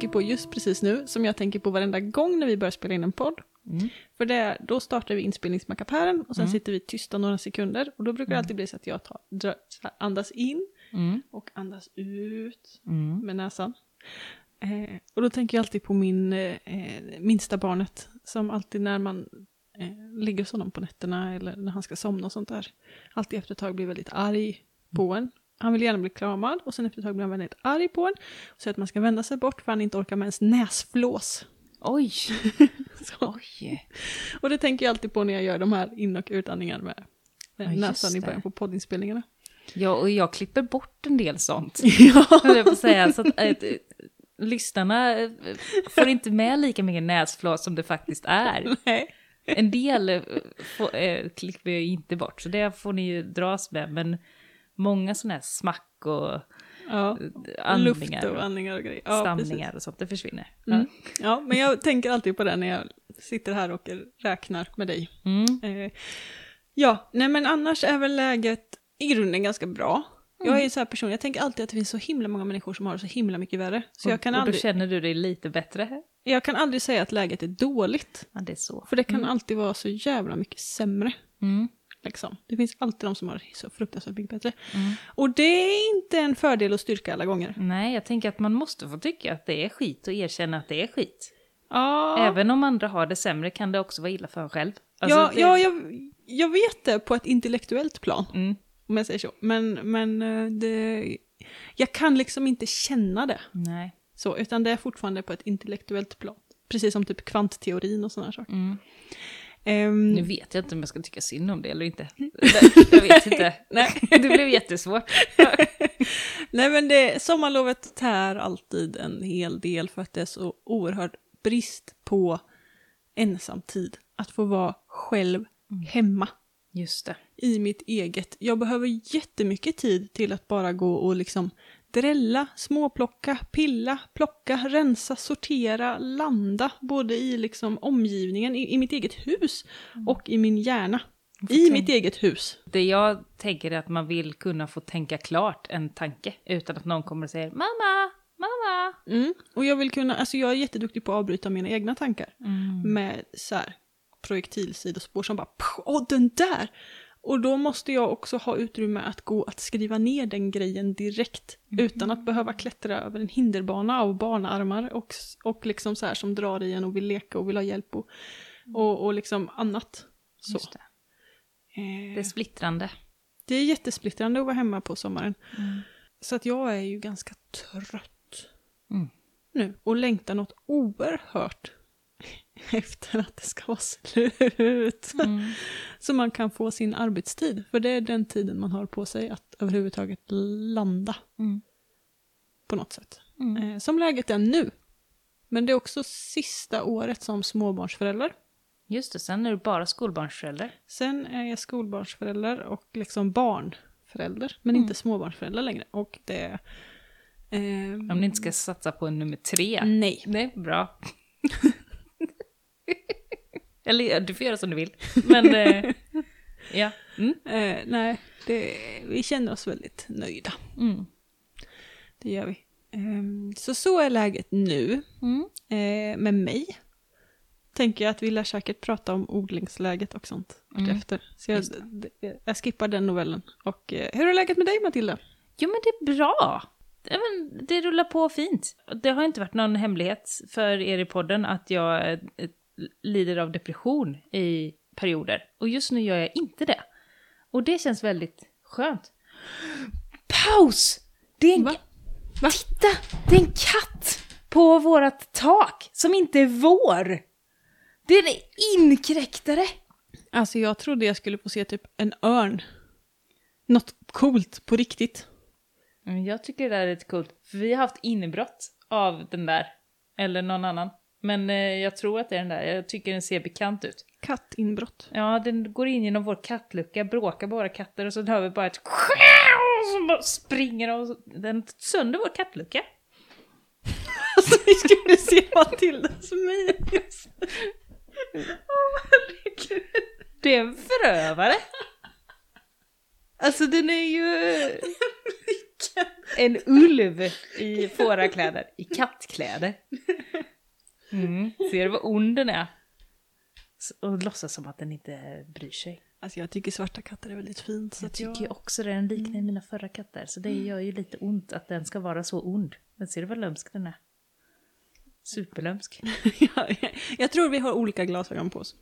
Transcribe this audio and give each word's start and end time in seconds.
tänker 0.00 0.08
på 0.12 0.22
just 0.22 0.50
precis 0.50 0.82
nu, 0.82 1.06
som 1.06 1.24
jag 1.24 1.36
tänker 1.36 1.58
på 1.58 1.70
varenda 1.70 2.00
gång 2.00 2.38
när 2.38 2.46
vi 2.46 2.56
börjar 2.56 2.70
spela 2.70 2.94
in 2.94 3.04
en 3.04 3.12
podd, 3.12 3.40
Mm. 3.70 3.88
för 4.16 4.26
det 4.26 4.58
då 4.68 4.80
startar 4.80 5.14
vi 5.14 5.22
inspelningsmackapären 5.22 6.20
och 6.28 6.36
sen 6.36 6.42
Mm. 6.44 6.52
sitter 6.52 6.72
vi 6.72 6.80
tysta 6.80 7.18
några 7.18 7.38
sekunder 7.38 7.92
och 7.96 8.04
då 8.04 8.12
brukar 8.12 8.30
det 8.30 8.34
Mm. 8.34 8.42
alltid 8.44 8.56
bli 8.56 8.66
så 8.66 8.76
att 8.76 8.86
jag 8.86 9.04
tar, 9.04 9.18
drar, 9.30 9.54
här, 9.82 9.92
andas 10.00 10.30
in 10.30 10.66
Mm. 10.92 11.22
och 11.30 11.50
andas 11.54 11.88
ut 11.94 12.80
Mm. 12.86 13.18
med 13.26 13.36
näsan. 13.36 13.72
Eh, 14.60 14.96
och 15.14 15.22
då 15.22 15.30
tänker 15.30 15.56
jag 15.58 15.62
alltid 15.62 15.82
på 15.82 15.92
min 15.94 16.32
eh, 16.32 16.56
minsta 17.20 17.56
barnet 17.56 18.08
som 18.24 18.50
alltid 18.50 18.80
när 18.80 18.98
man 18.98 19.28
eh, 19.78 20.18
ligger 20.18 20.44
hos 20.44 20.52
honom 20.52 20.70
på 20.70 20.80
nätterna 20.80 21.34
eller 21.34 21.56
när 21.56 21.72
han 21.72 21.82
ska 21.82 21.96
somna 21.96 22.26
och 22.26 22.32
sånt 22.32 22.48
där, 22.48 22.66
alltid 23.14 23.38
efter 23.38 23.52
ett 23.52 23.58
tag 23.58 23.74
blir 23.74 23.86
väldigt 23.86 24.08
arg 24.12 24.64
på 24.96 25.14
en. 25.14 25.30
Han 25.58 25.72
vill 25.72 25.82
gärna 25.82 25.98
bli 25.98 26.10
kramad 26.10 26.60
och 26.64 26.74
sen 26.74 26.86
efter 26.86 26.98
ett 26.98 27.04
tag 27.04 27.14
blir 27.14 27.22
han 27.22 27.30
väldigt 27.30 27.54
arg 27.62 27.88
på 27.88 28.06
en 28.06 28.14
och 28.48 28.62
säger 28.62 28.72
att 28.72 28.78
man 28.78 28.86
ska 28.86 29.00
vända 29.00 29.22
sig 29.22 29.36
bort 29.36 29.62
för 29.62 29.72
han 29.72 29.80
inte 29.80 29.98
orkar 29.98 30.16
med 30.16 30.24
ens 30.24 30.40
näsflås. 30.40 31.46
Oj! 31.80 32.12
Oj! 33.20 33.88
Och 34.40 34.50
det 34.50 34.58
tänker 34.58 34.86
jag 34.86 34.90
alltid 34.90 35.12
på 35.12 35.24
när 35.24 35.34
jag 35.34 35.42
gör 35.42 35.58
de 35.58 35.72
här 35.72 35.98
in 36.00 36.16
och 36.16 36.28
utandningar 36.30 36.78
med 36.78 37.04
Ja, 37.56 37.70
näsan 37.70 38.16
i 38.16 38.20
början 38.20 38.42
på 38.42 38.50
poddinspelningarna. 38.50 39.22
Ja, 39.74 39.94
och 39.94 40.10
jag 40.10 40.32
klipper 40.32 40.62
bort 40.62 41.06
en 41.06 41.16
del 41.16 41.38
sånt. 41.38 41.80
ja. 41.98 42.26
jag 42.44 42.68
att 42.68 42.78
säga. 42.78 43.12
Så 43.12 43.20
att, 43.20 43.40
äh, 43.40 43.54
lyssnarna 44.38 45.18
äh, 45.18 45.30
får 45.90 46.08
inte 46.08 46.30
med 46.30 46.58
lika 46.58 46.82
mycket 46.82 47.02
näsflås 47.02 47.64
som 47.64 47.74
det 47.74 47.82
faktiskt 47.82 48.24
är. 48.28 48.76
Nej. 48.86 49.14
En 49.44 49.70
del 49.70 50.22
får, 50.76 50.96
äh, 50.96 51.28
klipper 51.28 51.70
jag 51.70 51.82
inte 51.82 52.16
bort, 52.16 52.40
så 52.40 52.48
det 52.48 52.78
får 52.78 52.92
ni 52.92 53.06
ju 53.06 53.22
dras 53.22 53.70
med. 53.70 53.92
Men 53.92 54.16
många 54.76 55.14
sådana 55.14 55.34
här 55.34 55.40
smack 55.44 55.92
och 56.04 56.40
Ja. 56.88 57.18
Luft 57.20 57.36
andningar 58.02 58.26
och 58.30 58.36
och 58.36 58.42
andningar 58.42 58.74
och 58.76 58.82
grejer. 58.82 59.02
Ja, 59.04 59.20
stamningar 59.20 59.66
precis. 59.66 59.74
och 59.74 59.82
sånt, 59.82 59.98
det 59.98 60.06
försvinner. 60.06 60.50
Mm. 60.66 60.86
Ja, 61.20 61.40
men 61.40 61.58
jag 61.58 61.80
tänker 61.80 62.10
alltid 62.10 62.36
på 62.36 62.44
det 62.44 62.56
när 62.56 62.66
jag 62.66 62.88
sitter 63.18 63.52
här 63.52 63.70
och 63.70 63.88
räknar 64.22 64.68
med 64.76 64.86
dig. 64.86 65.10
Ja. 65.22 65.30
Mm. 65.30 65.60
Eh, 65.84 65.92
ja, 66.74 67.10
nej 67.12 67.28
men 67.28 67.46
annars 67.46 67.84
är 67.84 67.98
väl 67.98 68.16
läget 68.16 68.64
i 68.98 69.06
grunden 69.06 69.42
ganska 69.42 69.66
bra. 69.66 70.02
Jag 70.38 70.48
Mm. 70.48 70.64
är 70.64 70.68
så 70.68 70.80
här 70.80 70.84
person, 70.84 71.10
jag 71.10 71.20
tänker 71.20 71.40
alltid 71.40 71.62
att 71.62 71.68
det 71.70 71.76
finns 71.76 71.90
så 71.90 71.96
himla 71.96 72.28
många 72.28 72.44
människor 72.44 72.74
som 72.74 72.86
har 72.86 72.92
det 72.92 72.98
så 72.98 73.06
himla 73.06 73.38
mycket 73.38 73.58
värre. 73.60 73.82
Så 73.92 74.10
jag 74.10 74.20
kan, 74.20 74.34
och, 74.34 74.40
och 74.40 74.46
då 74.46 74.52
känner 74.52 74.86
du 74.86 75.00
dig 75.00 75.14
lite 75.14 75.50
bättre? 75.50 76.02
jag 76.22 76.44
kan 76.44 76.56
aldrig 76.56 76.82
säga 76.82 77.02
att 77.02 77.12
läget 77.12 77.42
är 77.42 77.46
dåligt. 77.48 78.24
Ja, 78.32 78.40
det 78.40 78.52
är 78.52 78.56
så. 78.56 78.86
För 78.88 78.96
det 78.96 79.04
kan 79.04 79.16
Mm. 79.16 79.30
alltid 79.30 79.56
vara 79.56 79.74
så 79.74 79.88
jävla 79.88 80.36
mycket 80.36 80.60
sämre. 80.60 81.12
Liksom. 82.04 82.36
Det 82.46 82.56
finns 82.56 82.76
alltid 82.78 83.08
de 83.08 83.14
som 83.14 83.28
har 83.28 83.42
så 83.54 83.70
fruktansvärt 83.70 84.16
mycket 84.16 84.30
bättre. 84.30 84.52
Mm. 84.74 84.92
Och 85.06 85.30
det 85.30 85.42
är 85.42 85.96
inte 85.96 86.18
en 86.18 86.34
fördel 86.36 86.72
och 86.72 86.80
styrka 86.80 87.12
alla 87.12 87.24
gånger. 87.26 87.54
Nej, 87.56 87.94
jag 87.94 88.04
tänker 88.04 88.28
att 88.28 88.38
man 88.38 88.54
måste 88.54 88.88
få 88.88 88.98
tycka 88.98 89.32
att 89.32 89.46
det 89.46 89.64
är 89.64 89.68
skit 89.68 90.06
och 90.06 90.12
erkänna 90.14 90.56
att 90.56 90.68
det 90.68 90.82
är 90.82 90.86
skit. 90.86 91.32
Ja, 91.70 92.18
Även 92.28 92.50
om 92.50 92.64
andra 92.64 92.88
har 92.88 93.06
det 93.06 93.16
sämre 93.16 93.50
kan 93.50 93.72
det 93.72 93.80
också 93.80 94.02
vara 94.02 94.10
illa 94.10 94.28
för 94.28 94.40
en 94.40 94.48
själv. 94.50 94.72
Alltså, 94.98 95.18
ja, 95.18 95.30
det- 95.34 95.40
ja 95.40 95.58
jag, 95.58 95.82
jag 96.26 96.48
vet 96.52 96.84
det 96.84 96.98
på 96.98 97.14
ett 97.14 97.26
intellektuellt 97.26 98.00
plan. 98.00 98.24
Mm. 98.34 98.56
Om 98.88 98.96
jag 98.96 99.06
säger 99.06 99.18
så. 99.18 99.32
Men, 99.40 99.72
men 99.72 100.22
eh, 100.22 100.50
det, 100.50 101.04
jag 101.76 101.92
kan 101.92 102.18
liksom 102.18 102.46
inte 102.46 102.66
känna 102.66 103.26
det. 103.26 103.40
Nej. 103.52 103.92
Så, 104.14 104.36
utan 104.36 104.62
det 104.62 104.70
är 104.70 104.76
fortfarande 104.76 105.22
på 105.22 105.32
ett 105.32 105.42
intellektuellt 105.42 106.18
plan. 106.18 106.36
Precis 106.68 106.92
som 106.92 107.04
typ 107.04 107.24
kvantteorin 107.24 108.04
och 108.04 108.12
sådana 108.12 108.32
saker. 108.32 108.52
Mm. 108.52 108.78
Ehm, 109.66 110.12
Nu 110.14 110.22
vet 110.22 110.54
jag 110.54 110.64
inte 110.64 110.74
om 110.74 110.80
jag 110.80 110.88
ska 110.88 111.02
tycka 111.02 111.20
synd 111.20 111.50
om 111.50 111.62
det 111.62 111.70
eller 111.70 111.86
inte. 111.86 112.08
Jag 112.90 113.02
vet 113.02 113.26
inte. 113.26 113.54
Nej, 113.70 114.00
det 114.10 114.18
blev 114.18 114.48
jättesvårt. 114.48 115.10
Nej 116.50 116.70
men 116.70 116.88
det, 116.88 117.22
sommarlovet 117.22 117.94
tär 117.94 118.36
alltid 118.36 118.96
en 118.96 119.22
hel 119.22 119.60
del 119.60 119.88
för 119.88 120.02
att 120.02 120.12
det 120.12 120.20
är 120.20 120.24
så 120.26 120.54
oerhörd 120.64 121.16
brist 121.44 121.94
på 122.04 122.40
ensamtid. 123.14 123.96
Att 124.16 124.30
få 124.30 124.44
vara 124.44 124.74
själv 124.86 125.44
hemma 125.88 126.28
Just 126.72 127.06
det. 127.06 127.16
i 127.36 127.58
mitt 127.58 127.82
eget. 127.86 128.36
Jag 128.38 128.58
behöver 128.58 129.14
jättemycket 129.14 129.76
tid 129.76 130.12
till 130.12 130.32
att 130.32 130.48
bara 130.48 130.72
gå 130.72 130.94
och 130.94 131.16
liksom 131.16 131.50
drälla, 132.00 132.46
småplocka, 132.56 133.38
pilla, 133.52 133.98
plocka, 134.14 134.56
rensa, 134.56 135.16
sortera, 135.16 135.98
landa. 135.98 136.70
Både 136.80 137.14
i 137.14 137.36
liksom 137.36 137.78
omgivningen, 137.82 138.56
i, 138.56 138.74
i 138.74 138.78
mitt 138.78 138.92
eget 138.92 139.14
hus 139.14 139.64
och 140.06 140.28
i 140.28 140.38
min 140.38 140.58
hjärna. 140.58 141.00
I 141.50 141.70
mitt 141.70 141.88
eget 141.88 142.22
hus. 142.22 142.58
Det 142.66 142.84
jag 142.84 143.24
tänker 143.36 143.70
är 143.70 143.78
att 143.78 143.88
man 143.88 144.06
vill 144.06 144.34
kunna 144.34 144.66
få 144.66 144.80
tänka 144.80 145.18
klart 145.18 145.66
en 145.70 145.88
tanke 145.88 146.34
utan 146.46 146.76
att 146.76 146.84
någon 146.84 147.02
kommer 147.02 147.26
och 147.26 147.30
säger 147.30 147.50
mamma, 147.50 148.10
mamma. 148.38 148.94
Mm. 149.06 149.34
Och 149.54 149.64
jag 149.64 149.76
vill 149.76 149.90
kunna, 149.90 150.16
alltså 150.16 150.36
jag 150.36 150.50
är 150.50 150.54
jätteduktig 150.54 151.04
på 151.04 151.12
att 151.12 151.18
avbryta 151.18 151.50
mina 151.50 151.68
egna 151.68 151.94
tankar. 151.94 152.34
Mm. 152.40 152.94
Med 152.94 153.24
så 153.36 153.54
här 153.54 153.74
projektilsidospår 154.26 155.22
som 155.22 155.36
bara 155.36 155.46
"Pff, 155.46 155.78
åh 155.86 156.06
den 156.08 156.30
där! 156.34 156.70
Och 157.26 157.40
då 157.40 157.56
måste 157.56 157.92
jag 157.92 158.12
också 158.12 158.36
ha 158.36 158.56
utrymme 158.56 159.00
att 159.00 159.20
gå 159.20 159.42
att 159.42 159.60
skriva 159.60 159.98
ner 159.98 160.26
den 160.26 160.50
grejen 160.50 160.94
direkt. 160.94 161.58
Utan 161.78 162.10
att 162.10 162.24
behöva 162.24 162.52
klättra 162.52 163.00
över 163.00 163.20
en 163.20 163.28
hinderbana 163.28 164.00
av 164.00 164.18
barnarmar 164.18 164.92
och, 164.92 165.14
och 165.44 165.66
liksom 165.66 165.96
så 165.96 166.06
här 166.06 166.14
som 166.14 166.34
drar 166.34 166.62
i 166.62 166.72
en 166.72 166.84
och 166.84 166.96
vill 166.96 167.06
leka 167.06 167.38
och 167.38 167.48
vill 167.48 167.56
ha 167.56 167.62
hjälp 167.62 167.96
och, 167.96 168.08
och, 168.74 169.04
och 169.04 169.14
liksom 169.14 169.50
annat. 169.56 170.06
Så. 170.36 170.58
Det. 170.58 170.78
Eh, 171.80 172.14
det 172.14 172.20
är 172.20 172.24
splittrande. 172.24 172.90
det 173.44 173.54
är 173.54 173.64
jättesplittrande 173.64 174.40
att 174.40 174.46
vara 174.46 174.54
hemma 174.54 174.80
på 174.80 174.96
sommaren. 174.96 175.34
Mm. 175.58 175.80
Så 176.20 176.36
att 176.36 176.46
jag 176.46 176.76
är 176.76 176.82
ju 176.82 176.98
ganska 176.98 177.34
trött 177.50 178.10
Mm. 178.90 179.08
nu 179.52 179.74
och 179.82 179.96
längtar 179.96 180.34
något 180.34 180.52
oerhört 180.66 181.72
efter 182.72 183.18
att 183.18 183.36
det 183.36 183.42
ska 183.46 183.62
vara 183.66 183.78
slut. 183.78 185.12
Mm. 185.24 185.50
Så 185.98 186.14
man 186.14 186.30
kan 186.30 186.50
få 186.50 186.70
sin 186.70 186.94
arbetstid, 186.94 187.64
för 187.70 187.80
det 187.80 187.88
är 187.88 188.00
den 188.00 188.24
tiden 188.24 188.60
man 188.60 188.72
har 188.72 188.86
på 188.86 189.06
sig 189.06 189.30
att 189.30 189.54
överhuvudtaget 189.58 190.20
landa 190.74 191.16
Mm. 191.38 191.60
på 192.68 192.76
något 192.76 192.92
sätt. 192.92 193.20
Mm. 193.40 193.56
Eh, 193.72 193.78
som 193.78 193.98
läget 193.98 194.30
är 194.30 194.38
nu. 194.38 194.70
Men 195.48 195.66
det 195.66 195.72
är 195.72 195.74
också 195.74 196.02
sista 196.04 196.84
året 196.84 197.22
som 197.22 197.42
småbarnsförälder. 197.42 198.32
Just 198.88 199.12
det, 199.12 199.18
sen 199.18 199.46
är 199.46 199.50
du 199.50 199.56
bara 199.56 199.86
skolbarnsförälder. 199.86 200.74
Sen 200.86 201.26
är 201.26 201.44
jag 201.44 201.58
skolbarnsförälder 201.58 202.60
och 202.62 202.82
liksom 202.94 203.32
barnförälder, 203.32 204.58
men 204.62 204.70
Mm. 204.74 204.82
inte 204.82 204.94
småbarnsförälder 204.94 205.62
längre. 205.62 205.84
Och 205.90 206.18
det... 206.24 206.58
ehm, 207.50 208.10
Om 208.10 208.18
ni 208.20 208.24
inte 208.24 208.36
ska 208.36 208.52
satsa 208.52 208.92
på 208.92 209.10
nummer 209.10 209.36
tre. 209.36 209.82
Nej. 209.84 210.22
Nej, 210.26 210.52
bra. 210.56 210.98
Eller 213.86 214.20
du 214.20 214.34
får 214.34 214.46
göra 214.46 214.56
som 214.56 214.70
du 214.70 214.76
vill. 214.76 214.90
Men 215.24 215.54
eh, 215.54 215.92
ja. 216.72 216.90
Mm. 217.18 217.34
Eh, 217.44 217.78
nej, 217.86 218.16
det, 218.46 218.76
vi 219.08 219.22
känner 219.22 219.52
oss 219.52 219.66
väldigt 219.66 220.04
nöjda. 220.08 220.52
Mm. 220.76 221.06
Det 222.18 222.30
gör 222.30 222.46
vi. 222.46 222.58
Ehm, 222.90 223.52
så 223.56 223.74
så 223.74 224.00
är 224.00 224.10
läget 224.10 224.46
nu 224.50 225.02
Mm. 225.22 225.40
eh, 225.68 226.18
med 226.22 226.34
mig. 226.34 226.66
Tänker 227.72 228.04
jag 228.04 228.10
att 228.10 228.22
vi 228.22 228.30
lär 228.30 228.44
säkert 228.44 228.80
prata 228.80 229.14
om 229.14 229.30
odlingsläget 229.30 230.14
och 230.14 230.26
sånt 230.26 230.54
Mm. 230.78 230.96
efter. 230.96 231.22
Så 231.36 231.52
jag, 231.52 231.64
jag 232.44 232.56
skippar 232.56 232.88
den 232.88 233.06
novellen. 233.06 233.42
Och 233.64 233.92
eh, 233.92 234.08
hur 234.12 234.26
är 234.28 234.34
läget 234.34 234.56
med 234.56 234.66
dig 234.66 234.80
Matilda? 234.82 235.18
Jo, 235.58 235.68
men 235.68 235.80
det 235.84 236.10
är 236.12 236.16
bra. 236.16 236.62
Men 237.10 237.66
det 237.66 237.80
rullar 237.80 238.04
på 238.04 238.28
fint. 238.28 238.76
Det 239.02 239.08
har 239.10 239.24
inte 239.24 239.40
varit 239.40 239.54
någon 239.54 239.76
hemlighet 239.76 240.40
för 240.50 240.80
er 240.80 240.98
i 240.98 241.04
podden 241.04 241.44
att 241.44 241.70
jag 241.70 242.12
eh, 242.12 242.18
lider 243.02 243.36
av 243.36 243.52
depression 243.52 244.14
i 244.32 244.74
perioder. 244.96 245.44
Och 245.60 245.68
just 245.68 245.90
nu 245.92 246.00
gör 246.00 246.16
jag 246.18 246.30
inte 246.34 246.64
det. 246.64 246.80
Och 247.50 247.62
det 247.62 247.78
känns 247.80 248.04
väldigt 248.04 248.42
skönt. 248.62 249.12
Paus! 250.28 251.00
Det 251.38 251.46
är 251.52 251.56
en... 251.56 251.64
Va? 251.64 251.74
Va? 252.42 252.50
Titta! 252.50 252.88
Det 253.30 253.36
är 253.36 253.40
en 253.40 253.46
katt 253.46 254.18
på 254.48 254.78
vårat 254.78 255.32
tak 255.32 255.90
som 255.92 256.14
inte 256.14 256.40
är 256.40 256.46
vår. 256.46 257.20
Det 258.08 258.14
är 258.14 258.22
en 258.28 258.40
inkräktare. 258.80 259.64
Alltså 260.32 260.58
jag 260.58 260.78
trodde 260.78 261.06
jag 261.06 261.16
skulle 261.16 261.38
få 261.38 261.48
se 261.48 261.64
typ 261.64 261.82
en 261.96 262.12
örn. 262.22 262.62
Något 263.68 263.94
coolt 264.12 264.66
på 264.66 264.76
riktigt. 264.76 265.26
Mm, 266.06 266.24
Jag 266.24 266.44
tycker 266.44 266.70
det 266.70 266.76
där 266.76 266.86
är 266.86 266.90
lite 266.90 267.04
coolt, 267.04 267.30
för 267.50 267.58
vi 267.58 267.72
har 267.74 267.80
haft 267.82 267.98
inbrott 268.02 268.68
av 268.88 269.28
den 269.30 269.46
där, 269.46 269.66
eller 270.18 270.42
någon 270.42 270.64
annan. 270.64 270.90
Men 271.26 271.50
eh, 271.50 271.56
jag 271.56 271.96
tror 271.96 272.20
att 272.20 272.28
det 272.28 272.34
är 272.34 272.38
den 272.38 272.48
där, 272.48 272.62
jag 272.62 272.88
tycker 272.88 273.12
den 273.12 273.22
ser 273.22 273.40
bekant 273.40 273.84
ut. 273.84 274.04
Kattinbrott. 274.20 275.08
Ja, 275.12 275.40
den 275.44 275.72
går 275.72 275.86
in 275.86 276.04
genom 276.04 276.24
vår 276.24 276.44
kattlucka, 276.44 277.04
bråkar 277.04 277.46
våra 277.46 277.68
katter 277.68 278.06
och 278.06 278.12
så 278.12 278.22
hör 278.22 278.40
vi 278.40 278.50
bara 278.50 278.66
ett 278.66 278.76
så 279.92 280.06
bara 280.08 280.22
springer 280.22 280.98
och 280.98 281.16
den 281.26 281.62
sönder 281.78 282.18
vår 282.18 282.34
kattlucka. 282.34 282.82
Alltså 284.36 284.58
vi 284.66 284.74
skulle 284.74 285.16
se 285.16 285.48
Matildas 285.54 286.32
min. 286.32 287.00
Åh 288.34 289.00
herregud. 289.02 289.82
Det 290.42 290.54
är 290.54 290.60
en 290.60 290.74
förövare. 290.74 291.54
Alltså 293.38 293.66
den 293.66 293.90
är 293.90 294.04
ju... 294.04 294.24
En 296.36 296.58
ulv 296.66 297.30
i 297.58 297.88
fårakläder, 297.88 298.64
i 298.78 298.84
kattkläder. 298.84 299.74
Mm. 301.12 301.50
Ser 301.70 301.84
du 301.84 301.88
vad 301.88 302.00
ond 302.04 302.36
den 302.36 302.48
är? 302.48 302.66
Och 304.00 304.22
låtsas 304.22 304.52
som 304.52 304.66
att 304.66 304.78
den 304.78 304.92
inte 304.92 305.44
bryr 305.48 305.70
sig. 305.70 306.02
Alltså 306.20 306.40
jag 306.40 306.50
tycker 306.50 306.70
svarta 306.70 307.02
katter 307.02 307.30
är 307.30 307.36
väldigt 307.36 307.60
fint. 307.60 307.94
Så 307.94 308.04
Jag 308.04 308.12
tycker 308.12 308.42
jag... 308.42 308.50
också 308.50 308.82
det, 308.82 308.92
den 308.92 309.08
liknar 309.08 309.40
mina 309.40 309.60
förra 309.60 309.88
katter. 309.88 310.26
Så 310.26 310.40
det 310.40 310.52
gör 310.52 310.78
ju 310.78 310.92
lite 310.92 311.16
ont 311.16 311.52
att 311.52 311.68
den 311.68 311.84
ska 311.84 312.00
vara 312.00 312.24
så 312.24 312.40
ond. 312.40 312.74
Men 312.96 313.08
ser 313.08 313.20
du 313.20 313.26
vad 313.26 313.38
lömsk 313.38 313.72
den 313.72 313.86
är? 313.86 313.98
Superlömsk. 315.22 316.00
Ja, 316.38 316.68
jag 317.18 317.32
tror 317.32 317.48
vi 317.48 317.58
har 317.58 317.72
olika 317.72 318.04
glasögon 318.04 318.50
på 318.50 318.58
oss. 318.58 318.76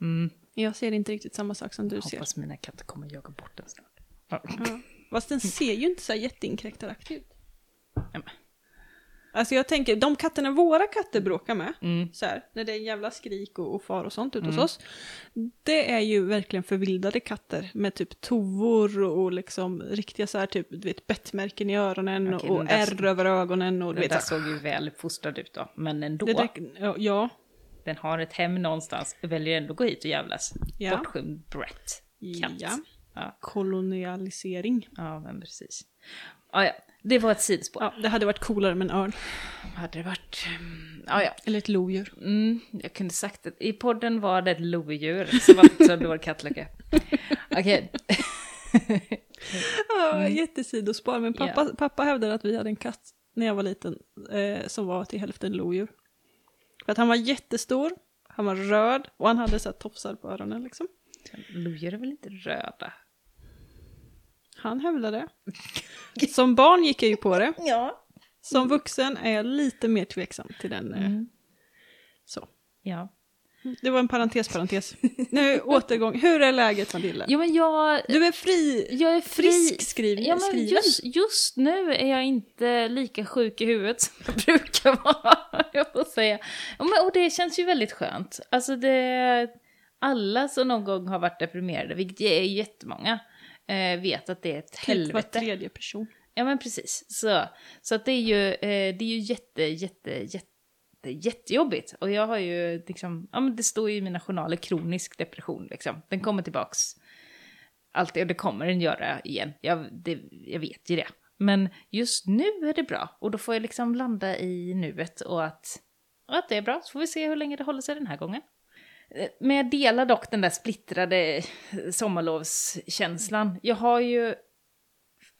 Mm. 0.00 0.30
Jag 0.54 0.76
ser 0.76 0.92
inte 0.92 1.12
riktigt 1.12 1.34
samma 1.34 1.54
sak 1.54 1.74
som 1.74 1.88
du 1.88 2.02
ser. 2.02 2.16
Hoppas 2.16 2.36
mina 2.36 2.56
katter 2.56 2.84
kommer 2.84 3.12
jaga 3.12 3.30
bort 3.30 3.56
den 3.56 3.68
snart. 3.68 4.00
Ja. 4.28 4.42
Fast 5.10 5.28
den 5.28 5.40
ser 5.40 5.72
ju 5.72 5.86
inte 5.86 6.02
så 6.02 6.14
jätteinkräktaraktig 6.14 7.16
ut. 7.16 7.34
men. 8.12 8.22
Alltså 9.32 9.54
jag 9.54 9.68
tänker, 9.68 9.96
de 9.96 10.16
katterna 10.16 10.50
våra 10.50 10.86
katter 10.86 11.20
bråkar 11.20 11.54
med, 11.54 11.72
Mm. 11.82 12.12
så 12.12 12.26
här, 12.26 12.44
när 12.52 12.64
det 12.64 12.72
är 12.72 12.76
jävla 12.80 13.10
skrik 13.10 13.58
och, 13.58 13.74
och 13.74 13.82
far 13.82 14.04
och 14.04 14.12
sånt 14.12 14.36
ute 14.36 14.46
hos 14.46 14.58
oss. 14.58 14.80
Det 15.62 15.92
är 15.92 16.00
ju 16.00 16.24
verkligen 16.26 16.62
förvildade 16.62 17.20
katter 17.20 17.70
med 17.74 17.94
typ 17.94 18.20
tovor 18.20 19.02
och 19.02 19.32
liksom 19.32 19.82
riktiga 19.82 20.26
så 20.26 20.38
här 20.38 20.46
typ, 20.46 20.66
du 20.70 20.78
vet, 20.88 21.06
bettmärken 21.06 21.70
i 21.70 21.76
öronen 21.76 22.34
Okej, 22.34 22.50
och 22.50 22.56
den 22.58 22.66
där- 22.66 22.74
ärr 23.02 23.04
över 23.04 23.24
ögonen 23.24 23.82
och 23.82 23.94
du 23.94 24.00
Den 24.00 24.02
vet 24.02 24.10
där 24.10 24.18
så 24.18 24.34
här, 24.34 24.42
såg 24.42 24.50
ju 24.52 24.58
väl 24.58 24.90
fostrad 24.90 25.38
ut 25.38 25.54
då. 25.54 25.72
Men 25.76 26.02
ändå. 26.02 26.26
det 26.26 26.32
där, 26.32 26.94
ja, 26.98 27.28
Den 27.84 27.96
har 27.96 28.18
ett 28.18 28.32
hem 28.32 28.62
någonstans. 28.62 29.16
Väljer 29.22 29.56
ändå 29.56 29.74
gå 29.74 29.84
hit 29.84 29.98
och 29.98 30.10
jävlas. 30.10 30.52
Ja. 30.78 30.96
Bortskymd 30.96 31.42
Brett. 31.50 32.02
Katt. 32.42 32.52
ja. 32.58 32.70
Ja. 33.14 33.36
kolonialisering. 33.40 34.88
Ja, 34.96 35.20
men 35.20 35.40
precis. 35.40 35.80
Ja, 36.52 36.64
ja. 36.64 36.72
Det 37.02 37.18
var 37.18 37.32
ett 37.32 37.40
sidospår. 37.40 37.82
Ja, 37.82 37.94
det 38.02 38.08
hade 38.08 38.26
varit 38.26 38.38
coolare 38.38 38.74
med 38.74 38.90
en 38.90 38.96
örn. 38.96 39.12
Hade 39.76 39.98
det 39.98 40.02
varit... 40.04 40.46
mm, 40.58 41.04
Ja, 41.06 41.22
ja. 41.22 41.30
Eller 41.44 41.58
ett 41.58 41.68
lodjur. 41.68 42.12
Mm, 42.20 42.60
jag 42.72 42.92
kunde 42.92 43.14
sagt 43.14 43.42
det. 43.42 43.52
I 43.60 43.72
podden 43.72 44.20
var 44.20 44.42
det 44.42 44.50
ett 44.50 44.60
lodjur 44.60 45.24
som 45.24 45.56
var 45.56 45.86
så 45.86 45.96
dålig 45.96 46.22
kattlöka. 46.22 46.66
Okej. 47.50 47.92
Ja, 49.88 50.28
jättesidospår. 50.28 51.18
Men 51.20 51.34
pappa, 51.34 51.64
Ja. 51.68 51.74
pappa 51.78 52.02
hävdade 52.02 52.34
att 52.34 52.44
vi 52.44 52.56
hade 52.56 52.68
en 52.70 52.76
katt 52.76 53.00
när 53.34 53.46
jag 53.46 53.54
var 53.54 53.62
liten 53.62 53.98
eh, 54.32 54.66
som 54.66 54.86
var 54.86 55.04
till 55.04 55.20
hälften 55.20 55.52
lodjur. 55.52 55.88
För 56.84 56.92
att 56.92 56.98
han 56.98 57.08
var 57.08 57.14
jättestor, 57.16 57.92
han 58.28 58.44
var 58.44 58.56
röd 58.56 59.08
och 59.16 59.28
han 59.28 59.38
hade 59.38 59.58
så 59.58 59.68
här 59.68 59.76
tofsar 59.76 60.14
på 60.14 60.30
öronen 60.30 60.64
liksom. 60.64 60.86
Lodjur 61.48 61.94
är 61.94 61.98
väl 61.98 62.10
inte 62.10 62.28
röda? 62.28 62.92
Han 64.62 64.80
hävdade 64.80 65.26
det. 66.16 66.26
Som 66.28 66.54
barn 66.54 66.84
gick 66.84 67.02
jag 67.02 67.08
ju 67.10 67.16
på 67.16 67.38
det. 67.38 67.52
Ja. 67.58 68.04
Som 68.42 68.68
vuxen 68.68 69.16
är 69.16 69.30
jag 69.32 69.46
lite 69.46 69.88
mer 69.88 70.04
tveksam 70.04 70.48
till 70.60 70.70
den. 70.70 70.94
Eh, 70.94 71.00
Mm. 71.06 71.28
så. 72.24 72.48
Ja. 72.82 73.08
Det 73.82 73.90
var 73.90 73.98
en 73.98 74.08
parentes, 74.08 74.48
parentes. 74.48 74.94
Nu 75.30 75.60
återgång. 75.60 76.18
Hur 76.20 76.42
är 76.42 76.52
läget 76.52 76.94
Matilda? 76.94 77.24
Jo, 77.28 77.38
men 77.38 77.54
jag... 77.54 78.00
Du 78.08 78.26
är 78.26 78.32
fri, 78.32 78.88
Jag 78.90 79.16
är 79.16 79.20
fri. 79.20 79.42
frisk 79.42 79.90
skriven. 79.90 80.24
Ja, 80.24 80.38
men 80.52 80.66
just, 80.66 81.04
just 81.04 81.56
nu 81.56 81.92
är 81.94 82.06
jag 82.06 82.24
inte 82.24 82.88
lika 82.88 83.24
sjuk 83.26 83.60
i 83.60 83.64
huvudet 83.66 84.00
som 84.00 84.14
jag 84.26 84.36
brukar 84.36 85.04
vara, 85.04 85.64
jag 85.72 85.92
får 85.92 86.04
säga. 86.04 86.38
Ja, 86.78 86.84
men, 86.84 87.06
och 87.06 87.10
det 87.14 87.30
känns 87.30 87.58
ju 87.58 87.64
väldigt 87.64 87.92
skönt. 87.92 88.40
Alltså 88.50 88.76
det... 88.76 89.48
Alla 89.98 90.48
som 90.48 90.68
någon 90.68 90.84
gång 90.84 91.08
har 91.08 91.18
varit 91.18 91.38
deprimerade, 91.38 91.94
vilket 91.94 92.20
är 92.20 92.42
jättemånga, 92.42 93.18
eh, 93.70 94.00
vet 94.00 94.30
att 94.30 94.42
det 94.42 94.52
är 94.52 94.58
ett 94.58 94.72
Typ 94.72 94.88
var 94.88 94.94
helvete. 94.94 95.40
tredje 95.40 95.68
person. 95.68 96.06
Ja 96.34 96.44
men 96.44 96.58
precis. 96.58 97.04
Så, 97.08 97.44
så 97.82 97.94
att 97.94 98.04
det 98.04 98.12
är 98.12 98.20
ju, 98.20 98.48
eh, 98.52 98.96
det 98.96 99.04
är 99.04 99.08
ju 99.08 99.18
jätte, 99.18 99.62
jätte, 99.62 100.10
jätte, 100.10 101.10
jättejobbigt. 101.10 101.94
Och 102.00 102.10
jag 102.10 102.26
har 102.26 102.38
ju 102.38 102.82
liksom, 102.86 103.28
ja 103.32 103.40
men 103.40 103.56
det 103.56 103.62
står 103.62 103.90
ju 103.90 103.96
i 103.96 104.00
mina 104.00 104.20
journaler 104.20 104.56
kronisk 104.56 105.18
depression 105.18 105.66
liksom. 105.70 106.02
Den 106.08 106.20
kommer 106.20 106.42
tillbaks 106.42 106.78
alltid 107.92 108.22
och 108.22 108.26
det 108.26 108.34
kommer 108.34 108.66
den 108.66 108.80
göra 108.80 109.20
igen. 109.20 109.52
Jag, 109.60 109.88
det, 109.92 110.18
jag 110.30 110.60
vet 110.60 110.90
ju 110.90 110.96
det. 110.96 111.08
Men 111.38 111.68
just 111.90 112.26
nu 112.26 112.44
är 112.44 112.74
det 112.74 112.82
bra 112.82 113.16
och 113.20 113.30
då 113.30 113.38
får 113.38 113.54
jag 113.54 113.62
liksom 113.62 113.94
landa 113.94 114.38
i 114.38 114.74
nuet 114.74 115.20
och 115.20 115.44
att, 115.44 115.66
och 116.28 116.36
att 116.36 116.48
det 116.48 116.56
är 116.56 116.62
bra. 116.62 116.80
Så 116.84 116.92
får 116.92 117.00
vi 117.00 117.06
se 117.06 117.28
hur 117.28 117.36
länge 117.36 117.56
det 117.56 117.64
håller 117.64 117.80
sig 117.80 117.94
den 117.94 118.06
här 118.06 118.16
gången. 118.16 118.42
Men 119.40 119.56
jag 119.56 119.70
delar 119.70 120.06
dock 120.06 120.30
den 120.30 120.40
där 120.40 120.50
splittrade 120.50 121.42
sommarlovskänslan. 121.92 123.58
Jag 123.62 123.76
har 123.76 124.00
ju 124.00 124.28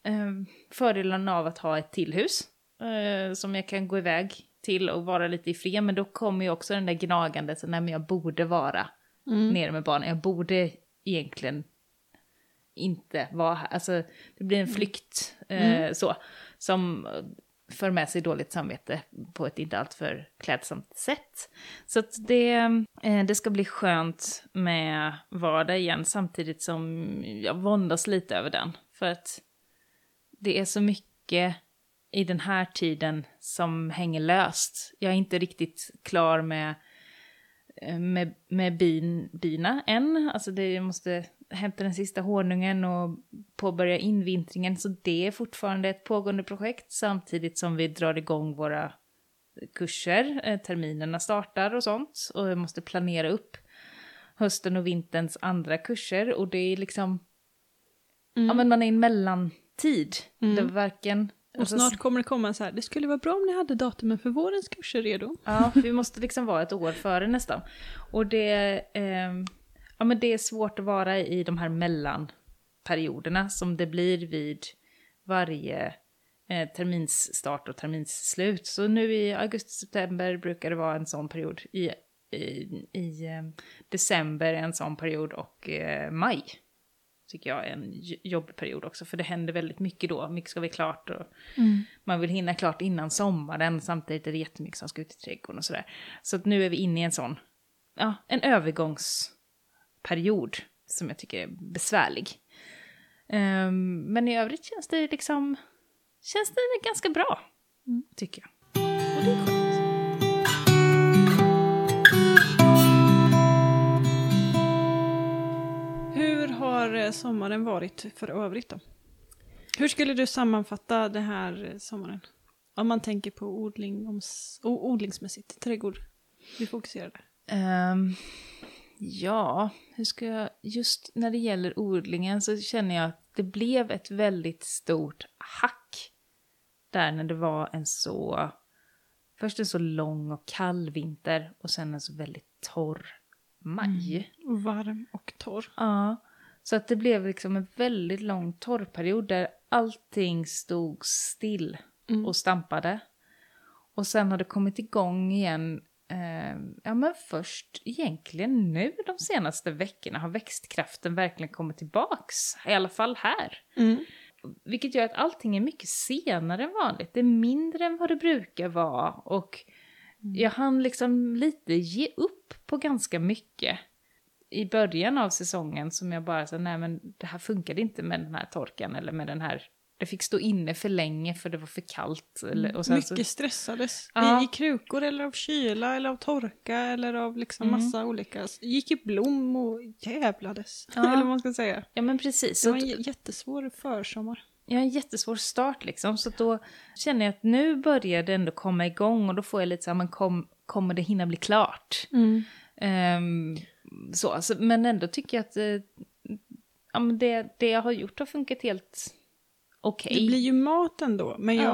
eh, 0.05 0.31
fördelen 0.71 1.29
av 1.29 1.47
att 1.47 1.59
ha 1.59 1.79
ett 1.79 1.93
till 1.93 2.15
hus 2.15 2.43
eh, 2.81 3.33
som 3.33 3.55
jag 3.55 3.69
kan 3.69 3.89
gå 3.89 3.99
iväg 3.99 4.35
till 4.63 4.91
och 4.91 5.05
vara 5.05 5.29
lite 5.29 5.51
i 5.51 5.55
fred. 5.55 5.83
Men 5.83 5.95
då 5.95 6.05
kommer 6.05 6.45
ju 6.45 6.51
också 6.51 6.75
den 6.75 6.87
där 6.87 6.95
gnagandet, 6.95 7.63
nej 7.63 7.81
men 7.81 7.89
jag 7.89 8.07
borde 8.07 8.45
vara 8.45 8.91
nere 9.53 9.73
med 9.73 9.83
barnen. 9.83 10.09
Jag 10.09 10.21
borde 10.21 10.71
egentligen 11.05 11.65
inte 12.75 13.29
vara 13.33 13.55
här. 13.55 13.69
Alltså 13.71 14.03
det 14.39 14.45
blir 14.45 14.59
en 14.59 14.67
flykt 14.67 15.37
eh, 15.49 15.93
så, 15.93 16.17
som 16.59 17.09
för 17.71 17.91
med 17.91 18.09
sig 18.09 18.21
dåligt 18.21 18.53
samvete 18.53 19.03
på 19.35 19.47
ett 19.47 19.59
inte 19.59 19.79
alltför 19.79 20.29
klädsamt 20.39 20.97
sätt. 20.97 21.51
Så 21.87 21.99
att 21.99 22.15
det, 22.29 22.53
eh, 23.03 23.25
det 23.25 23.35
ska 23.35 23.51
bli 23.51 23.65
skönt 23.65 24.45
med 24.53 25.19
vardag 25.29 25.79
igen 25.79 26.05
samtidigt 26.05 26.63
som 26.63 27.15
jag 27.25 27.55
våndas 27.55 28.07
lite 28.07 28.37
över 28.37 28.51
den. 28.51 28.77
För 28.93 29.07
att 29.07 29.41
det 30.31 30.59
är 30.59 30.65
så 30.65 30.81
mycket 30.81 31.57
i 32.13 32.25
den 32.25 32.41
här 32.41 32.65
tiden 32.65 33.27
som 33.41 33.91
hänger 33.91 34.21
löst. 34.21 34.95
Jag 34.99 35.13
är 35.13 35.17
inte 35.17 35.39
riktigt 35.39 35.91
klar 36.03 36.43
med, 36.43 36.75
eh, 37.83 37.99
med, 37.99 38.35
med 38.49 38.77
bin, 38.77 39.31
bina 39.33 39.83
än. 39.87 40.31
Alltså 40.35 40.51
det, 40.51 40.81
måste 40.81 41.27
hämta 41.51 41.85
den 41.85 41.95
sista 41.95 42.21
honungen 42.21 42.85
och 42.85 43.19
påbörja 43.57 43.99
invintringen. 43.99 44.77
Så 44.77 44.89
det 45.03 45.27
är 45.27 45.31
fortfarande 45.31 45.89
ett 45.89 46.05
pågående 46.05 46.43
projekt 46.43 46.93
samtidigt 46.93 47.59
som 47.59 47.77
vi 47.77 47.89
drar 47.89 48.19
igång 48.19 48.55
våra 48.55 48.93
kurser. 49.75 50.41
Eh, 50.45 50.61
terminerna 50.61 51.21
startar 51.21 51.75
och 51.75 51.85
sånt. 51.85 52.31
Och 52.35 52.49
jag 52.49 52.59
måste 52.59 52.81
planera 52.81 53.31
upp 53.31 53.57
hösten 54.35 54.77
och 54.77 54.87
vinterns 54.87 55.39
andra 55.41 55.79
kurser. 55.79 56.35
Och 56.35 56.49
det 56.49 56.59
är 56.59 56.77
liksom... 56.77 57.19
Ja 58.35 58.55
men 58.55 58.69
man 58.69 58.83
är 58.83 58.87
i 58.87 58.89
en 58.89 59.01
mellantid. 59.01 60.17
Det 60.39 60.63
var 60.63 60.71
varken... 60.71 61.33
Och 61.55 61.61
alltså, 61.61 61.79
snart 61.79 61.99
kommer 61.99 62.21
det 62.21 62.25
komma 62.25 62.55
så 62.55 62.65
här, 62.65 62.73
det 62.73 62.83
skulle 62.83 63.07
vara 63.07 63.19
bra 63.19 63.35
om 63.35 63.47
ni 63.47 63.57
hade 63.57 63.75
datumen 63.75 64.19
för 64.19 64.31
vårens 64.31 64.69
kurser 64.69 65.03
redo. 65.03 65.37
Ja, 65.45 65.73
vi 65.75 65.93
måste 65.93 66.21
liksom 66.21 66.47
vara 66.47 66.63
ett 66.63 66.73
år 66.73 66.93
före 66.93 67.27
nästan. 67.27 67.61
Och 68.13 68.27
det, 68.27 68.85
ehm, 68.95 69.47
ja, 70.01 70.05
men 70.05 70.21
det 70.21 70.33
är 70.33 70.39
svårt 70.39 70.79
att 70.79 70.85
vara 70.85 71.19
i 71.19 71.45
de 71.45 71.59
här 71.59 71.69
mellanperioderna 71.69 73.49
som 73.49 73.77
det 73.77 73.87
blir 73.87 74.27
vid 74.27 74.67
varje 75.25 75.95
eh, 76.49 76.69
terminsstart 76.69 77.69
och 77.69 77.77
terminsslut. 77.77 78.67
Så 78.67 78.89
nu 78.89 79.15
i 79.15 79.33
augusti-september 79.33 80.37
brukar 80.37 80.71
det 80.71 80.77
vara 80.77 80.97
en 80.97 81.07
sån 81.07 81.29
period. 81.29 81.61
I, 81.73 81.91
i, 82.37 82.87
i 82.93 83.27
eh, 83.27 83.43
december 83.89 84.55
en 84.55 84.73
sån 84.73 84.97
period 84.97 85.33
och 85.33 85.69
eh, 85.69 86.11
maj 86.11 86.45
tycker 87.29 87.51
jag 87.51 87.67
är 87.67 87.73
en 87.73 87.91
jobbig 88.25 88.57
period 88.57 88.85
också. 88.85 89.05
För 89.05 89.17
det 89.17 89.25
händer 89.25 89.53
väldigt 89.53 89.79
mycket 89.79 90.11
då. 90.11 90.29
Mycket 90.29 90.51
ska 90.51 90.61
bli 90.61 90.69
klart 90.69 91.11
och 91.11 91.27
man 92.05 92.21
vill 92.21 92.31
hinna 92.31 92.55
klart 92.55 92.83
innan 92.83 93.11
sommaren. 93.11 93.81
Samtidigt 93.81 94.27
är 94.27 94.33
det 94.33 94.39
jättemycket 94.39 94.79
som 94.79 94.89
ska 94.89 95.03
ut 95.03 95.13
i 95.13 95.17
trädgården 95.17 95.59
och 95.59 95.65
sådär. 95.65 95.87
Så 96.23 96.37
att 96.37 96.45
nu 96.45 96.65
är 96.65 96.71
vi 96.71 96.77
inne 96.77 97.01
i 97.01 97.03
en 97.03 97.13
sån, 97.13 97.39
ja, 97.97 98.15
en 98.29 98.41
övergångsperiod 100.09 100.57
som 100.87 101.09
jag 101.09 101.19
tycker 101.19 101.39
är 101.39 101.49
besvärlig. 101.73 102.29
Ehm, 103.29 104.13
men 104.13 104.29
i 104.29 104.39
övrigt 104.39 104.65
känns 104.65 104.89
det 104.89 105.11
liksom, 105.11 105.57
känns 106.23 106.51
det 106.51 106.89
ganska 106.89 107.09
bra, 107.09 107.41
tycker 108.17 108.43
jag. 108.43 108.51
Och 109.19 109.25
det 109.25 109.31
är 109.31 109.47
skönt. 109.47 109.61
Hur 116.15 116.49
har 116.49 116.95
eh, 116.95 117.11
sommaren 117.11 117.65
varit 117.65 118.07
för 118.17 118.31
övrigt 118.31 118.69
då? 118.69 118.81
Hur 119.79 119.89
skulle 119.89 120.15
du 120.15 120.27
sammanfatta 120.27 121.09
det 121.09 121.21
här 121.21 121.65
eh, 121.65 121.79
sommaren? 121.79 122.21
Om 122.77 122.89
man 122.89 123.01
tänker 123.01 123.31
på 123.31 123.47
odling, 123.47 124.07
om, 124.07 124.21
odlingsmässigt, 124.63 125.61
trädgård. 125.61 125.99
Vi 126.59 126.67
fokuserar 126.67 127.11
där. 127.11 127.25
Ehm, 127.51 128.15
ja, 129.01 129.71
hur 129.97 130.05
ska 130.05 130.27
jag... 130.27 130.51
Just 130.63 131.11
när 131.15 131.31
det 131.31 131.39
gäller 131.39 131.79
odlingen 131.79 132.43
så 132.43 132.57
känner 132.57 132.95
jag 132.95 133.05
att 133.05 133.31
det 133.35 133.43
blev 133.43 133.91
ett 133.91 134.11
väldigt 134.11 134.65
stort 134.65 135.25
hack. 135.39 136.13
Där 136.91 137.13
när 137.13 137.25
det 137.25 137.35
var 137.35 137.71
en 137.73 137.87
så... 137.87 138.51
Först 139.39 139.59
en 139.59 139.67
så 139.67 139.79
lång 139.79 140.31
och 140.31 140.47
kall 140.47 140.91
vinter 140.91 141.53
och 141.59 141.71
sen 141.71 141.95
en 141.95 142.01
så 142.01 142.15
väldigt 142.15 142.61
torr 142.75 143.07
maj. 143.59 144.33
Varm 144.65 145.07
och 145.13 145.33
torr. 145.39 145.73
Ja, 145.77 146.17
så 146.63 146.77
att 146.77 146.89
det 146.89 146.97
blev 146.97 147.27
liksom 147.27 147.57
en 147.57 147.67
väldigt 147.77 148.21
lång 148.21 148.53
torrperiod 148.53 149.29
där 149.29 149.49
allting 149.69 150.47
stod 150.47 151.07
still 151.07 151.79
Mm. 152.11 152.27
och 152.27 152.37
stampade. 152.37 153.01
Och 153.95 154.07
sen 154.07 154.31
har 154.31 154.39
det 154.39 154.45
kommit 154.45 154.79
igång 154.79 155.33
igen, 155.33 155.81
eh, 156.11 156.57
ja 156.85 156.95
men 156.95 157.15
först 157.29 157.83
egentligen 157.85 158.73
nu 158.73 158.93
de 159.07 159.19
senaste 159.19 159.71
veckorna 159.71 160.19
har 160.19 160.29
växtkraften 160.29 161.15
verkligen 161.15 161.53
kommit 161.53 161.79
tillbaks. 161.79 162.37
I 162.67 162.73
alla 162.73 162.89
fall 162.89 163.17
här. 163.17 163.59
Mm. 163.77 164.05
Vilket 164.65 164.95
gör 164.95 165.05
att 165.05 165.15
allting 165.15 165.57
är 165.57 165.61
mycket 165.61 165.89
senare 165.89 166.65
än 166.65 166.73
vanligt. 166.73 167.15
Det 167.15 167.21
är 167.21 167.25
mindre 167.25 167.85
än 167.85 167.97
vad 167.97 168.09
det 168.09 168.17
brukar 168.17 168.69
vara. 168.69 169.11
Och 169.11 169.65
jag 170.21 170.51
hann 170.51 170.83
liksom 170.83 171.37
lite 171.37 171.75
ge 171.75 172.09
upp 172.17 172.55
på 172.67 172.77
ganska 172.77 173.19
mycket. 173.19 173.79
I 174.51 174.65
början 174.65 175.19
av 175.19 175.29
säsongen 175.29 175.91
som 175.91 176.13
jag 176.13 176.25
bara 176.25 176.47
sa, 176.47 176.59
nej 176.59 176.79
men 176.79 177.01
det 177.19 177.27
här 177.27 177.39
funkade 177.39 177.81
inte 177.81 178.03
med 178.03 178.21
den 178.21 178.35
här 178.35 178.47
torkan 178.47 178.97
eller 178.97 179.13
med 179.13 179.27
den 179.27 179.41
här... 179.41 179.63
Det 180.01 180.07
fick 180.07 180.23
stå 180.23 180.39
inne 180.39 180.75
för 180.75 180.89
länge 180.89 181.35
för 181.35 181.51
det 181.51 181.59
var 181.59 181.67
för 181.67 181.83
kallt. 181.87 182.43
Och 182.75 182.87
sen 182.87 182.95
Mycket 182.95 183.09
så, 183.19 183.25
stressades. 183.25 184.09
Ja. 184.15 184.41
I, 184.41 184.45
I 184.45 184.47
krukor 184.47 185.03
eller 185.03 185.25
av 185.25 185.33
kyla 185.33 185.97
eller 185.97 186.11
av 186.11 186.17
torka 186.17 186.77
eller 186.79 187.15
av 187.15 187.37
liksom 187.37 187.69
Mm. 187.69 187.81
massa 187.81 188.05
olika. 188.05 188.47
Gick 188.61 188.91
i 188.91 188.97
blom 189.05 189.57
och 189.57 189.81
jävlades. 189.99 190.87
Ja. 190.95 191.07
eller 191.07 191.17
vad 191.17 191.27
man 191.27 191.39
ska 191.41 191.53
säga. 191.53 191.85
ja 191.95 192.03
men 192.03 192.19
precis. 192.19 192.63
Det 192.63 192.71
var 192.71 192.79
en 192.79 193.03
jättesvår 193.03 193.71
försommar. 193.77 194.43
har 194.69 194.77
en 194.77 194.89
jättesvår 194.89 195.37
start 195.37 195.85
liksom. 195.85 196.19
Så 196.19 196.31
då 196.37 196.59
känner 196.97 197.25
jag 197.25 197.33
att 197.35 197.43
nu 197.43 197.77
börjar 197.77 198.23
det 198.23 198.35
ändå 198.35 198.53
komma 198.53 198.87
igång 198.87 199.29
och 199.29 199.35
då 199.35 199.43
får 199.43 199.61
jag 199.61 199.69
lite 199.69 199.83
så 199.83 199.91
här, 199.91 199.95
men 199.97 200.09
kom, 200.09 200.49
kommer 200.67 200.95
det 200.95 201.03
hinna 201.03 201.27
bli 201.27 201.37
klart? 201.37 202.09
Ehm, 202.81 203.57
så, 204.13 204.31
alltså, 204.31 204.55
men 204.59 204.87
ändå 204.87 205.07
tycker 205.07 205.37
jag 205.37 205.45
att 205.47 205.57
eh, 205.57 205.81
ja, 206.93 207.01
men 207.01 207.19
det, 207.19 207.55
det 207.59 207.71
jag 207.71 207.83
har 207.83 207.93
gjort 207.93 208.19
har 208.19 208.27
funkat 208.27 208.63
helt 208.63 209.15
okej. 209.81 210.21
Det 210.21 210.27
blir 210.27 210.39
ju 210.39 210.53
mat 210.53 211.03
ändå. 211.03 211.37
Men 211.39 211.57
jag 211.57 211.65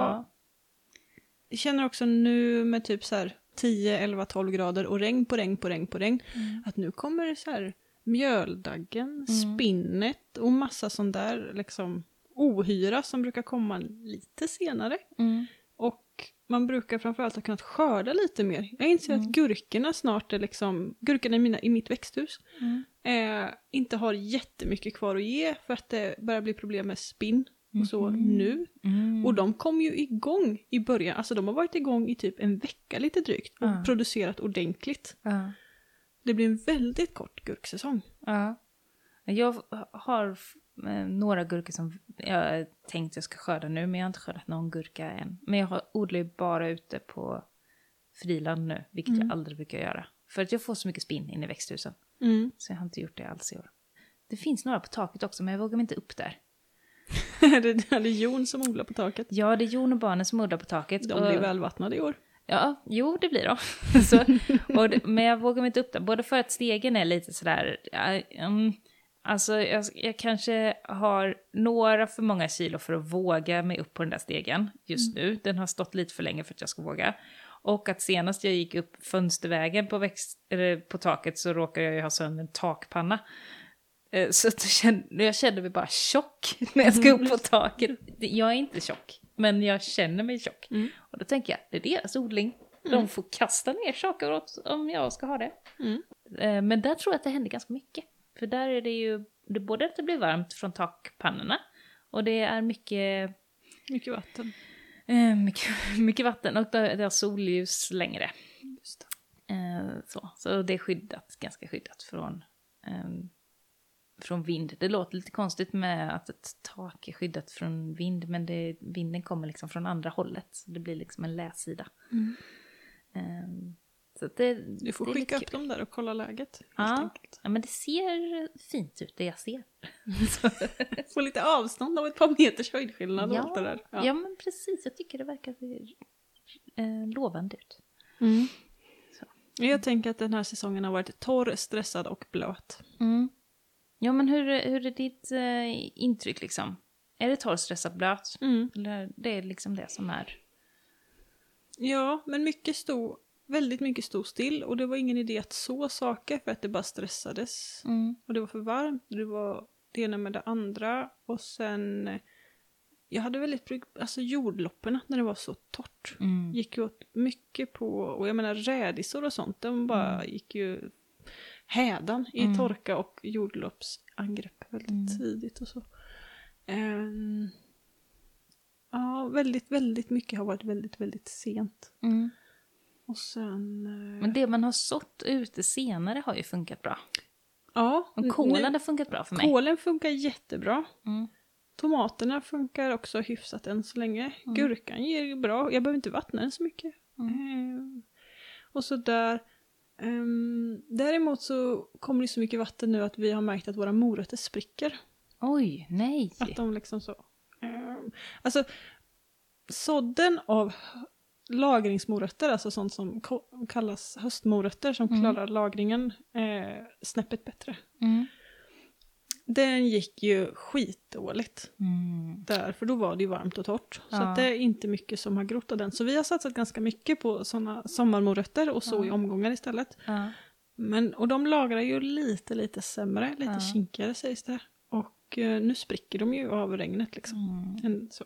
ja. 1.50 1.56
känner 1.56 1.84
också 1.84 2.04
nu 2.06 2.64
med 2.64 2.84
typ 2.84 3.04
så 3.04 3.16
här 3.16 3.36
10, 3.56 3.98
11, 3.98 4.24
12 4.24 4.50
grader 4.50 4.86
och 4.86 4.98
regn 5.00 5.24
på 5.24 5.36
regn 5.36 5.56
på 5.56 5.68
regn 5.68 5.86
på 5.86 5.98
regn. 5.98 6.20
Mm. 6.34 6.62
Att 6.66 6.76
nu 6.76 6.90
kommer 6.92 7.26
det 7.26 7.36
så 7.36 7.50
här 7.50 7.74
mjöldaggen, 8.04 9.08
Mm. 9.08 9.26
spinnet 9.56 10.36
och 10.38 10.52
massa 10.52 10.90
sån 10.90 11.12
där 11.12 11.52
liksom 11.54 12.04
ohyra 12.34 13.02
som 13.02 13.22
brukar 13.22 13.42
komma 13.42 13.78
lite 14.04 14.48
senare. 14.48 14.98
Mm. 15.18 15.46
Och 15.76 16.02
man 16.48 16.66
brukar 16.66 16.98
framförallt 16.98 17.34
ha 17.34 17.42
kunnat 17.42 17.60
skörda 17.60 18.12
lite 18.12 18.44
mer. 18.44 18.70
Jag 18.78 18.88
inser 18.88 19.12
Mm. 19.14 19.26
att 19.26 19.32
gurkorna 19.32 19.92
snart 19.92 20.32
är 20.32 20.38
liksom, 20.38 20.94
gurkorna 21.00 21.36
i, 21.36 21.38
mina, 21.38 21.60
i 21.60 21.68
mitt 21.68 21.90
växthus, 21.90 22.38
Mm. 22.60 22.84
eh, 23.44 23.50
inte 23.70 23.96
har 23.96 24.12
jättemycket 24.12 24.94
kvar 24.94 25.16
att 25.16 25.22
ge 25.24 25.54
för 25.66 25.74
att 25.74 25.88
det 25.88 26.14
börjar 26.18 26.40
bli 26.40 26.54
problem 26.54 26.86
med 26.86 26.98
spinn 26.98 27.44
och 27.80 27.86
så 27.88 28.10
Mhm. 28.10 28.36
nu. 28.38 28.66
Mm. 28.84 29.26
Och 29.26 29.34
de 29.34 29.54
kom 29.54 29.80
ju 29.80 29.96
igång 29.96 30.58
i 30.70 30.80
början, 30.80 31.16
alltså 31.16 31.34
de 31.34 31.46
har 31.48 31.54
varit 31.54 31.74
igång 31.74 32.08
i 32.08 32.14
typ 32.14 32.34
en 32.40 32.58
vecka 32.58 32.98
lite 32.98 33.20
drygt 33.20 33.58
och 33.62 33.66
Ja. 33.68 33.82
producerat 33.86 34.40
ordentligt. 34.40 35.16
Ja. 35.22 35.52
Det 36.22 36.34
blir 36.34 36.46
en 36.46 36.56
väldigt 36.56 37.14
kort 37.14 37.44
gurksäsong. 37.44 38.00
Ja. 38.20 38.62
Jag 39.24 39.62
har 39.92 40.38
eh, 40.86 41.06
några 41.06 41.44
gurkor 41.44 41.72
som 41.72 41.98
jag 42.16 42.66
tänkt 42.88 43.16
jag 43.16 43.24
ska 43.24 43.36
skörda 43.38 43.68
nu, 43.68 43.86
men 43.86 44.00
jag 44.00 44.04
har 44.04 44.08
inte 44.08 44.18
skördat 44.20 44.46
någon 44.48 44.70
gurka 44.70 45.10
än. 45.10 45.38
Men 45.42 45.58
jag 45.58 45.66
har, 45.66 45.82
odlar 45.94 46.18
ju 46.18 46.30
bara 46.36 46.68
ute 46.68 46.98
på 46.98 47.44
friland 48.22 48.66
nu, 48.66 48.84
vilket 48.90 49.14
Mm. 49.14 49.28
jag 49.28 49.32
aldrig 49.32 49.56
brukar 49.56 49.78
göra. 49.78 50.06
För 50.28 50.42
att 50.42 50.52
jag 50.52 50.62
får 50.62 50.74
så 50.74 50.88
mycket 50.88 51.02
spinn 51.02 51.30
in 51.30 51.42
i 51.42 51.46
växthusen. 51.46 51.94
Mm. 52.20 52.50
Så 52.56 52.72
jag 52.72 52.76
har 52.78 52.84
inte 52.84 53.00
gjort 53.00 53.16
det 53.16 53.24
alls 53.28 53.52
i 53.52 53.56
år. 53.56 53.70
Det 54.28 54.36
finns 54.36 54.64
några 54.64 54.80
på 54.80 54.86
taket 54.86 55.22
också, 55.22 55.42
men 55.42 55.52
jag 55.52 55.58
vågar 55.58 55.76
mig 55.76 55.82
inte 55.84 55.94
upp 55.94 56.16
där. 56.16 56.38
det 57.40 57.92
är 57.92 58.00
det 58.00 58.10
Jon 58.10 58.46
som 58.46 58.62
odlar 58.62 58.84
på 58.84 58.94
taket. 58.94 59.26
Ja, 59.30 59.56
det 59.56 59.64
är 59.64 59.66
Jon 59.66 59.92
och 59.92 59.98
barnen 59.98 60.24
som 60.24 60.40
odlar 60.40 60.58
på 60.58 60.64
taket. 60.64 61.08
De 61.08 61.14
och, 61.14 61.28
blir 61.28 61.38
välvattnade 61.38 61.96
i 61.96 62.00
år. 62.00 62.14
Ja, 62.46 62.82
jo, 62.86 63.18
det 63.20 63.28
blir 63.28 63.44
de. 63.44 63.56
så, 64.02 64.24
det, 64.88 65.06
men 65.06 65.24
jag 65.24 65.36
vågar 65.36 65.62
mig 65.62 65.66
inte 65.66 65.80
upp 65.80 65.92
där, 65.92 66.00
både 66.00 66.22
för 66.22 66.38
att 66.38 66.50
stegen 66.50 66.96
är 66.96 67.04
lite 67.04 67.32
sådär... 67.32 67.76
Mm, 68.30 68.72
alltså, 69.24 69.60
jag, 69.60 69.84
jag 69.94 70.18
kanske 70.18 70.74
har 70.84 71.34
några 71.52 72.06
för 72.06 72.22
många 72.22 72.48
kilo 72.48 72.78
för 72.78 72.92
att 72.92 73.12
våga 73.12 73.62
mig 73.62 73.78
upp 73.78 73.94
på 73.94 74.02
den 74.02 74.10
där 74.10 74.18
stegen 74.18 74.70
just 74.86 75.14
nu. 75.14 75.40
Den 75.44 75.58
har 75.58 75.66
stått 75.66 75.94
lite 75.94 76.14
för 76.14 76.22
länge 76.22 76.44
för 76.44 76.54
att 76.54 76.60
jag 76.60 76.70
ska 76.70 76.82
våga. 76.82 77.14
Och 77.62 77.88
att 77.88 78.02
senast 78.02 78.44
jag 78.44 78.54
gick 78.54 78.74
upp 78.74 79.04
fönstervägen 79.04 79.86
på, 79.86 79.98
växt, 79.98 80.38
på 80.88 80.98
taket 80.98 81.38
så 81.38 81.52
råkade 81.52 81.86
jag 81.86 81.94
ju 81.94 82.00
ha 82.00 82.10
sönder 82.10 82.42
en 82.42 82.52
takpanna. 82.52 83.18
Eh, 84.16 84.30
Så 84.30 84.50
kände, 84.50 85.24
jag 85.24 85.34
kände 85.34 85.60
mig 85.62 85.70
bara 85.70 85.86
tjock 85.86 86.56
när 86.74 86.84
jag 86.84 86.94
ska 86.94 87.12
upp 87.12 87.28
på 87.30 87.36
taket. 87.38 87.90
Jag 88.18 88.48
är 88.50 88.54
inte 88.54 88.80
tjock, 88.80 89.20
men 89.36 89.62
jag 89.62 89.82
känner 89.82 90.24
mig 90.24 90.38
tjock. 90.38 90.66
Mm. 90.70 90.88
Och 91.12 91.18
då 91.18 91.24
tänker 91.24 91.52
jag, 91.52 91.60
det 91.70 91.76
är 91.76 91.96
deras 92.00 92.16
odling. 92.16 92.54
De 92.90 93.08
får 93.08 93.24
kasta 93.32 93.72
ner 93.72 93.92
saker 93.92 94.32
åt 94.32 94.58
om 94.64 94.90
jag 94.90 95.12
ska 95.12 95.26
ha 95.26 95.38
det. 95.38 95.52
Mm. 95.80 96.02
Eh, 96.38 96.62
Men 96.62 96.80
där 96.82 96.94
tror 96.94 97.12
jag 97.14 97.18
att 97.18 97.24
det 97.24 97.30
händer 97.30 97.50
ganska 97.50 97.72
mycket. 97.72 98.04
För 98.38 98.46
där 98.46 98.68
är 98.68 98.82
det 98.82 98.90
ju 98.90 99.24
det 99.48 99.60
både 99.60 99.84
att 99.86 99.96
det 99.96 100.02
blir 100.02 100.18
varmt 100.18 100.52
från 100.54 100.72
takpannorna 100.72 101.58
och 102.10 102.24
det 102.24 102.40
är 102.40 102.62
mycket, 102.62 103.30
Mycket 103.90 104.12
vatten. 104.12 104.52
eh, 105.06 105.36
mycket, 105.36 105.70
mycket 105.98 106.24
vatten 106.24 106.56
och 106.56 106.66
det 106.72 107.02
har 107.02 107.10
solljus 107.10 107.90
längre. 107.90 108.30
Så. 110.04 110.30
så 110.36 110.62
det 110.62 110.74
är 110.74 110.78
skyddat, 110.78 111.36
ganska 111.40 111.68
skyddat 111.68 112.02
från, 112.02 112.44
ehm, 112.86 113.28
från 114.26 114.42
vind. 114.42 114.74
Det 114.80 114.88
låter 114.88 115.16
lite 115.16 115.30
konstigt 115.30 115.72
med 115.72 116.14
att 116.14 116.28
ett 116.28 116.50
tak 116.62 117.08
är 117.08 117.12
skyddat 117.12 117.50
från 117.50 117.94
vind, 117.94 118.28
men 118.28 118.46
det, 118.46 118.76
vinden 118.80 119.22
kommer 119.22 119.46
liksom 119.46 119.68
från 119.68 119.86
andra 119.86 120.10
hållet. 120.10 120.46
Så 120.50 120.70
det 120.70 120.80
blir 120.80 120.94
liksom 120.94 121.24
en 121.24 121.36
läsida. 121.36 121.88
Mm. 122.12 122.36
Ehm, 123.12 123.76
så 124.18 124.28
det, 124.36 124.54
Du 124.54 124.92
får 124.92 125.06
det 125.06 125.12
skicka 125.12 125.36
upp 125.36 125.50
dem 125.52 125.68
där 125.68 125.80
och 125.80 125.90
kolla 125.90 126.12
läget. 126.12 126.62
Ja. 126.76 127.10
Ja, 127.42 127.48
men 127.48 127.62
det 127.62 127.68
ser 127.68 128.58
fint 128.58 129.02
ut, 129.02 129.14
det 129.16 129.24
jag 129.24 129.38
ser. 129.38 129.62
Få 131.14 131.20
lite 131.20 131.44
avstånd 131.44 131.98
av 131.98 132.06
ett 132.06 132.16
par 132.16 132.28
meters 132.38 132.72
höjdskillnad 132.72 133.30
och 133.30 133.36
Ja, 133.36 133.40
allt 133.40 133.54
det 133.54 133.60
där. 133.60 133.80
ja. 133.90 134.14
men 134.14 134.36
precis. 134.44 134.80
Jag 134.84 134.96
tycker 134.96 135.18
det 135.18 135.24
verkar 135.24 135.54
eh, 136.76 137.08
lovande 137.14 137.56
ut. 137.56 137.80
Mm. 138.20 138.46
Jag 139.58 139.82
tänker 139.82 140.10
att 140.10 140.18
den 140.18 140.34
här 140.34 140.42
säsongen 140.42 140.84
har 140.84 140.92
varit 140.92 141.20
torr, 141.20 141.52
stressad 141.56 142.06
och 142.06 142.24
blöt. 142.32 142.82
Mm. 143.00 143.28
Ja, 143.98 144.12
men 144.12 144.28
hur, 144.28 144.60
hur 144.60 144.86
är 144.86 144.90
ditt 144.90 145.32
eh, 145.32 145.98
intryck 145.98 146.42
liksom? 146.42 146.76
Är 147.18 147.28
det 147.28 147.36
torr, 147.36 147.56
stressad, 147.56 147.96
blöt? 147.96 148.36
Mm. 148.40 148.70
Eller 148.74 149.10
det 149.16 149.30
är 149.30 149.42
liksom 149.42 149.76
det 149.76 149.90
som 149.90 150.10
är... 150.10 150.38
Ja, 151.78 152.22
men 152.26 152.44
mycket 152.44 152.76
stod, 152.76 153.18
väldigt 153.46 153.80
mycket 153.80 154.04
stod 154.04 154.26
still 154.26 154.62
och 154.62 154.76
det 154.76 154.86
var 154.86 154.96
ingen 154.96 155.16
idé 155.16 155.38
att 155.38 155.52
så 155.52 155.88
saker 155.88 156.38
för 156.38 156.50
att 156.50 156.62
det 156.62 156.68
bara 156.68 156.82
stressades. 156.82 157.82
Mm. 157.84 158.14
Och 158.26 158.34
det 158.34 158.40
var 158.40 158.46
för 158.46 158.58
varmt, 158.58 159.04
det 159.08 159.24
var 159.24 159.66
det 159.92 160.02
ena 160.02 160.18
med 160.18 160.32
det 160.32 160.42
andra 160.46 161.10
och 161.26 161.40
sen 161.40 162.08
eh, 162.08 162.20
jag 163.08 163.22
hade 163.22 163.38
väldigt, 163.38 163.64
bry- 163.64 164.00
alltså 164.00 164.20
jordlopperna 164.20 165.00
när 165.06 165.16
det 165.16 165.22
var 165.22 165.34
så 165.34 165.54
torrt. 165.54 166.16
Mm. 166.20 166.52
Gick 166.54 166.76
ju 166.76 166.84
åt 166.84 167.02
mycket 167.12 167.72
på, 167.72 167.98
och 167.98 168.28
jag 168.28 168.36
menar 168.36 168.54
rädisor 168.54 169.24
och 169.24 169.32
sånt, 169.32 169.60
de 169.60 169.86
bara 169.86 170.24
gick 170.24 170.54
ju 170.54 170.90
hädan 171.66 172.26
i 172.32 172.44
Mm. 172.44 172.56
torka 172.56 172.96
och 172.96 173.20
jordloppsangrepp 173.22 174.64
väldigt 174.68 174.90
Mm. 174.90 175.06
tidigt 175.06 175.60
och 175.60 175.68
så. 175.68 175.82
Ehm, 176.66 177.48
ja, 178.92 179.28
väldigt, 179.32 179.72
väldigt 179.72 180.10
mycket 180.10 180.38
har 180.38 180.46
varit 180.46 180.64
väldigt, 180.64 181.00
väldigt 181.00 181.28
sent. 181.28 181.92
Mm. 182.02 182.30
Och 183.06 183.18
sen... 183.18 183.86
eh, 183.86 184.20
Men 184.22 184.32
det 184.32 184.46
man 184.46 184.64
har 184.64 184.72
sått 184.72 185.22
ute 185.26 185.62
senare 185.62 186.22
har 186.26 186.34
ju 186.34 186.42
funkat 186.42 186.82
bra. 186.82 186.98
ja, 187.74 188.12
Och 188.16 188.28
kålen 188.28 188.72
har 188.72 188.78
funkat 188.80 189.10
bra 189.10 189.24
för 189.24 189.36
mig. 189.36 189.46
Kålen 189.46 189.76
funkar 189.76 190.08
jättebra. 190.08 190.84
Mm. 191.06 191.28
Tomaterna 191.76 192.40
funkar 192.40 192.90
också 192.90 193.20
hyfsat 193.20 193.66
än 193.66 193.82
så 193.82 193.98
länge. 193.98 194.32
Mm. 194.44 194.54
Gurkan 194.54 195.04
ger 195.04 195.36
bra. 195.36 195.72
Jag 195.72 195.82
behöver 195.82 195.96
inte 195.96 196.10
vattna 196.10 196.40
den 196.40 196.50
så 196.52 196.62
mycket. 196.62 196.94
Ehm, 197.18 198.02
och 198.72 198.84
så 198.84 198.96
där. 198.96 199.42
Ehm, 199.98 200.82
däremot 200.88 201.40
så 201.42 201.86
kommer 202.00 202.22
det 202.22 202.28
så 202.28 202.40
mycket 202.40 202.58
vatten 202.58 202.92
nu 202.92 203.02
att 203.04 203.18
vi 203.18 203.30
har 203.30 203.42
märkt 203.42 203.68
att 203.68 203.76
våra 203.76 203.92
morötter 203.92 204.36
spricker. 204.36 204.94
Oj, 205.40 205.86
nej. 205.90 206.32
Att 206.38 206.56
de 206.56 206.74
liksom 206.74 207.00
så. 207.00 207.24
Ehm, 207.62 208.10
alltså 208.42 208.64
sådden 209.72 210.40
av 210.46 210.74
lagringsmorötter, 211.48 212.48
alltså 212.48 212.70
sånt 212.70 212.92
som 212.94 213.20
kallas 213.68 214.16
höstmorötter 214.16 214.92
som 214.92 215.08
Mm. 215.08 215.20
klarar 215.20 215.46
lagringen 215.46 216.12
eh, 216.34 216.84
snäppet 217.02 217.44
bättre. 217.44 217.76
Mm. 218.02 218.26
Den 219.48 219.86
gick 219.88 220.22
ju 220.22 220.54
skitdåligt 220.54 221.70
Mm. 221.80 222.44
där, 222.44 222.72
för 222.72 222.86
då 222.86 222.94
var 222.94 223.16
det 223.16 223.22
ju 223.22 223.28
varmt 223.28 223.58
och 223.58 223.64
torrt. 223.64 223.94
Så 223.94 224.00
Ja. 224.10 224.22
att 224.22 224.36
det 224.36 224.42
är 224.42 224.54
inte 224.54 224.88
mycket 224.88 225.20
som 225.20 225.36
har 225.36 225.44
grott 225.44 225.72
av 225.72 225.78
den. 225.78 225.92
Så 225.92 226.04
vi 226.04 226.16
har 226.16 226.22
satsat 226.22 226.54
ganska 226.54 226.80
mycket 226.80 227.20
på 227.20 227.44
sådana 227.44 227.82
sommarmorötter 227.88 228.70
och 228.70 228.82
så 228.84 228.96
Ja. 228.96 229.04
i 229.06 229.10
omgångar 229.10 229.50
istället. 229.50 229.96
Ja. 230.06 230.32
Men, 230.76 231.14
och 231.14 231.28
de 231.28 231.46
lagrar 231.46 231.80
ju 231.80 232.00
lite, 232.00 232.54
lite 232.54 232.82
sämre, 232.82 233.30
lite 233.38 233.52
Ja. 233.52 233.60
kinkigare 233.72 234.14
sägs 234.14 234.42
det. 234.42 234.58
Och 234.88 235.38
eh, 235.38 235.60
nu 235.60 235.74
spricker 235.74 236.18
de 236.18 236.34
ju 236.34 236.50
av 236.50 236.76
regnet 236.76 237.16
liksom. 237.16 237.38
Mm. 237.84 238.08
Så. 238.10 238.24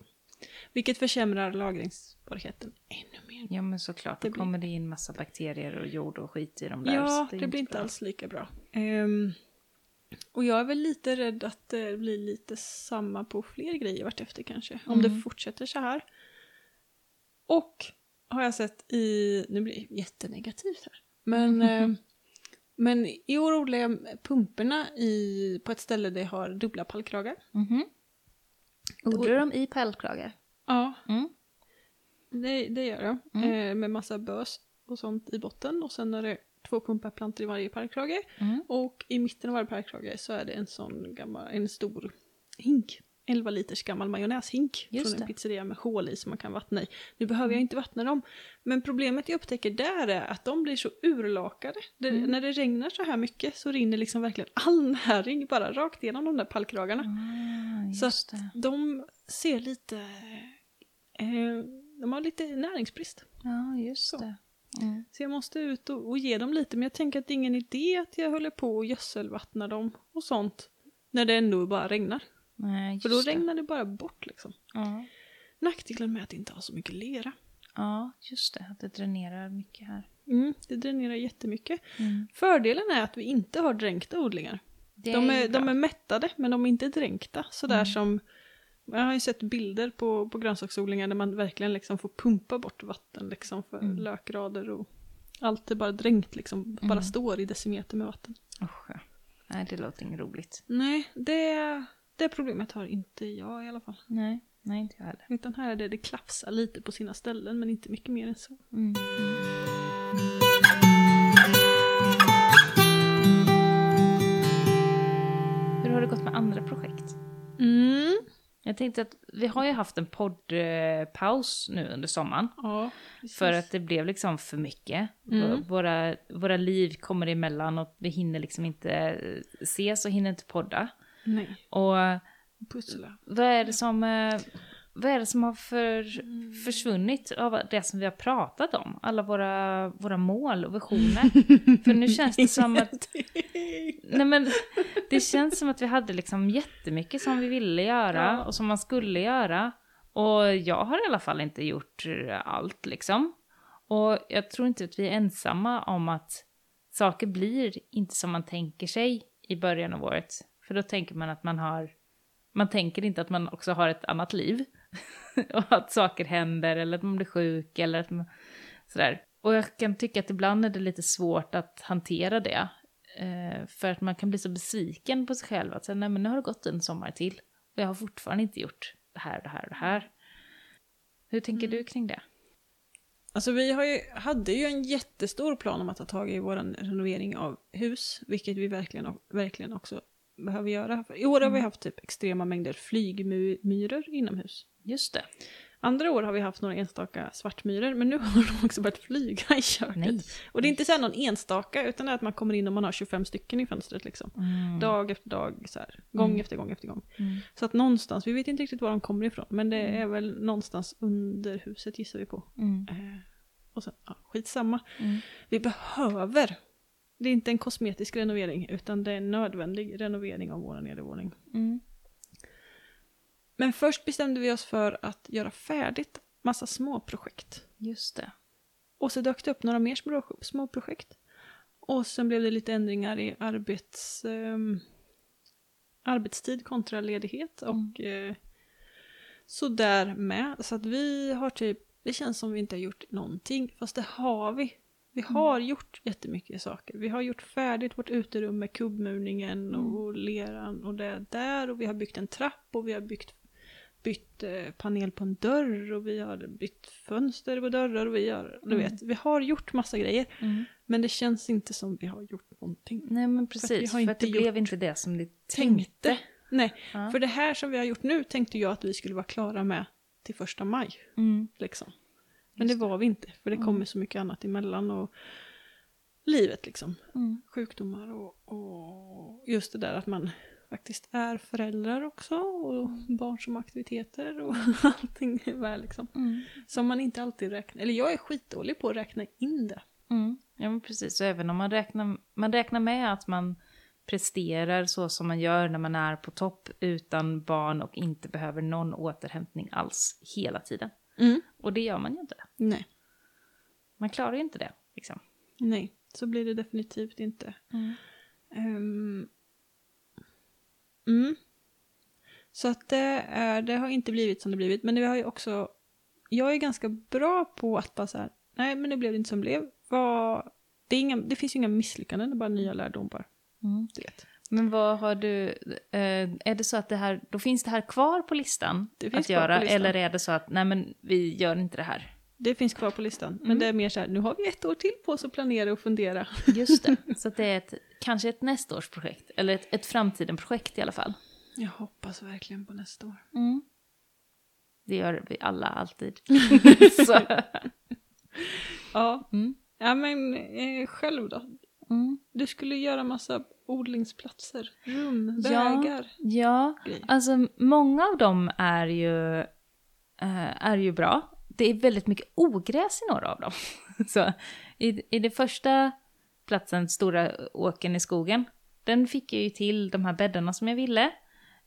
Vilket 0.72 0.98
försämrar 0.98 1.52
lagringsbarheten 1.52 2.72
ännu 2.88 3.28
mer. 3.28 3.46
Ja 3.56 3.62
men 3.62 3.78
såklart, 3.78 4.20
Det 4.20 4.28
då 4.28 4.32
blir- 4.32 4.38
kommer 4.40 4.58
det 4.58 4.66
in 4.66 4.88
massa 4.88 5.12
bakterier 5.12 5.78
och 5.78 5.86
jord 5.86 6.18
och 6.18 6.30
skit 6.30 6.62
i 6.62 6.68
dem 6.68 6.84
där. 6.84 6.94
Ja, 6.94 7.28
så 7.30 7.36
det, 7.36 7.44
är 7.44 7.48
blir 7.48 7.60
inte 7.60 7.72
bra. 7.72 7.80
alls 7.80 8.00
lika 8.00 8.28
bra. 8.28 8.48
Ehm, 8.72 9.32
och 10.32 10.44
jag 10.44 10.60
är 10.60 10.64
väl 10.64 10.78
lite 10.78 11.16
rädd 11.16 11.44
att 11.44 11.68
det 11.68 11.96
blir 11.98 12.18
lite 12.18 12.56
samma 12.56 13.24
på 13.24 13.42
fler 13.42 13.72
grejer 13.74 14.04
vartefter 14.04 14.42
kanske. 14.42 14.78
Om 14.86 15.00
Mm. 15.00 15.02
det 15.14 15.20
fortsätter 15.22 15.66
så 15.66 15.78
här. 15.78 16.04
Och 17.46 17.84
har 18.28 18.42
jag 18.42 18.54
sett 18.54 18.92
i, 18.92 19.44
nu 19.48 19.60
blir 19.60 19.74
det 19.88 19.94
jättenegativt 19.94 20.84
här. 20.86 21.02
Men, 21.24 21.62
eh, 21.62 21.88
men 22.76 23.06
i 23.26 23.38
år 23.38 23.52
odlar 23.52 23.78
jag 23.78 23.98
pumporna 24.22 24.88
i, 24.96 25.60
på 25.64 25.72
ett 25.72 25.80
ställe 25.80 26.10
där 26.10 26.20
jag 26.20 26.28
har 26.28 26.48
dubbla 26.50 26.84
pallkragar. 26.84 27.36
Mhm. 27.52 27.84
Odlar 29.04 29.36
de 29.36 29.52
i 29.52 29.66
pärlkragar? 29.66 30.32
Ja, 30.66 30.92
Mm. 31.08 31.28
det, 32.30 32.68
det 32.68 32.86
gör 32.86 33.02
jag. 33.02 33.18
Mm. 33.34 33.50
Eh, 33.52 33.74
med 33.74 33.90
massa 33.90 34.18
bös 34.18 34.60
och 34.86 34.98
sånt 34.98 35.30
i 35.34 35.38
botten. 35.38 35.82
Och 35.82 35.92
sen 35.92 36.14
är 36.14 36.22
det 36.22 36.38
två 36.68 36.80
pumparplantor 36.80 37.44
i 37.44 37.46
varje 37.46 37.68
pallkrage. 37.68 38.20
Mm. 38.38 38.64
Och 38.68 39.04
i 39.08 39.18
mitten 39.18 39.50
av 39.50 39.54
varje 39.54 39.66
pärlkrage 39.66 40.20
så 40.20 40.32
är 40.32 40.44
det 40.44 40.52
en 40.52 40.66
sån 40.66 41.14
gammal, 41.14 41.48
en 41.52 41.68
stor 41.68 42.12
hink. 42.58 43.00
11 43.26 43.50
liters 43.50 43.82
gammal 43.82 44.08
majonnäshink 44.08 44.88
Just 44.90 45.06
från 45.10 45.14
en 45.14 45.20
det. 45.20 45.26
pizzeria 45.34 45.64
med 45.64 45.76
hål 45.76 46.08
i 46.08 46.16
som 46.16 46.30
man 46.30 46.38
kan 46.38 46.52
vattna 46.52 46.82
i. 46.82 46.86
Nu 47.16 47.26
behöver 47.26 47.54
jag 47.54 47.60
inte 47.60 47.76
vattna 47.76 48.04
dem, 48.04 48.22
men 48.62 48.82
problemet 48.82 49.28
jag 49.28 49.36
upptäcker 49.36 49.70
där 49.70 50.08
är 50.08 50.26
att 50.26 50.44
de 50.44 50.62
blir 50.62 50.76
så 50.76 50.90
urlakade. 51.02 51.80
Det, 51.98 52.08
Mm. 52.08 52.30
När 52.30 52.40
det 52.40 52.52
regnar 52.52 52.90
så 52.90 53.02
här 53.04 53.16
mycket 53.16 53.56
så 53.56 53.72
rinner 53.72 53.96
liksom 53.96 54.22
verkligen 54.22 54.50
all 54.54 54.90
näring 55.06 55.46
bara 55.46 55.72
rakt 55.72 56.02
igenom 56.02 56.24
de 56.24 56.36
där 56.36 56.44
pallkragarna. 56.44 57.02
Ah, 57.02 57.92
Så 58.10 58.36
det. 58.36 58.50
De 58.60 59.04
ser 59.28 59.60
lite... 59.60 59.96
Eh, 61.18 61.64
de 62.00 62.12
har 62.12 62.20
lite 62.20 62.56
näringsbrist. 62.56 63.24
Ja, 63.44 63.76
just 63.78 64.06
Så. 64.08 64.18
det. 64.18 64.34
Mm. 64.80 65.04
Så 65.12 65.22
jag 65.22 65.30
måste 65.30 65.58
ut 65.58 65.90
och, 65.90 66.08
och 66.08 66.18
ge 66.18 66.38
dem 66.38 66.52
lite, 66.52 66.76
men 66.76 66.82
jag 66.82 66.92
tänker 66.92 67.18
att 67.18 67.26
det 67.26 67.32
är 67.32 67.34
ingen 67.34 67.54
idé 67.54 67.96
att 67.96 68.18
jag 68.18 68.30
håller 68.30 68.50
på 68.50 68.76
och 68.76 68.84
gödselvattnar 68.86 69.68
dem 69.68 69.90
och 70.12 70.24
sånt. 70.24 70.70
När 71.10 71.24
det 71.24 71.34
ändå 71.34 71.66
bara 71.66 71.88
regnar. 71.88 72.22
Nej, 72.56 73.00
För 73.00 73.08
då 73.08 73.22
det. 73.22 73.30
regnar 73.30 73.54
det 73.54 73.62
bara 73.62 73.84
bort 73.84 74.26
liksom. 74.26 74.52
Ja. 74.74 75.04
Nackdelen 75.58 76.12
med 76.12 76.22
att 76.22 76.32
inte 76.32 76.52
ha 76.52 76.60
så 76.60 76.74
mycket 76.74 76.94
lera. 76.94 77.32
ja, 77.76 78.12
just 78.30 78.54
det. 78.54 78.66
Att 78.70 78.80
det 78.80 78.88
dränerar 78.94 79.48
mycket 79.48 79.86
här. 79.88 80.08
Mm, 80.26 80.54
det 80.68 80.76
dränerar 80.76 81.14
jättemycket. 81.14 81.80
Mm. 81.98 82.28
Fördelen 82.34 82.84
är 82.94 83.02
att 83.02 83.16
vi 83.16 83.22
inte 83.22 83.60
har 83.60 83.74
dränkta 83.74 84.20
odlingar. 84.20 84.58
De 84.94 85.30
är, 85.30 85.48
de 85.48 85.60
bra. 85.62 85.70
är 85.70 85.74
mättade, 85.74 86.28
men 86.36 86.50
de 86.50 86.64
är 86.66 86.68
inte 86.68 86.88
dränkta. 86.88 87.46
Sådär 87.50 87.74
Mm. 87.74 87.86
som... 87.86 88.20
Jag 88.92 89.04
har 89.04 89.14
ju 89.14 89.20
sett 89.20 89.42
bilder 89.42 89.90
på, 89.90 90.28
på 90.28 90.38
grönsaksodlingar 90.38 91.08
där 91.08 91.14
man 91.14 91.36
verkligen 91.36 91.72
liksom 91.72 91.98
får 91.98 92.08
pumpa 92.18 92.58
bort 92.58 92.82
vatten 92.82 93.28
liksom 93.28 93.62
för 93.62 93.78
Mm. 93.78 93.96
lökrader 93.98 94.70
och 94.70 94.88
allt 95.40 95.70
är 95.70 95.74
bara 95.74 95.92
dränkt 95.92 96.36
liksom. 96.36 96.74
Bara 96.74 96.92
Mm. 96.92 97.02
står 97.02 97.40
i 97.40 97.44
decimeter 97.44 97.96
med 97.96 98.06
vatten. 98.06 98.34
Usch. 98.62 98.90
Nej, 99.46 99.66
det 99.70 99.76
låter 99.76 100.04
inget 100.06 100.20
roligt. 100.20 100.62
Nej, 100.66 101.10
det, 101.14 101.84
det 102.16 102.28
problemet 102.28 102.72
har 102.72 102.84
inte 102.86 103.26
jag 103.26 103.64
i 103.64 103.68
alla 103.68 103.80
fall. 103.80 103.96
Nej, 104.06 104.40
nej 104.62 104.80
inte 104.80 104.94
jag 104.98 105.04
heller. 105.04 105.26
Utan 105.28 105.54
här 105.54 105.70
är 105.70 105.76
det, 105.76 105.88
det 105.88 105.96
klafsar 105.98 106.50
lite 106.50 106.82
på 106.82 106.92
sina 106.92 107.14
ställen 107.14 107.58
men 107.58 107.70
inte 107.70 107.88
mycket 107.90 108.08
mer 108.12 108.28
än 108.28 108.34
så. 108.34 108.56
Mm. 108.72 108.94
Hur 115.84 115.90
har 115.90 116.00
det 116.00 116.06
gått 116.06 116.22
med 116.24 116.34
andra 116.34 116.62
projekt? 116.62 117.16
Mm. 117.58 118.18
Jag 118.62 118.76
tänkte 118.76 119.02
att 119.02 119.14
vi 119.32 119.46
har 119.46 119.64
ju 119.64 119.72
haft 119.72 119.98
en 119.98 120.06
poddpaus 120.06 121.68
nu 121.68 121.88
under 121.88 122.08
sommaren. 122.08 122.48
Ja. 122.56 122.90
För 123.38 123.52
att 123.52 123.70
det 123.70 123.80
blev 123.80 124.06
liksom 124.06 124.38
för 124.38 124.56
mycket. 124.56 125.08
Mm. 125.30 125.62
Våra, 125.62 126.16
våra 126.34 126.56
liv 126.56 126.94
kommer 127.00 127.26
emellan 127.26 127.78
och 127.78 127.96
vi 127.98 128.08
hinner 128.08 128.38
liksom 128.38 128.64
inte 128.64 129.20
ses 129.60 130.04
och 130.04 130.10
hinner 130.10 130.30
inte 130.30 130.44
podda. 130.44 130.88
Nej, 131.24 131.56
Och 131.70 131.94
pussla. 132.72 133.16
vad 133.24 133.46
är 133.46 133.64
det 133.64 133.72
som, 133.72 134.02
eh, 134.04 134.40
vad 134.92 135.12
är 135.12 135.18
det 135.18 135.26
som 135.26 135.42
har 135.42 135.52
för, 135.52 136.20
Mm. 136.20 136.52
försvunnit 136.52 137.32
av 137.32 137.60
det 137.70 137.82
som 137.86 137.98
vi 137.98 138.04
har 138.04 138.12
pratat 138.12 138.74
om? 138.74 138.98
Alla 139.02 139.22
våra, 139.22 139.88
våra 139.88 140.16
mål 140.16 140.64
och 140.64 140.74
visioner. 140.74 141.22
för 141.84 141.94
nu 141.94 142.08
känns 142.08 142.36
det 142.36 142.48
som 142.48 142.76
att 142.76 143.08
Nej 144.02 144.24
men 144.26 144.46
det 145.10 145.20
känns 145.20 145.58
som 145.58 145.68
att 145.68 145.82
vi 145.82 145.86
hade 145.86 146.12
liksom 146.12 146.50
jättemycket 146.50 147.22
som 147.22 147.38
vi 147.38 147.48
ville 147.48 147.82
göra 147.82 148.22
Ja. 148.38 148.44
och 148.44 148.54
som 148.54 148.66
man 148.66 148.78
skulle 148.78 149.20
göra. 149.20 149.72
Och 150.12 150.56
jag 150.56 150.84
har 150.84 150.96
i 150.96 151.08
alla 151.08 151.18
fall 151.18 151.40
inte 151.40 151.64
gjort 151.64 152.04
allt 152.44 152.86
liksom. 152.86 153.34
Och 153.88 154.18
jag 154.28 154.50
tror 154.50 154.68
inte 154.68 154.84
att 154.84 154.98
vi 154.98 155.08
är 155.08 155.12
ensamma 155.12 155.82
om 155.82 156.08
att 156.08 156.32
saker 156.90 157.26
blir 157.26 157.72
inte 157.90 158.14
som 158.14 158.30
man 158.30 158.44
tänker 158.44 158.86
sig 158.86 159.22
i 159.48 159.56
början 159.56 159.92
av 159.94 160.04
året. 160.04 160.28
För 160.68 160.74
då 160.74 160.82
tänker 160.82 161.14
man 161.14 161.30
att 161.30 161.44
man 161.44 161.58
har, 161.58 161.90
man 162.54 162.68
tänker 162.70 163.04
inte 163.04 163.20
att 163.20 163.30
man 163.30 163.48
också 163.48 163.72
har 163.72 163.88
ett 163.88 164.04
annat 164.04 164.32
liv. 164.32 164.64
och 165.54 165.72
att 165.72 165.92
saker 165.92 166.24
händer 166.24 166.76
eller 166.76 166.98
att 166.98 167.02
man 167.02 167.16
blir 167.16 167.26
sjuk 167.26 167.78
eller 167.78 168.00
att 168.00 168.10
man, 168.10 168.24
sådär. 168.88 169.22
Och 169.40 169.54
jag 169.54 169.76
kan 169.76 169.94
tycka 169.94 170.20
att 170.20 170.30
ibland 170.30 170.64
är 170.64 170.70
det 170.70 170.80
lite 170.80 171.02
svårt 171.02 171.54
att 171.54 171.80
hantera 171.80 172.40
det. 172.40 172.68
Eh, 173.16 173.66
för 173.66 173.90
att 173.90 174.00
man 174.00 174.14
kan 174.14 174.30
bli 174.30 174.38
så 174.38 174.48
besviken 174.48 175.26
på 175.26 175.34
sig 175.34 175.48
själv 175.48 175.74
att 175.74 175.84
säga, 175.84 175.96
nej 175.96 176.08
men 176.08 176.22
nu 176.22 176.28
har 176.28 176.36
det 176.36 176.42
gått 176.42 176.66
en 176.66 176.80
sommar 176.80 177.10
till 177.10 177.40
och 177.76 177.82
jag 177.82 177.86
har 177.86 177.94
fortfarande 177.94 178.42
inte 178.42 178.60
gjort 178.60 178.94
det 179.12 179.20
här, 179.20 179.42
det 179.42 179.48
här 179.48 179.62
och 179.62 179.68
det 179.68 179.74
här. 179.74 180.10
Hur 181.28 181.40
tänker 181.40 181.68
du 181.68 181.84
kring 181.84 182.06
det? 182.06 182.22
Alltså 183.32 183.52
vi 183.52 183.72
har 183.72 183.84
ju, 183.84 183.98
hade 184.14 184.52
ju 184.52 184.64
en 184.64 184.82
jättestor 184.82 185.56
plan 185.56 185.80
om 185.80 185.88
att 185.88 185.96
ta 185.96 186.04
tag 186.04 186.30
i 186.30 186.38
vår 186.38 186.56
renovering 186.56 187.36
av 187.36 187.56
hus, 187.72 188.20
vilket 188.26 188.56
vi 188.56 188.68
verkligen, 188.68 189.18
verkligen 189.32 189.72
också 189.72 190.00
behöver 190.36 190.70
göra. 190.70 191.04
I 191.16 191.26
år 191.26 191.40
har 191.40 191.50
vi 191.50 191.60
haft 191.60 191.80
typ 191.80 191.98
extrema 191.98 192.44
mängder 192.44 192.72
flygmyror 192.72 194.04
inomhus. 194.08 194.66
Just 194.82 195.14
det. 195.14 195.24
Andra 195.82 196.10
år 196.10 196.22
har 196.22 196.32
vi 196.32 196.40
haft 196.40 196.62
några 196.62 196.74
enstaka 196.74 197.30
svartmyror, 197.32 197.94
men 197.94 198.08
nu 198.08 198.18
har 198.18 198.60
de 198.60 198.64
också 198.66 198.80
börjat 198.82 198.98
flyga 198.98 199.56
i 199.58 199.62
köket. 199.62 199.96
Nej. 199.96 200.20
Och 200.52 200.62
det 200.62 200.68
är 200.68 200.70
inte 200.70 200.84
så 200.84 200.98
någon 200.98 201.12
enstaka, 201.14 201.86
utan 201.88 202.06
det 202.06 202.12
är 202.12 202.14
att 202.14 202.22
man 202.22 202.32
kommer 202.32 202.54
in 202.54 202.66
och 202.66 202.72
man 202.72 202.84
har 202.84 202.92
25 202.92 203.24
stycken 203.24 203.60
i 203.60 203.66
fönstret 203.66 204.04
liksom. 204.04 204.30
Mm. 204.36 204.80
Dag 204.80 205.10
efter 205.10 205.30
dag, 205.30 205.64
så 205.68 205.78
här, 205.78 206.00
gång 206.12 206.28
Mm. 206.30 206.40
efter 206.40 206.56
gång 206.56 206.70
efter 206.70 206.88
gång. 206.88 207.02
Mm. 207.18 207.36
Så 207.54 207.64
att 207.64 207.72
någonstans, 207.72 208.26
vi 208.26 208.32
vet 208.32 208.48
inte 208.48 208.62
riktigt 208.62 208.80
var 208.80 208.90
de 208.90 209.00
kommer 209.00 209.26
ifrån, 209.26 209.46
men 209.50 209.70
det 209.70 209.76
Mm. 209.80 210.02
är 210.02 210.06
väl 210.06 210.40
någonstans 210.44 210.96
under 211.00 211.58
huset 211.64 211.98
gissar 211.98 212.18
vi 212.18 212.26
på. 212.26 212.44
Mm. 212.58 212.86
Eh, 212.90 213.18
och 213.72 213.82
sen, 213.84 213.92
ja, 214.06 214.16
skitsamma. 214.24 214.80
Mm. 214.98 215.16
Vi 215.48 215.60
behöver, 215.60 216.56
det 217.18 217.28
är 217.28 217.32
inte 217.32 217.50
en 217.50 217.58
kosmetisk 217.58 218.16
renovering, 218.16 218.68
utan 218.68 219.04
det 219.04 219.12
är 219.12 219.16
en 219.16 219.30
nödvändig 219.30 220.00
renovering 220.00 220.52
av 220.52 220.60
vår 220.60 220.80
nedervåning. 220.80 221.34
Mm. 221.54 221.80
Men 223.60 223.72
först 223.72 224.04
bestämde 224.04 224.40
vi 224.40 224.52
oss 224.52 224.64
för 224.64 224.98
att 225.02 225.26
göra 225.28 225.50
färdigt 225.50 226.20
massa 226.42 226.66
små 226.66 227.00
projekt. 227.00 227.66
Just 227.76 228.16
det. 228.16 228.32
Och 228.98 229.12
så 229.12 229.20
dök 229.20 229.44
det 229.44 229.50
upp 229.50 229.62
några 229.62 229.78
mer 229.78 229.94
små, 229.94 230.22
små 230.40 230.68
projekt. 230.68 231.18
Och 231.80 232.06
sen 232.06 232.28
blev 232.28 232.42
det 232.42 232.50
lite 232.50 232.72
ändringar 232.72 233.18
i 233.18 233.36
arbets, 233.38 234.24
ehm, 234.24 234.80
arbetstid 236.02 236.64
kontra 236.64 237.00
ledighet 237.00 237.62
och 237.62 238.00
eh, 238.00 238.34
så 239.46 239.68
där 239.68 240.14
med. 240.14 240.64
Så 240.64 240.74
att 240.74 240.86
vi 240.86 241.32
har 241.32 241.50
typ, 241.50 241.78
det 242.02 242.12
känns 242.12 242.38
som 242.38 242.52
vi 242.52 242.58
inte 242.58 242.76
har 242.76 242.80
gjort 242.80 243.04
någonting, 243.10 243.76
fast 243.78 243.96
det 243.96 244.06
har 244.08 244.52
vi. 244.52 244.72
Vi 245.12 245.22
har 245.22 245.58
gjort 245.58 246.00
jättemycket 246.04 246.62
saker. 246.62 246.98
Vi 246.98 247.08
har 247.08 247.20
gjort 247.20 247.42
färdigt 247.42 247.98
vårt 247.98 248.10
uterum 248.10 248.58
med 248.58 248.72
kubbmurningen 248.72 249.74
och 249.74 250.14
leran 250.14 250.84
och 250.84 250.94
det 250.94 251.26
där 251.30 251.70
och 251.70 251.80
vi 251.80 251.86
har 251.86 251.94
byggt 251.94 252.18
en 252.18 252.28
trapp 252.28 252.68
och 252.72 252.88
vi 252.88 252.92
har 252.92 253.00
byggt 253.00 253.34
bytt 254.02 254.42
eh, 254.42 254.70
panel 254.76 255.10
på 255.10 255.24
en 255.24 255.34
dörr 255.34 255.92
och 255.92 256.06
vi 256.06 256.18
har 256.18 256.36
bytt 256.46 256.86
fönster 256.86 257.60
på 257.60 257.68
dörrar 257.68 258.06
och 258.06 258.14
vi 258.14 258.30
har, 258.30 258.58
du 258.62 258.74
Mm. 258.74 258.90
vet, 258.90 259.02
vi 259.02 259.14
har 259.14 259.40
gjort 259.40 259.72
massa 259.72 259.98
grejer. 259.98 260.26
Mm. 260.40 260.64
Men 260.86 261.02
det 261.02 261.08
känns 261.08 261.50
inte 261.50 261.72
som 261.74 261.96
vi 261.96 262.06
har 262.06 262.22
gjort 262.22 262.50
någonting. 262.60 263.02
Nej 263.10 263.26
men 263.26 263.46
För 263.46 263.52
precis, 263.52 263.94
vi 263.94 264.04
för, 264.06 264.12
att 264.12 264.20
det 264.20 264.26
inte 264.26 264.38
blev 264.40 264.56
inte 264.56 264.76
det 264.76 264.98
som 264.98 265.16
ni 265.16 265.26
Tänkte. 265.26 265.56
tänkte. 265.56 266.18
Nej, 266.50 266.74
Ja. 266.94 267.10
för 267.10 267.18
det 267.18 267.26
här 267.26 267.54
som 267.54 267.70
vi 267.70 267.78
har 267.78 267.84
gjort 267.84 268.02
nu 268.02 268.24
tänkte 268.24 268.58
jag 268.58 268.72
att 268.72 268.84
vi 268.84 268.94
skulle 268.94 269.14
vara 269.14 269.24
klara 269.24 269.64
med 269.64 269.84
till 270.22 270.34
första 270.34 270.64
maj. 270.64 270.88
Mm. 271.16 271.48
Liksom. 271.58 271.92
Men 272.54 272.66
Just 272.68 272.80
det 272.80 272.86
var 272.86 272.98
vi 272.98 273.06
inte, 273.06 273.28
för 273.42 273.50
det 273.50 273.56
Mm. 273.56 273.66
kommer 273.66 273.84
så 273.84 273.98
mycket 273.98 274.20
annat 274.20 274.44
emellan 274.44 274.90
och 274.90 275.12
livet 276.26 276.66
liksom. 276.66 276.94
Mm. 277.14 277.42
Sjukdomar 277.46 278.12
och, 278.14 278.36
och 278.44 279.44
just 279.48 279.72
det 279.72 279.78
där 279.78 279.94
att 279.94 280.06
man 280.06 280.30
faktiskt 280.70 281.08
är 281.10 281.36
föräldrar 281.36 282.02
också 282.02 282.34
och 282.36 282.90
barn 283.18 283.38
som 283.38 283.56
aktiviteter 283.56 284.40
och 284.40 284.54
allting 284.82 285.40
är 285.44 285.54
väl 285.54 285.80
liksom. 285.80 286.06
Mm. 286.14 286.42
Som 286.66 286.86
man 286.86 287.00
inte 287.00 287.22
alltid 287.22 287.50
räknar, 287.50 287.82
eller 287.82 287.92
jag 287.92 288.12
är 288.12 288.16
skitdålig 288.16 288.78
på 288.78 288.88
att 288.88 288.96
räkna 288.96 289.26
in 289.38 289.66
det. 289.66 289.82
Mm. 290.10 290.38
Ja 290.56 290.70
men 290.70 290.80
precis, 290.80 291.16
så 291.16 291.24
även 291.24 291.50
om 291.50 291.56
man 291.56 291.70
räknar, 291.70 292.16
man 292.34 292.52
räknar 292.52 292.80
med 292.80 293.12
att 293.12 293.26
man 293.26 293.56
presterar 294.06 294.84
så 294.84 295.08
som 295.08 295.28
man 295.28 295.40
gör 295.40 295.68
när 295.68 295.78
man 295.78 295.94
är 295.94 296.16
på 296.16 296.30
topp 296.30 296.68
utan 296.80 297.44
barn 297.44 297.82
och 297.82 297.94
inte 297.94 298.28
behöver 298.28 298.62
någon 298.62 298.94
återhämtning 298.94 299.68
alls 299.72 300.20
hela 300.36 300.60
tiden. 300.60 300.90
Mm. 301.18 301.40
Och 301.58 301.72
det 301.72 301.80
gör 301.80 301.98
man 301.98 302.14
ju 302.14 302.20
inte. 302.20 302.36
Nej. 302.56 302.86
Man 303.96 304.08
klarar 304.08 304.32
ju 304.32 304.40
inte 304.40 304.58
det. 304.58 304.72
Liksom. 304.94 305.20
Nej, 305.60 305.94
så 306.14 306.26
blir 306.26 306.44
det 306.44 306.54
definitivt 306.54 307.20
inte. 307.20 307.54
Mm. 307.72 307.94
Ehm, 308.54 309.28
mm. 311.06 311.36
Så 312.52 312.68
att 312.68 312.88
det, 312.88 313.24
är, 313.28 313.62
det 313.62 313.76
har 313.76 313.88
inte 313.88 314.12
blivit 314.12 314.42
som 314.42 314.50
det 314.50 314.56
blivit. 314.56 314.82
Men 314.82 314.94
det 314.94 315.04
har 315.04 315.16
ju 315.16 315.24
också... 315.24 315.68
Jag 316.28 316.52
är 316.52 316.56
ganska 316.56 316.88
bra 316.88 317.44
på 317.44 317.78
att 317.78 317.94
bara 317.94 318.06
så 318.06 318.18
här, 318.18 318.30
nej 318.56 318.76
men 318.76 318.90
det 318.90 318.96
blev 318.96 319.14
inte 319.14 319.28
som 319.28 319.38
det 319.38 319.42
blev. 319.42 319.62
Vad, 319.88 320.50
det, 320.88 320.96
inga, 320.96 321.16
det 321.16 321.36
finns 321.36 321.56
ju 321.56 321.58
inga 321.58 321.68
misslyckanden, 321.68 322.30
det 322.30 322.34
är 322.34 322.38
bara 322.38 322.48
nya 322.48 322.72
lärdomar. 322.72 323.26
Mm. 323.62 323.88
Du 323.94 324.02
vet. 324.02 324.26
Men 324.50 324.70
vad 324.70 324.98
har 324.98 325.14
du, 325.14 325.48
eh, 325.92 326.30
är 326.44 326.54
det 326.54 326.64
så 326.64 326.76
att 326.76 326.88
det 326.88 326.96
här, 326.96 327.20
då 327.30 327.38
finns 327.38 327.64
det 327.64 327.70
här 327.70 327.88
kvar 327.88 328.22
på 328.22 328.34
listan 328.34 328.88
att 329.12 329.28
göra? 329.28 329.60
listan. 329.60 329.76
Eller 329.76 329.96
är 329.96 330.10
det 330.10 330.18
så 330.18 330.32
att, 330.32 330.50
nej 330.50 330.64
men 330.64 330.94
vi 331.00 331.36
gör 331.36 331.56
inte 331.56 331.76
det 331.76 331.82
här? 331.82 332.19
Det 332.42 332.54
finns 332.54 332.74
kvar 332.74 332.90
på 332.90 333.02
listan. 333.02 333.32
Men 333.40 333.46
Mm. 333.46 333.58
det 333.58 333.66
är 333.66 333.72
mer 333.72 333.88
så 333.88 334.00
här, 334.00 334.08
nu 334.08 334.20
har 334.20 334.34
vi 334.38 334.48
ett 334.48 334.64
år 334.64 334.74
till 334.74 334.92
på 335.04 335.12
oss 335.12 335.24
att 335.24 335.32
planera 335.32 335.72
och 335.72 335.78
fundera. 335.80 336.26
Just 336.46 336.84
det, 336.84 336.96
så 337.16 337.28
det 337.28 337.44
är 337.44 337.56
ett, 337.58 337.74
kanske 338.00 338.28
ett 338.28 338.42
nästa 338.42 338.76
års 338.76 338.88
projekt, 338.88 339.30
eller 339.36 339.54
ett, 339.54 339.74
ett 339.74 339.86
framtiden-projekt 339.86 340.78
i 340.78 340.82
alla 340.82 340.92
fall. 340.92 341.12
Jag 341.56 341.68
hoppas 341.70 342.22
verkligen 342.22 342.66
på 342.66 342.72
nästa 342.72 343.06
år. 343.06 343.16
Mm. 343.34 343.62
Det 344.86 344.96
gör 344.96 345.24
vi 345.28 345.36
alla 345.40 345.66
alltid. 345.66 346.20
Ja, 348.94 349.28
Mm. 349.32 349.54
ja 349.78 349.94
men 349.94 350.34
eh, 350.34 350.86
själv 350.86 351.28
då? 351.28 351.42
Mm. 351.90 352.18
Du 352.32 352.46
skulle 352.46 352.76
göra 352.76 353.04
massa 353.04 353.44
odlingsplatser, 353.66 354.70
rum, 354.84 355.42
Ja. 355.44 355.50
vägar. 355.50 356.06
Ja, 356.18 356.78
Grejer. 356.86 357.04
alltså 357.08 357.46
många 357.58 358.04
av 358.06 358.18
dem 358.18 358.50
är 358.58 358.86
ju, 358.86 359.38
eh, 360.20 360.66
är 360.66 360.76
ju 360.78 360.92
bra. 360.92 361.30
Det 361.60 361.70
är 361.70 361.74
väldigt 361.74 362.06
mycket 362.06 362.28
ogräs 362.34 363.02
i 363.02 363.12
några 363.12 363.32
av 363.32 363.40
dem. 363.40 363.52
Så 364.08 364.32
i, 364.78 365.16
i 365.16 365.18
det 365.18 365.30
första 365.30 365.92
platsen, 366.46 366.88
stora 366.88 367.30
åken 367.54 367.96
i 367.96 368.00
skogen, 368.00 368.44
den 368.84 369.06
fick 369.06 369.32
jag 369.32 369.42
ju 369.42 369.50
till 369.50 369.90
de 369.90 370.04
här 370.04 370.12
bäddarna 370.12 370.52
som 370.52 370.68
jag 370.68 370.76
ville. 370.76 371.10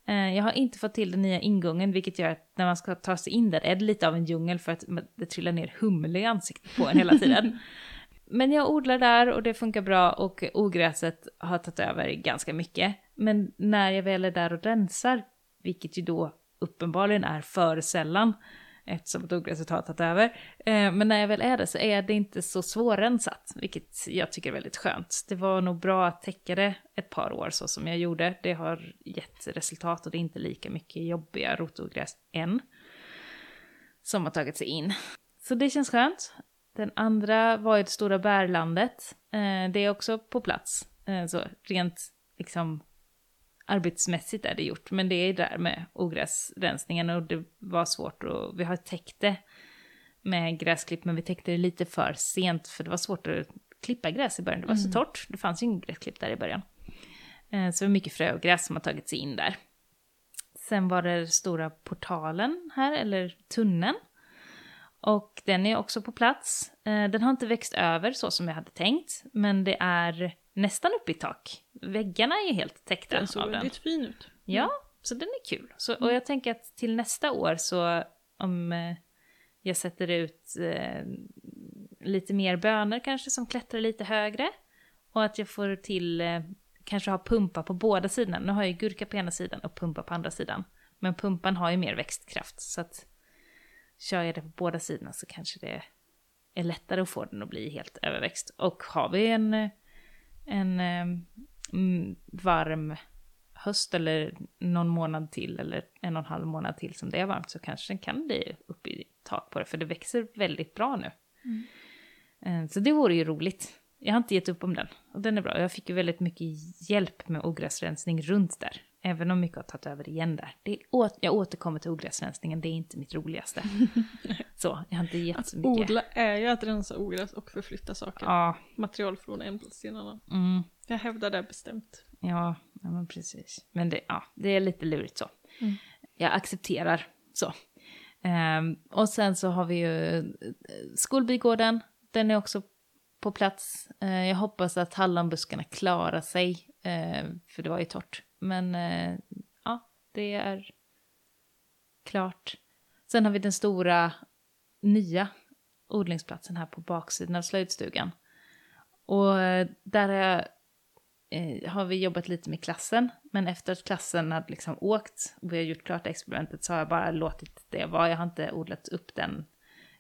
Eh, 0.08 0.36
jag 0.36 0.44
har 0.44 0.52
inte 0.52 0.80
fått 0.80 0.94
till 0.94 1.12
den 1.12 1.22
nya 1.22 1.40
ingången, 1.40 1.92
vilket 1.92 2.20
gör 2.20 2.30
att 2.30 2.52
när 2.56 2.66
man 2.66 2.78
ska 2.78 2.96
ta 2.96 3.18
sig 3.18 3.34
in 3.34 3.52
där 3.52 3.60
är 3.60 3.76
det 3.76 3.86
lite 3.86 4.08
av 4.08 4.16
en 4.16 4.26
djungel 4.26 4.60
för 4.60 4.72
att 4.72 4.84
det 5.16 5.26
trillar 5.26 5.52
ner 5.52 5.74
humle 5.80 6.20
i 6.20 6.26
ansiktet 6.26 6.76
på 6.78 6.88
en 6.88 6.98
hela 6.98 7.18
tiden. 7.18 7.60
Men 8.26 8.52
jag 8.52 8.70
odlar 8.70 9.00
där 9.00 9.32
och 9.32 9.44
det 9.44 9.54
funkar 9.54 9.82
bra 9.82 10.12
och 10.12 10.44
ogräset 10.54 11.28
har 11.38 11.58
tagit 11.58 11.80
över 11.80 12.10
ganska 12.10 12.54
mycket. 12.54 12.96
Men 13.16 13.52
när 13.58 13.92
jag 13.92 14.04
väl 14.04 14.26
är 14.26 14.32
där 14.32 14.54
och 14.54 14.64
rensar, 14.64 15.24
vilket 15.64 15.98
ju 15.98 16.02
då 16.02 16.36
uppenbarligen 16.60 17.24
är 17.24 17.42
för 17.42 17.82
sällan, 17.82 18.34
eftersom 18.86 19.26
att 19.26 19.32
ogräset 19.32 19.70
har 19.70 19.82
tagit 19.82 20.00
över. 20.00 20.26
Eh, 20.66 20.92
men 20.92 21.08
när 21.08 21.20
jag 21.20 21.28
väl 21.28 21.42
är 21.42 21.58
det 21.58 21.68
så 21.68 21.78
är 21.78 22.02
det 22.02 22.14
inte 22.14 22.42
så 22.42 22.62
svårrensat, 22.62 23.52
vilket 23.56 24.08
jag 24.08 24.32
tycker 24.32 24.50
är 24.50 24.54
väldigt 24.54 24.78
skönt. 24.78 25.26
Det 25.30 25.36
var 25.36 25.62
nog 25.62 25.80
bra 25.80 26.08
att 26.08 26.22
täcka 26.22 26.56
det 26.56 26.76
ett 26.96 27.10
par 27.10 27.32
år 27.34 27.50
så 27.50 27.68
som 27.68 27.88
jag 27.88 27.98
gjorde. 27.98 28.40
Det 28.44 28.54
har 28.54 28.96
gett 29.06 29.48
resultat 29.48 30.06
och 30.06 30.12
det 30.12 30.18
är 30.18 30.20
inte 30.20 30.40
lika 30.40 30.70
mycket 30.70 31.04
jobbiga 31.04 31.56
rotogräs 31.56 32.14
än 32.34 32.62
som 34.02 34.24
har 34.24 34.32
tagit 34.32 34.58
sig 34.58 34.68
in. 34.68 34.94
Så 35.48 35.56
det 35.56 35.70
känns 35.70 35.90
skönt. 35.90 36.34
Den 36.76 36.92
andra 36.96 37.58
var 37.58 37.78
ju 37.78 37.84
det 37.84 37.90
stora 37.90 38.20
bärlandet. 38.20 39.16
Eh, 39.32 39.72
det 39.72 39.80
är 39.80 39.90
också 39.90 40.20
på 40.20 40.42
plats. 40.42 40.88
Eh, 41.06 41.26
så 41.26 41.42
rent 41.64 42.02
liksom 42.38 42.84
arbetsmässigt 43.66 44.46
är 44.46 44.56
det 44.56 44.64
gjort. 44.64 44.92
Men 44.92 45.10
det 45.10 45.16
är 45.16 45.34
där 45.34 45.58
med 45.58 45.86
ogräsrensningen 45.94 47.10
och 47.10 47.24
det 47.24 47.44
var 47.60 47.86
svårt 47.86 48.24
och 48.24 48.60
vi 48.60 48.64
har 48.64 48.76
täckt 48.76 49.20
det 49.20 49.36
med 50.22 50.60
gräsklipp 50.60 51.06
men 51.06 51.16
vi 51.16 51.22
täckte 51.22 51.52
det 51.52 51.58
lite 51.58 51.86
för 51.86 52.14
sent 52.14 52.68
för 52.68 52.84
det 52.84 52.90
var 52.90 52.98
svårt 52.98 53.28
att 53.28 53.48
klippa 53.82 54.12
gräs 54.12 54.40
i 54.40 54.44
början. 54.44 54.62
Det 54.62 54.68
var 54.68 54.76
så 54.76 54.92
torrt. 54.92 55.26
Det 55.30 55.38
fanns 55.38 55.64
ju 55.64 55.66
inget 55.66 55.86
gräsklipp 55.86 56.20
där 56.20 56.30
i 56.30 56.36
början. 56.36 56.62
Eh, 57.50 57.72
så 57.72 57.84
det 57.84 57.88
var 57.88 57.94
mycket 57.94 58.14
frö 58.14 58.34
och 58.34 58.42
gräs 58.42 58.66
som 58.66 58.76
har 58.76 58.82
tagit 58.82 59.10
sig 59.10 59.20
in 59.20 59.36
där. 59.36 59.56
Sen 60.56 60.88
var 60.88 61.02
det 61.02 61.28
stora 61.28 61.70
portalen 61.70 62.72
här, 62.76 62.94
eller 62.94 63.36
tunneln. 63.56 63.96
Och 65.00 65.42
den 65.46 65.66
är 65.66 65.78
också 65.78 66.02
på 66.02 66.12
plats. 66.12 66.72
Eh, 66.86 67.10
Den 67.10 67.22
har 67.22 67.30
inte 67.30 67.48
växt 67.48 67.74
över 67.74 68.12
så 68.12 68.32
som 68.32 68.48
jag 68.48 68.56
hade 68.56 68.72
tänkt, 68.72 69.24
men 69.34 69.64
det 69.64 69.78
är 69.80 70.36
nästan 70.54 70.92
uppe 71.02 71.12
i 71.12 71.16
tak. 71.16 71.64
Väggarna 71.82 72.36
är 72.36 72.48
ju 72.48 72.54
helt 72.54 72.86
täckta 72.86 73.18
Den 73.18 73.28
såg 73.28 73.44
av 73.44 73.52
den. 73.52 73.60
väldigt 73.60 73.78
fin 73.78 74.06
ut. 74.06 74.32
Ja, 74.46 74.72
så 75.02 75.16
den 75.16 75.28
är 75.28 75.50
kul. 75.50 75.74
Så, 75.78 75.96
och 75.96 76.14
jag 76.14 76.26
tänker 76.26 76.52
att 76.52 76.76
till 76.76 76.96
nästa 76.96 77.32
år 77.32 77.56
så 77.56 78.04
om 78.38 78.72
eh, 78.72 78.96
jag 79.62 79.78
sätter 79.78 80.08
ut 80.08 80.56
eh, 80.60 81.06
lite 82.00 82.34
mer 82.34 82.56
bönor 82.58 83.00
kanske 83.00 83.30
som 83.30 83.48
klättrar 83.48 83.82
lite 83.82 84.04
högre 84.04 84.50
och 85.12 85.24
att 85.24 85.38
jag 85.38 85.50
får 85.50 85.76
till 85.76 86.22
eh, 86.22 86.42
kanske 86.84 87.12
ha 87.12 87.18
pumpa 87.18 87.64
på 87.64 87.74
båda 87.74 88.10
sidorna. 88.10 88.40
Nu 88.40 88.52
har 88.52 88.64
jag 88.64 88.72
ju 88.72 88.78
gurka 88.78 89.06
på 89.06 89.18
ena 89.18 89.32
sidan 89.32 89.60
och 89.60 89.76
pumpa 89.78 90.04
på 90.04 90.14
andra 90.14 90.32
sidan. 90.32 90.64
Men 91.00 91.16
pumpan 91.16 91.58
har 91.58 91.72
ju 91.72 91.78
mer 91.78 91.96
växtkraft 91.96 92.62
så 92.62 92.82
att 92.82 93.06
kör 93.98 94.24
jag 94.24 94.36
det 94.36 94.42
på 94.42 94.48
båda 94.48 94.80
sidorna 94.80 95.14
så 95.14 95.26
kanske 95.26 95.60
det 95.60 95.84
är 96.54 96.64
lättare 96.64 97.02
att 97.02 97.10
få 97.10 97.26
den 97.26 97.44
att 97.44 97.50
bli 97.50 97.70
helt 97.70 97.98
överväxt. 98.02 98.56
Och 98.58 98.84
har 98.84 99.10
vi 99.10 99.28
en, 99.28 99.54
eh, 99.54 99.70
en 100.46 100.80
mm, 101.74 102.16
varm 102.26 102.96
höst 103.54 103.94
eller 103.94 104.38
någon 104.60 104.88
månad 104.88 105.32
till 105.32 105.60
eller 105.60 105.86
en 106.02 106.16
och 106.18 106.20
en 106.20 106.26
halv 106.26 106.48
månad 106.48 106.78
till 106.78 106.94
som 106.96 107.10
det 107.10 107.20
är 107.20 107.26
varmt 107.26 107.50
så 107.50 107.60
kanske 107.60 107.94
den 107.94 107.98
kan 108.00 108.28
bli 108.28 108.56
uppe 108.68 108.90
i 108.90 109.04
tak 109.24 109.50
på 109.50 109.60
det 109.60 109.66
för 109.66 109.78
det 109.78 109.86
växer 109.86 110.28
väldigt 110.36 110.74
bra 110.74 110.96
nu. 110.96 111.12
Eh, 112.46 112.68
Så 112.68 112.80
det 112.80 112.92
vore 112.92 113.16
ju 113.16 113.24
roligt. 113.24 113.80
Jag 114.00 114.14
har 114.14 114.18
inte 114.18 114.36
gett 114.36 114.50
upp 114.50 114.64
om 114.64 114.74
den 114.74 114.88
och 115.14 115.22
den 115.22 115.38
är 115.38 115.42
bra. 115.42 115.60
Jag 115.60 115.72
fick 115.72 115.90
ju 115.90 115.96
väldigt 115.96 116.20
mycket 116.20 116.48
hjälp 116.90 117.28
med 117.30 117.46
ogräsrensning 117.46 118.22
runt 118.22 118.60
där. 118.60 118.82
Även 119.06 119.32
om 119.32 119.40
mycket 119.40 119.56
har 119.58 119.64
tagit 119.64 119.86
över 119.86 120.10
igen 120.10 120.36
där. 120.36 120.56
Det 120.64 120.78
å- 120.92 121.10
jag 121.22 121.34
återkommer 121.34 121.80
till 121.80 121.92
ogräsrensningen, 121.92 122.62
det 122.62 122.68
är 122.68 122.72
inte 122.74 122.98
mitt 122.98 123.14
roligaste. 123.16 123.64
så, 124.56 124.84
jag 124.90 124.98
har 124.98 125.04
inte 125.04 125.18
gett 125.18 125.48
så 125.48 125.58
mycket. 125.58 125.90
Odla 125.90 126.02
är 126.02 126.38
ju 126.38 126.48
att 126.48 126.64
rensa 126.64 126.98
ogräs 126.98 127.34
och 127.34 127.52
förflytta 127.52 127.96
saker. 127.96 128.26
Ja, 128.26 128.58
Material 128.78 129.18
från 129.18 129.42
en 129.42 129.60
plats 129.60 129.82
till 129.82 129.90
en 129.90 129.96
annan. 129.96 130.20
mm, 130.32 130.64
Jag 130.88 130.98
hävdar 130.98 131.30
det 131.30 131.44
bestämt. 131.44 132.06
ja, 132.20 132.56
ja 132.82 132.90
men 132.92 133.08
precis. 133.08 133.66
Men 133.72 133.90
det, 133.90 134.02
ja, 134.08 134.24
det 134.36 134.50
är 134.50 134.60
lite 134.60 134.86
lurigt 134.86 135.18
så. 135.18 135.30
Mm. 135.62 135.74
Jag 136.18 136.32
accepterar 136.34 137.08
så. 137.34 137.54
Ehm, 138.24 138.76
och 138.92 139.10
sen 139.10 139.36
så 139.36 139.48
har 139.50 139.66
vi 139.66 139.76
ju 139.76 140.18
eh, 140.18 140.24
skolbygården. 140.96 141.80
Den 142.12 142.32
är 142.32 142.38
också 142.38 142.62
på 143.22 143.32
plats. 143.32 143.88
Eh, 144.02 144.28
jag 144.28 144.36
hoppas 144.36 144.78
att 144.78 144.94
hallonbuskarna 144.94 145.64
klarar 145.64 146.22
sig, 146.22 146.68
eh, 146.84 147.26
för 147.50 147.64
det 147.64 147.70
var 147.70 147.80
ju 147.80 147.86
torrt. 147.86 148.24
Men 148.44 148.76
eh, 148.76 149.18
ja, 149.64 149.90
det 150.12 150.34
är 150.34 150.72
klart. 152.06 152.56
Sen 153.12 153.26
har 153.26 153.32
vi 153.32 153.40
den 153.40 153.52
stora 153.52 154.14
nya 154.82 155.28
odlingsplatsen 155.88 156.58
här 156.58 156.66
på 156.66 156.82
baksidan 156.82 157.36
av 157.36 157.42
slöjdstugan. 157.42 158.12
Och 159.06 159.40
eh, 159.40 159.68
där 159.84 160.10
har, 160.10 160.16
jag, 160.16 160.48
eh, 161.30 161.70
har 161.70 161.86
vi 161.86 161.96
jobbat 161.96 162.28
lite 162.28 162.50
med 162.50 162.64
klassen, 162.64 163.10
men 163.32 163.48
efter 163.48 163.74
att 163.74 163.84
klassen 163.84 164.32
hade 164.32 164.50
liksom 164.50 164.78
åkt 164.82 165.36
och 165.42 165.54
vi 165.54 165.58
har 165.58 165.64
gjort 165.64 165.84
klart 165.84 166.08
experimentet 166.08 166.64
så 166.64 166.74
har 166.74 166.80
jag 166.80 166.90
bara 166.90 167.12
låtit 167.12 167.66
det 167.70 167.86
vara. 167.86 168.10
Jag 168.10 168.18
har 168.18 168.24
inte 168.24 168.52
odlat 168.52 168.88
upp 168.88 169.16
den. 169.16 169.46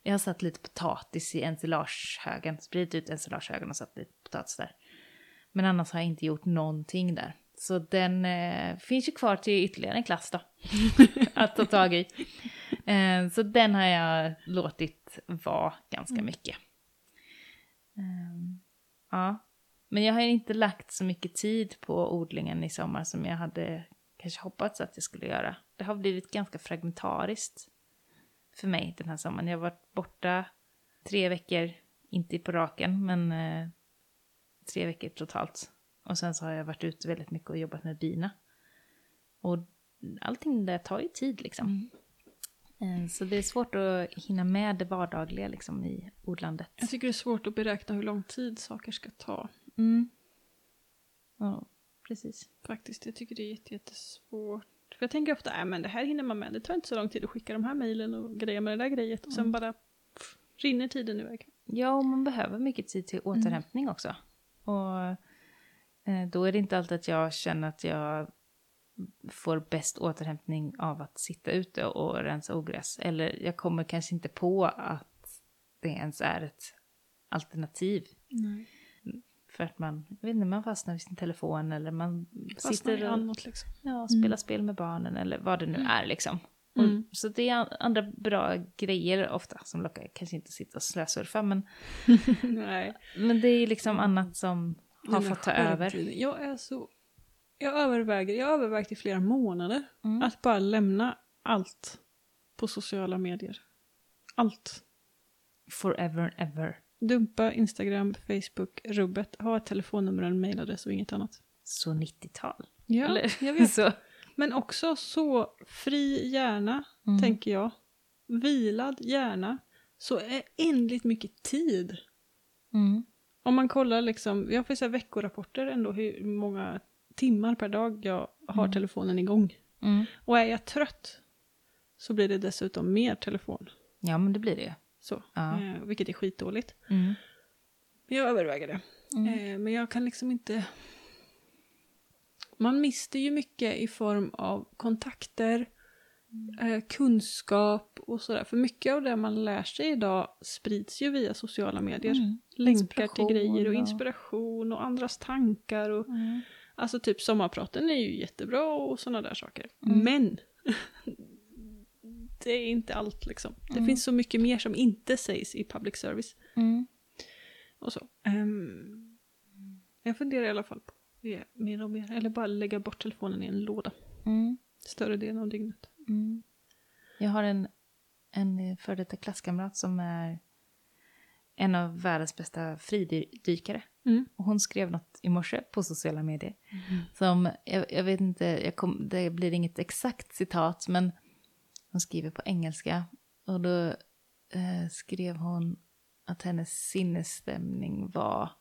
Jag 0.03 0.13
har 0.13 0.19
satt 0.19 0.41
lite 0.41 0.59
potatis 0.59 1.35
i 1.35 1.41
ensilagehögen, 1.43 2.61
spridit 2.61 2.95
ut 2.95 3.09
ensilagehögen 3.09 3.69
och 3.69 3.75
satt 3.75 3.97
lite 3.97 4.13
potatis 4.23 4.57
där. 4.57 4.75
Men 5.51 5.65
annars 5.65 5.91
har 5.91 5.99
jag 5.99 6.07
inte 6.07 6.25
gjort 6.25 6.45
någonting 6.45 7.15
där. 7.15 7.35
Så 7.63 7.79
den 7.79 8.25
eh, 8.25 8.77
finns 8.77 9.07
ju 9.07 9.11
kvar 9.11 9.35
till 9.35 9.63
ytterligare 9.63 9.97
en 9.97 10.03
klass 10.03 10.31
då. 10.31 10.41
att 11.33 11.55
ta 11.55 11.65
tag 11.65 11.93
i. 11.93 12.07
Eh, 12.85 13.29
så 13.29 13.43
den 13.43 13.75
har 13.75 13.83
jag 13.83 14.33
låtit 14.45 15.19
vara 15.27 15.73
ganska 15.89 16.21
mycket. 16.21 16.57
Ehm, 17.97 18.59
ja. 19.11 19.45
Men 19.89 20.03
jag 20.03 20.13
har 20.13 20.21
inte 20.21 20.53
lagt 20.53 20.91
så 20.91 21.03
mycket 21.03 21.35
tid 21.35 21.75
på 21.81 22.13
odlingen 22.13 22.63
i 22.63 22.69
sommar 22.69 23.03
som 23.03 23.25
jag 23.25 23.35
hade 23.35 23.85
kanske 24.17 24.41
hoppats 24.41 24.81
att 24.81 24.91
jag 24.95 25.03
skulle 25.03 25.25
göra. 25.25 25.55
Det 25.75 25.83
har 25.83 25.95
blivit 25.95 26.31
ganska 26.31 26.59
fragmentariskt 26.59 27.67
för 28.55 28.67
mig 28.67 28.95
den 28.97 29.09
här 29.09 29.17
sommaren. 29.17 29.47
Jag 29.47 29.57
har 29.57 29.61
varit 29.61 29.91
borta 29.91 30.45
tre 31.03 31.29
veckor, 31.29 31.71
inte 32.09 32.39
på 32.39 32.51
raken, 32.51 33.05
men 33.05 33.31
eh, 33.31 33.69
tre 34.73 34.85
veckor 34.85 35.09
totalt. 35.09 35.72
Och 36.03 36.17
sen 36.17 36.33
så 36.33 36.45
har 36.45 36.51
jag 36.51 36.65
varit 36.65 36.83
ute 36.83 37.07
väldigt 37.07 37.31
mycket 37.31 37.49
och 37.49 37.57
jobbat 37.57 37.83
med 37.83 37.97
bina. 37.97 38.29
Och 39.41 39.57
allting 40.21 40.65
där 40.65 40.77
tar 40.77 40.99
ju 40.99 41.07
tid 41.07 41.41
liksom. 41.41 41.89
Eh, 42.79 43.07
Så 43.09 43.25
det 43.25 43.35
är 43.37 43.41
svårt 43.41 43.75
att 43.75 44.13
hinna 44.25 44.43
med 44.43 44.75
det 44.77 44.85
vardagliga 44.85 45.47
liksom 45.47 45.85
i 45.85 46.11
odlandet. 46.23 46.69
Jag 46.75 46.89
tycker 46.89 47.07
det 47.07 47.11
är 47.11 47.13
svårt 47.13 47.47
att 47.47 47.55
beräkna 47.55 47.95
hur 47.95 48.03
lång 48.03 48.23
tid 48.23 48.59
saker 48.59 48.91
ska 48.91 49.09
ta. 49.17 49.49
Mm. 49.77 50.09
Ja, 51.37 51.65
precis. 52.07 52.49
Faktiskt, 52.63 53.05
jag 53.05 53.15
tycker 53.15 53.35
det 53.35 53.43
är 53.43 53.51
jätte- 53.51 53.73
jättesvårt. 53.73 54.65
För 54.97 55.03
jag 55.03 55.11
tänker 55.11 55.33
ofta, 55.33 55.59
äh, 55.59 55.65
men 55.65 55.81
det 55.81 55.89
här 55.89 56.05
hinner 56.05 56.23
man 56.23 56.39
med. 56.39 56.53
Det 56.53 56.59
tar 56.59 56.73
inte 56.73 56.87
så 56.87 56.95
lång 56.95 57.09
tid 57.09 57.23
att 57.23 57.29
skicka 57.29 57.53
de 57.53 57.63
här 57.63 57.73
mejlen 57.73 58.13
och 58.13 58.35
grejer 58.37 58.61
med 58.61 58.79
det 58.79 58.83
där 58.83 58.89
grejet. 58.89 59.25
Och 59.25 59.33
sen 59.33 59.41
Mm. 59.41 59.51
bara 59.51 59.73
pff, 59.73 60.37
rinner 60.57 60.87
tiden 60.87 61.19
iväg. 61.19 61.49
Ja, 61.65 61.93
och 61.93 62.05
man 62.05 62.23
behöver 62.23 62.59
mycket 62.59 62.87
tid 62.87 63.07
till 63.07 63.19
återhämtning 63.23 63.89
också. 63.89 64.15
Och 64.63 65.17
då 66.31 66.43
är 66.43 66.51
det 66.51 66.57
inte 66.57 66.77
alltid 66.77 66.95
att 66.95 67.07
jag 67.07 67.33
känner 67.33 67.67
att 67.67 67.83
jag 67.83 68.31
får 69.29 69.65
bäst 69.69 69.97
återhämtning 69.97 70.73
av 70.79 71.01
att 71.01 71.19
sitta 71.19 71.51
ute 71.51 71.85
och 71.85 72.15
rensa 72.15 72.55
ogräs. 72.55 72.99
Eller 73.01 73.43
jag 73.43 73.57
kommer 73.57 73.83
kanske 73.83 74.15
inte 74.15 74.29
på 74.29 74.65
att 74.65 75.41
det 75.79 75.89
ens 75.89 76.21
är 76.21 76.41
ett 76.41 76.63
alternativ. 77.29 78.03
Nej. 78.29 78.69
För 79.49 79.63
att 79.63 79.79
man, 79.79 80.05
jag 80.09 80.27
vet 80.27 80.35
inte, 80.35 80.45
man 80.45 80.63
fastnar 80.63 80.93
vid 80.93 81.01
sin 81.01 81.15
telefon 81.15 81.71
eller 81.71 81.91
man 81.91 82.25
Fastnar 82.53 82.71
sitter 82.71 82.97
i 82.97 83.03
och 83.03 83.13
annat 83.13 83.45
liksom. 83.45 83.69
ja, 83.81 84.07
spelar 84.07 84.37
spel 84.37 84.63
med 84.63 84.75
barnen 84.75 85.17
eller 85.17 85.39
vad 85.39 85.59
det 85.59 85.65
nu 85.65 85.77
är 85.89 86.05
liksom. 86.05 86.39
Mm. 86.75 87.03
Och, 87.09 87.17
så 87.17 87.27
det 87.29 87.49
är 87.49 87.55
an- 87.55 87.77
andra 87.79 88.01
bra 88.01 88.55
grejer 88.77 89.29
ofta 89.29 89.57
som 89.63 89.81
lockar, 89.81 90.07
kanske 90.13 90.35
inte 90.35 90.51
sitta 90.51 90.77
och 90.77 90.83
slösurfa 90.83 91.41
men, 91.41 91.67
men 93.17 93.41
det 93.41 93.47
är 93.47 93.67
liksom 93.67 93.99
annat 93.99 94.35
som 94.35 94.75
har 95.07 95.21
fått 95.21 95.43
ta 95.43 95.51
över. 95.51 95.95
Jag 95.95 96.41
är 96.41 96.57
så... 96.57 96.89
Jag 97.57 97.79
överväger, 97.79 98.33
jag 98.35 98.45
har 98.45 98.53
övervägt 98.53 98.91
i 98.91 98.95
flera 98.95 99.19
månader 99.19 99.83
Mm. 100.03 100.21
att 100.21 100.41
bara 100.41 100.59
lämna 100.59 101.17
allt 101.43 101.99
på 102.57 102.67
sociala 102.67 103.17
medier. 103.17 103.61
Allt. 104.35 104.83
Forever 105.71 106.21
and 106.37 106.49
ever. 106.49 106.79
Dumpa 107.01 107.51
Instagram, 107.53 108.13
Facebook, 108.13 108.81
rubbet, 108.85 109.35
ha 109.39 109.57
ett 109.57 109.65
telefonnummer 109.65 110.23
en 110.23 110.41
mailadress 110.41 110.85
och 110.85 110.93
inget 110.93 111.13
annat. 111.13 111.41
Så 111.63 111.93
90-tal. 111.93 112.65
Ja, 112.85 113.05
Eller? 113.05 113.33
jag 113.43 113.53
vet. 113.53 113.71
så. 113.73 113.91
Men 114.35 114.53
också 114.53 114.95
så 114.95 115.55
fri 115.67 116.29
hjärna, 116.29 116.83
Mm. 117.07 117.21
tänker 117.21 117.51
jag. 117.51 117.71
Vilad 118.27 118.97
hjärna. 119.01 119.57
Så 119.97 120.19
är 120.19 120.41
ändligt 120.57 121.03
mycket 121.05 121.43
tid. 121.43 121.97
Mm. 122.73 123.03
Om 123.43 123.55
man 123.55 123.67
kollar 123.67 124.01
liksom, 124.01 124.51
jag 124.51 124.67
får 124.67 124.75
så 124.75 124.85
här 124.85 124.89
veckorapporter 124.89 125.65
ändå 125.67 125.91
hur 125.91 126.23
många 126.23 126.79
timmar 127.15 127.55
per 127.55 127.69
dag 127.69 128.05
jag 128.05 128.27
har 128.47 128.63
Mm. 128.63 128.71
telefonen 128.73 129.19
igång. 129.19 129.57
Mm. 129.81 130.05
Och 130.25 130.39
är 130.39 130.45
jag 130.45 130.65
trött 130.65 131.19
så 131.97 132.13
blir 132.13 132.27
det 132.29 132.37
dessutom 132.37 132.93
mer 132.93 133.15
telefon. 133.15 133.69
Ja, 133.99 134.17
men 134.17 134.33
det 134.33 134.39
blir 134.39 134.55
det. 134.55 134.75
Så, 134.99 135.23
Ja. 135.33 135.61
eh, 135.61 135.83
vilket 135.83 136.09
är 136.09 136.13
skitdåligt. 136.13 136.75
Mm. 136.89 137.13
Men 138.07 138.17
jag 138.17 138.29
överväger 138.29 138.67
det. 138.67 138.79
Mm. 139.17 139.33
Eh, 139.53 139.59
men 139.59 139.73
jag 139.73 139.91
kan 139.91 140.05
liksom 140.05 140.31
inte... 140.31 140.65
Man 142.57 142.81
mister 142.81 143.19
ju 143.19 143.31
mycket 143.31 143.75
i 143.77 143.87
form 143.87 144.29
av 144.33 144.67
kontakter, 144.77 145.69
eh, 146.61 146.81
kunskap 146.89 147.99
och 148.01 148.21
sådär. 148.21 148.43
För 148.43 148.57
mycket 148.57 148.93
av 148.93 149.01
det 149.01 149.15
man 149.15 149.45
lär 149.45 149.63
sig 149.63 149.91
idag 149.91 150.27
sprids 150.41 151.01
ju 151.01 151.11
via 151.11 151.33
sociala 151.33 151.81
medier. 151.81 152.13
Mm. 152.15 152.37
Länkar 152.57 153.07
till 153.07 153.25
grejer 153.25 153.67
och 153.67 153.73
inspiration 153.73 154.71
och 154.73 154.83
andras 154.83 155.17
tankar. 155.17 155.89
Och, 155.89 156.07
Mm. 156.09 156.41
Alltså 156.75 156.99
typ 156.99 157.21
sommarpraten 157.21 157.89
är 157.89 157.95
ju 157.95 158.19
jättebra 158.19 158.65
och 158.73 158.99
sådana 158.99 159.21
där 159.21 159.33
saker. 159.33 159.67
Mm. 159.85 159.99
Men 159.99 160.37
det 162.43 162.51
är 162.51 162.67
inte 162.67 162.93
allt 162.93 163.25
liksom. 163.25 163.55
Det 163.67 163.73
Mm. 163.73 163.85
finns 163.85 164.03
så 164.03 164.11
mycket 164.11 164.41
mer 164.41 164.57
som 164.57 164.75
inte 164.75 165.17
sägs 165.17 165.55
i 165.55 165.63
public 165.63 165.95
service. 165.97 166.35
Mm. 166.55 166.87
Och 167.79 167.93
så. 167.93 168.07
Ehm, 168.23 169.17
jag 170.03 170.17
funderar 170.17 170.45
i 170.45 170.49
alla 170.49 170.63
fall 170.63 170.79
på 170.79 170.93
det 171.21 171.43
mer 171.53 171.83
och 171.83 171.91
mer. 171.91 172.11
Eller 172.11 172.29
bara 172.29 172.47
lägga 172.47 172.79
bort 172.79 173.01
telefonen 173.01 173.43
i 173.43 173.45
en 173.47 173.59
låda. 173.63 173.91
Mm. 174.25 174.57
Större 174.85 175.17
delen 175.17 175.37
av 175.37 175.49
dygnet. 175.49 175.89
Mm. 176.07 176.43
Jag 177.19 177.29
har 177.29 177.43
en, 177.43 177.67
en 178.31 178.77
före 178.77 178.95
detta 178.95 179.17
klasskamrat 179.17 179.77
som 179.77 179.99
är 179.99 180.39
en 181.55 181.75
av 181.75 182.01
världens 182.01 182.35
bästa 182.35 182.77
fridykare. 182.77 183.83
Mm. 184.05 184.25
Och 184.35 184.45
hon 184.45 184.59
skrev 184.59 184.91
något 184.91 185.19
i 185.21 185.29
morse 185.29 185.61
på 185.61 185.83
sociala 185.83 186.23
medier. 186.23 186.55
Som, 187.13 187.49
jag, 187.65 187.91
jag 187.91 188.03
vet 188.03 188.21
inte, 188.21 188.45
jag 188.45 188.75
kom, 188.75 189.09
det 189.09 189.29
blir 189.29 189.51
inget 189.51 189.79
exakt 189.79 190.35
citat, 190.35 190.87
men 190.87 191.11
hon 191.91 192.01
skriver 192.01 192.31
på 192.31 192.41
engelska. 192.45 193.05
Och 193.45 193.61
då 193.61 193.87
eh, 194.49 194.89
skrev 194.91 195.35
hon 195.35 195.79
att 196.25 196.41
hennes 196.41 196.69
sinnesstämning 196.69 198.11
var, 198.11 198.51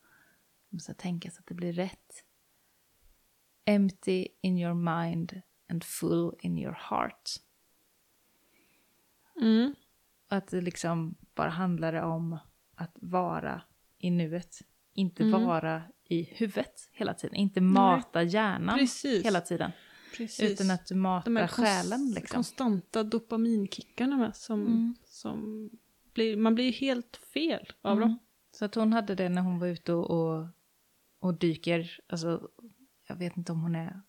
jag 0.69 0.75
måste 0.75 0.95
tänka 0.95 1.31
så 1.31 1.41
att 1.41 1.47
det 1.47 1.55
blir 1.55 1.73
rätt. 1.73 2.25
Empty 3.65 4.29
in 4.41 4.59
your 4.59 4.75
mind 4.75 5.43
and 5.73 5.85
full 5.85 6.33
in 6.41 6.59
your 6.59 6.77
heart. 6.91 7.31
Mm. 9.41 9.75
Och 10.31 10.37
att 10.37 10.49
det 10.49 10.61
liksom 10.61 11.15
bara 11.35 11.51
handlade 11.51 12.03
om 12.03 12.39
att 12.75 12.97
vara 13.01 13.63
i 13.99 14.11
nuet. 14.11 14.59
Inte 14.95 15.23
Mm. 15.23 15.43
vara 15.45 15.83
i 16.05 16.23
huvudet 16.23 16.89
hela 16.93 17.15
tiden. 17.15 17.37
Inte 17.37 17.61
mata 17.61 18.23
hjärnan 18.23 18.79
Precis. 18.79 19.25
hela 19.25 19.41
tiden. 19.41 19.73
Precis. 20.17 20.51
Utan 20.51 20.71
att 20.71 20.87
du 20.87 20.95
De 20.95 21.05
här 21.05 21.21
matar 21.29 21.47
själen 21.47 22.11
liksom. 22.15 22.35
konstanta 22.37 23.03
dopaminkickarna 23.03 24.17
med 24.17 24.37
som, 24.37 24.61
Mm. 24.61 24.95
som 25.05 25.71
blir, 26.15 26.37
man 26.37 26.55
blir 26.55 26.73
helt 26.73 27.17
fel 27.17 27.73
av 27.83 27.93
Mm. 27.97 28.09
dem. 28.09 28.19
Så 28.53 28.65
att 28.65 28.75
hon 28.75 28.93
hade 28.93 29.15
det 29.15 29.29
när 29.29 29.43
hon 29.43 29.59
var 29.59 29.67
ute 29.67 29.93
och, 29.93 30.11
och, 30.11 30.47
och 31.21 31.35
dyker. 31.35 32.01
Alltså, 32.09 32.49
jag 33.09 33.17
vet 33.17 33.37
inte 33.37 33.53
om 33.53 33.61
hon 33.61 33.75
är 33.75 34.01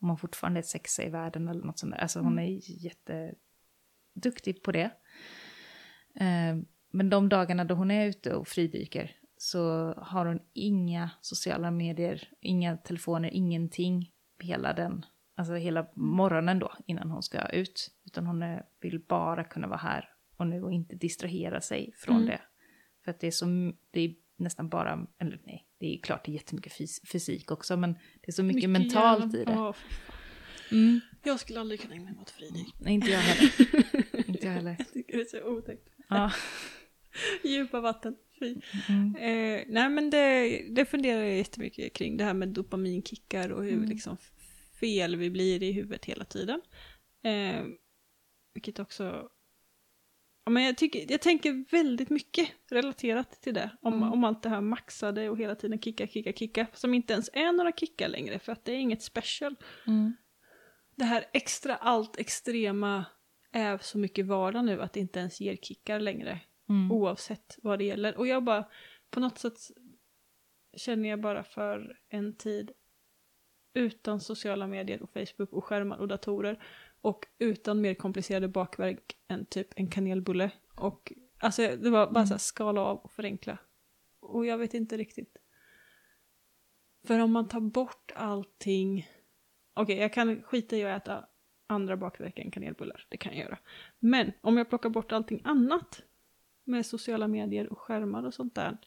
om 0.00 0.08
hon 0.08 0.18
fortfarande 0.18 0.60
är 0.60 0.62
sexa 0.62 1.02
i 1.02 1.08
världen 1.08 1.48
eller 1.48 1.64
något 1.64 1.78
sånt 1.78 1.92
där. 1.92 2.00
Alltså 2.00 2.20
hon 2.20 2.38
är 2.38 2.60
jätteduktig 2.84 4.62
på 4.62 4.72
det. 4.72 4.90
Eh, 6.14 6.56
men 6.90 7.10
de 7.10 7.28
dagarna 7.28 7.64
då 7.64 7.74
hon 7.74 7.90
är 7.90 8.06
ute 8.06 8.34
och 8.34 8.48
fridyker 8.48 9.16
så 9.36 9.92
har 9.96 10.26
hon 10.26 10.40
inga 10.52 11.10
sociala 11.20 11.70
medier, 11.70 12.28
inga 12.40 12.76
telefoner, 12.76 13.30
ingenting 13.32 14.12
hela 14.42 14.72
den, 14.72 15.04
alltså 15.36 15.54
hela 15.54 15.86
morgonen 15.94 16.58
då 16.58 16.72
innan 16.86 17.10
hon 17.10 17.22
ska 17.22 17.48
ut. 17.48 17.90
Utan 18.04 18.26
hon 18.26 18.42
är, 18.42 18.64
vill 18.80 19.00
bara 19.00 19.44
kunna 19.44 19.66
vara 19.66 19.78
här 19.78 20.08
och 20.36 20.46
nu 20.46 20.62
och 20.62 20.72
inte 20.72 20.96
distrahera 20.96 21.60
sig 21.60 21.92
från 21.96 22.16
Mm. 22.16 22.26
det. 22.28 22.40
För 23.04 23.10
att 23.10 23.20
det 23.20 23.26
är, 23.26 23.30
så, 23.30 23.46
det 23.90 24.00
är 24.00 24.14
nästan 24.38 24.68
bara, 24.68 25.06
eller 25.20 25.40
nej, 25.46 25.66
det 25.80 25.94
är 25.94 25.98
klart 25.98 26.24
det 26.24 26.30
är 26.30 26.34
jättemycket 26.34 26.72
fys- 26.72 27.06
fysik 27.12 27.50
också, 27.50 27.76
men 27.76 27.92
det 27.92 28.28
är 28.28 28.32
så 28.32 28.42
mycket, 28.42 28.70
mentalt 28.70 29.34
hjärna- 29.34 29.38
i 29.38 29.44
det. 29.44 29.74
Mm. 30.76 31.00
Jag 31.24 31.40
skulle 31.40 31.60
aldrig 31.60 31.80
kunna 31.80 31.94
ägna 31.94 32.04
mig 32.10 32.20
åt 32.22 32.30
fridyk. 32.30 32.74
Nej, 32.80 32.94
inte 32.94 33.10
jag 33.10 33.18
heller. 33.18 34.28
inte 34.28 34.46
jag 34.46 34.52
heller. 34.52 34.76
Jag 34.78 34.92
tycker 34.92 35.16
det 35.16 35.22
är 35.22 35.40
så 35.40 35.42
otäckt. 35.42 35.88
Ja. 36.08 36.32
Djupa 37.44 37.80
vatten. 37.80 38.16
Mm. 38.88 39.16
Eh, 39.16 39.64
nej 39.68 39.88
men 39.90 40.10
det, 40.10 40.48
det 40.74 40.84
funderar 40.84 41.20
jag 41.22 41.36
jättemycket 41.36 41.92
kring. 41.94 42.16
Det 42.16 42.24
här 42.24 42.34
med 42.34 42.48
dopaminkickar 42.48 43.50
och 43.50 43.64
hur 43.64 43.72
Mm. 43.72 43.88
liksom 43.88 44.16
fel 44.80 45.16
vi 45.16 45.30
blir 45.30 45.62
i 45.62 45.72
huvudet 45.72 46.04
hela 46.04 46.24
tiden. 46.24 46.60
Eh, 47.24 47.64
vilket 48.54 48.78
också... 48.78 49.28
Ja, 50.48 50.52
men 50.52 50.62
jag, 50.62 50.76
tycker, 50.76 51.10
jag 51.12 51.20
tänker 51.20 51.64
väldigt 51.70 52.10
mycket 52.10 52.48
relaterat 52.70 53.30
till 53.30 53.54
det. 53.54 53.70
Om, 53.80 53.94
Mm. 53.94 54.12
om 54.12 54.24
allt 54.24 54.42
det 54.42 54.48
här 54.48 54.60
maxade 54.60 55.30
och 55.30 55.38
hela 55.38 55.54
tiden 55.54 55.80
kicka, 55.80 56.06
kicka, 56.06 56.32
kicka. 56.32 56.66
Som 56.72 56.94
inte 56.94 57.12
ens 57.12 57.30
är 57.32 57.52
några 57.52 57.72
kickar 57.72 58.08
längre 58.08 58.38
för 58.38 58.52
att 58.52 58.64
det 58.64 58.72
är 58.72 58.76
inget 58.76 59.02
special. 59.02 59.56
Mm. 59.86 60.16
Det 60.96 61.04
här 61.04 61.24
extra 61.32 61.76
allt 61.76 62.18
extrema 62.18 63.04
är 63.52 63.78
så 63.78 63.98
mycket 63.98 64.26
vardag 64.26 64.64
nu 64.64 64.82
att 64.82 64.92
det 64.92 65.00
inte 65.00 65.20
ens 65.20 65.40
ger 65.40 65.56
kickar 65.56 66.00
längre. 66.00 66.40
Mm. 66.68 66.92
Oavsett 66.92 67.58
vad 67.62 67.78
det 67.78 67.84
gäller. 67.84 68.18
Och 68.18 68.26
jag 68.26 68.44
bara, 68.44 68.64
på 69.10 69.20
något 69.20 69.38
sätt 69.38 69.56
känner 70.76 71.08
jag 71.08 71.20
bara 71.20 71.44
för 71.44 71.98
en 72.08 72.36
tid 72.36 72.72
utan 73.74 74.20
sociala 74.20 74.66
medier 74.66 75.02
och 75.02 75.10
Facebook 75.12 75.52
och 75.52 75.64
skärmar 75.64 75.96
och 75.96 76.08
datorer 76.08 76.64
och 77.00 77.26
utan 77.38 77.80
mer 77.80 77.94
komplicerade 77.94 78.48
bakverk 78.48 79.16
än 79.28 79.46
typ 79.46 79.68
en 79.76 79.90
kanelbulle. 79.90 80.50
Och 80.74 81.12
alltså 81.38 81.62
det 81.62 81.90
var 81.90 82.10
bara 82.10 82.26
så 82.26 82.34
här 82.34 82.38
skala 82.38 82.80
av 82.80 82.98
och 82.98 83.12
förenkla. 83.12 83.58
Och 84.20 84.46
jag 84.46 84.58
vet 84.58 84.74
inte 84.74 84.96
riktigt. 84.96 85.36
För 87.06 87.18
om 87.18 87.32
man 87.32 87.48
tar 87.48 87.60
bort 87.60 88.12
allting. 88.14 89.08
Okej, 89.74 89.96
jag 89.96 90.12
kan 90.12 90.42
skita 90.42 90.76
i 90.76 90.84
att 90.84 91.02
äta 91.02 91.28
andra 91.66 91.96
bakverk 91.96 92.38
än 92.38 92.50
kanelbullar. 92.50 93.06
Det 93.08 93.16
kan 93.16 93.32
jag 93.32 93.42
göra. 93.42 93.58
Men 93.98 94.32
om 94.40 94.56
jag 94.56 94.68
plockar 94.68 94.90
bort 94.90 95.12
allting 95.12 95.40
annat 95.44 96.02
med 96.64 96.86
sociala 96.86 97.28
medier 97.28 97.72
och 97.72 97.78
skärmar 97.78 98.26
och 98.26 98.34
sånt 98.34 98.54
där 98.54 98.78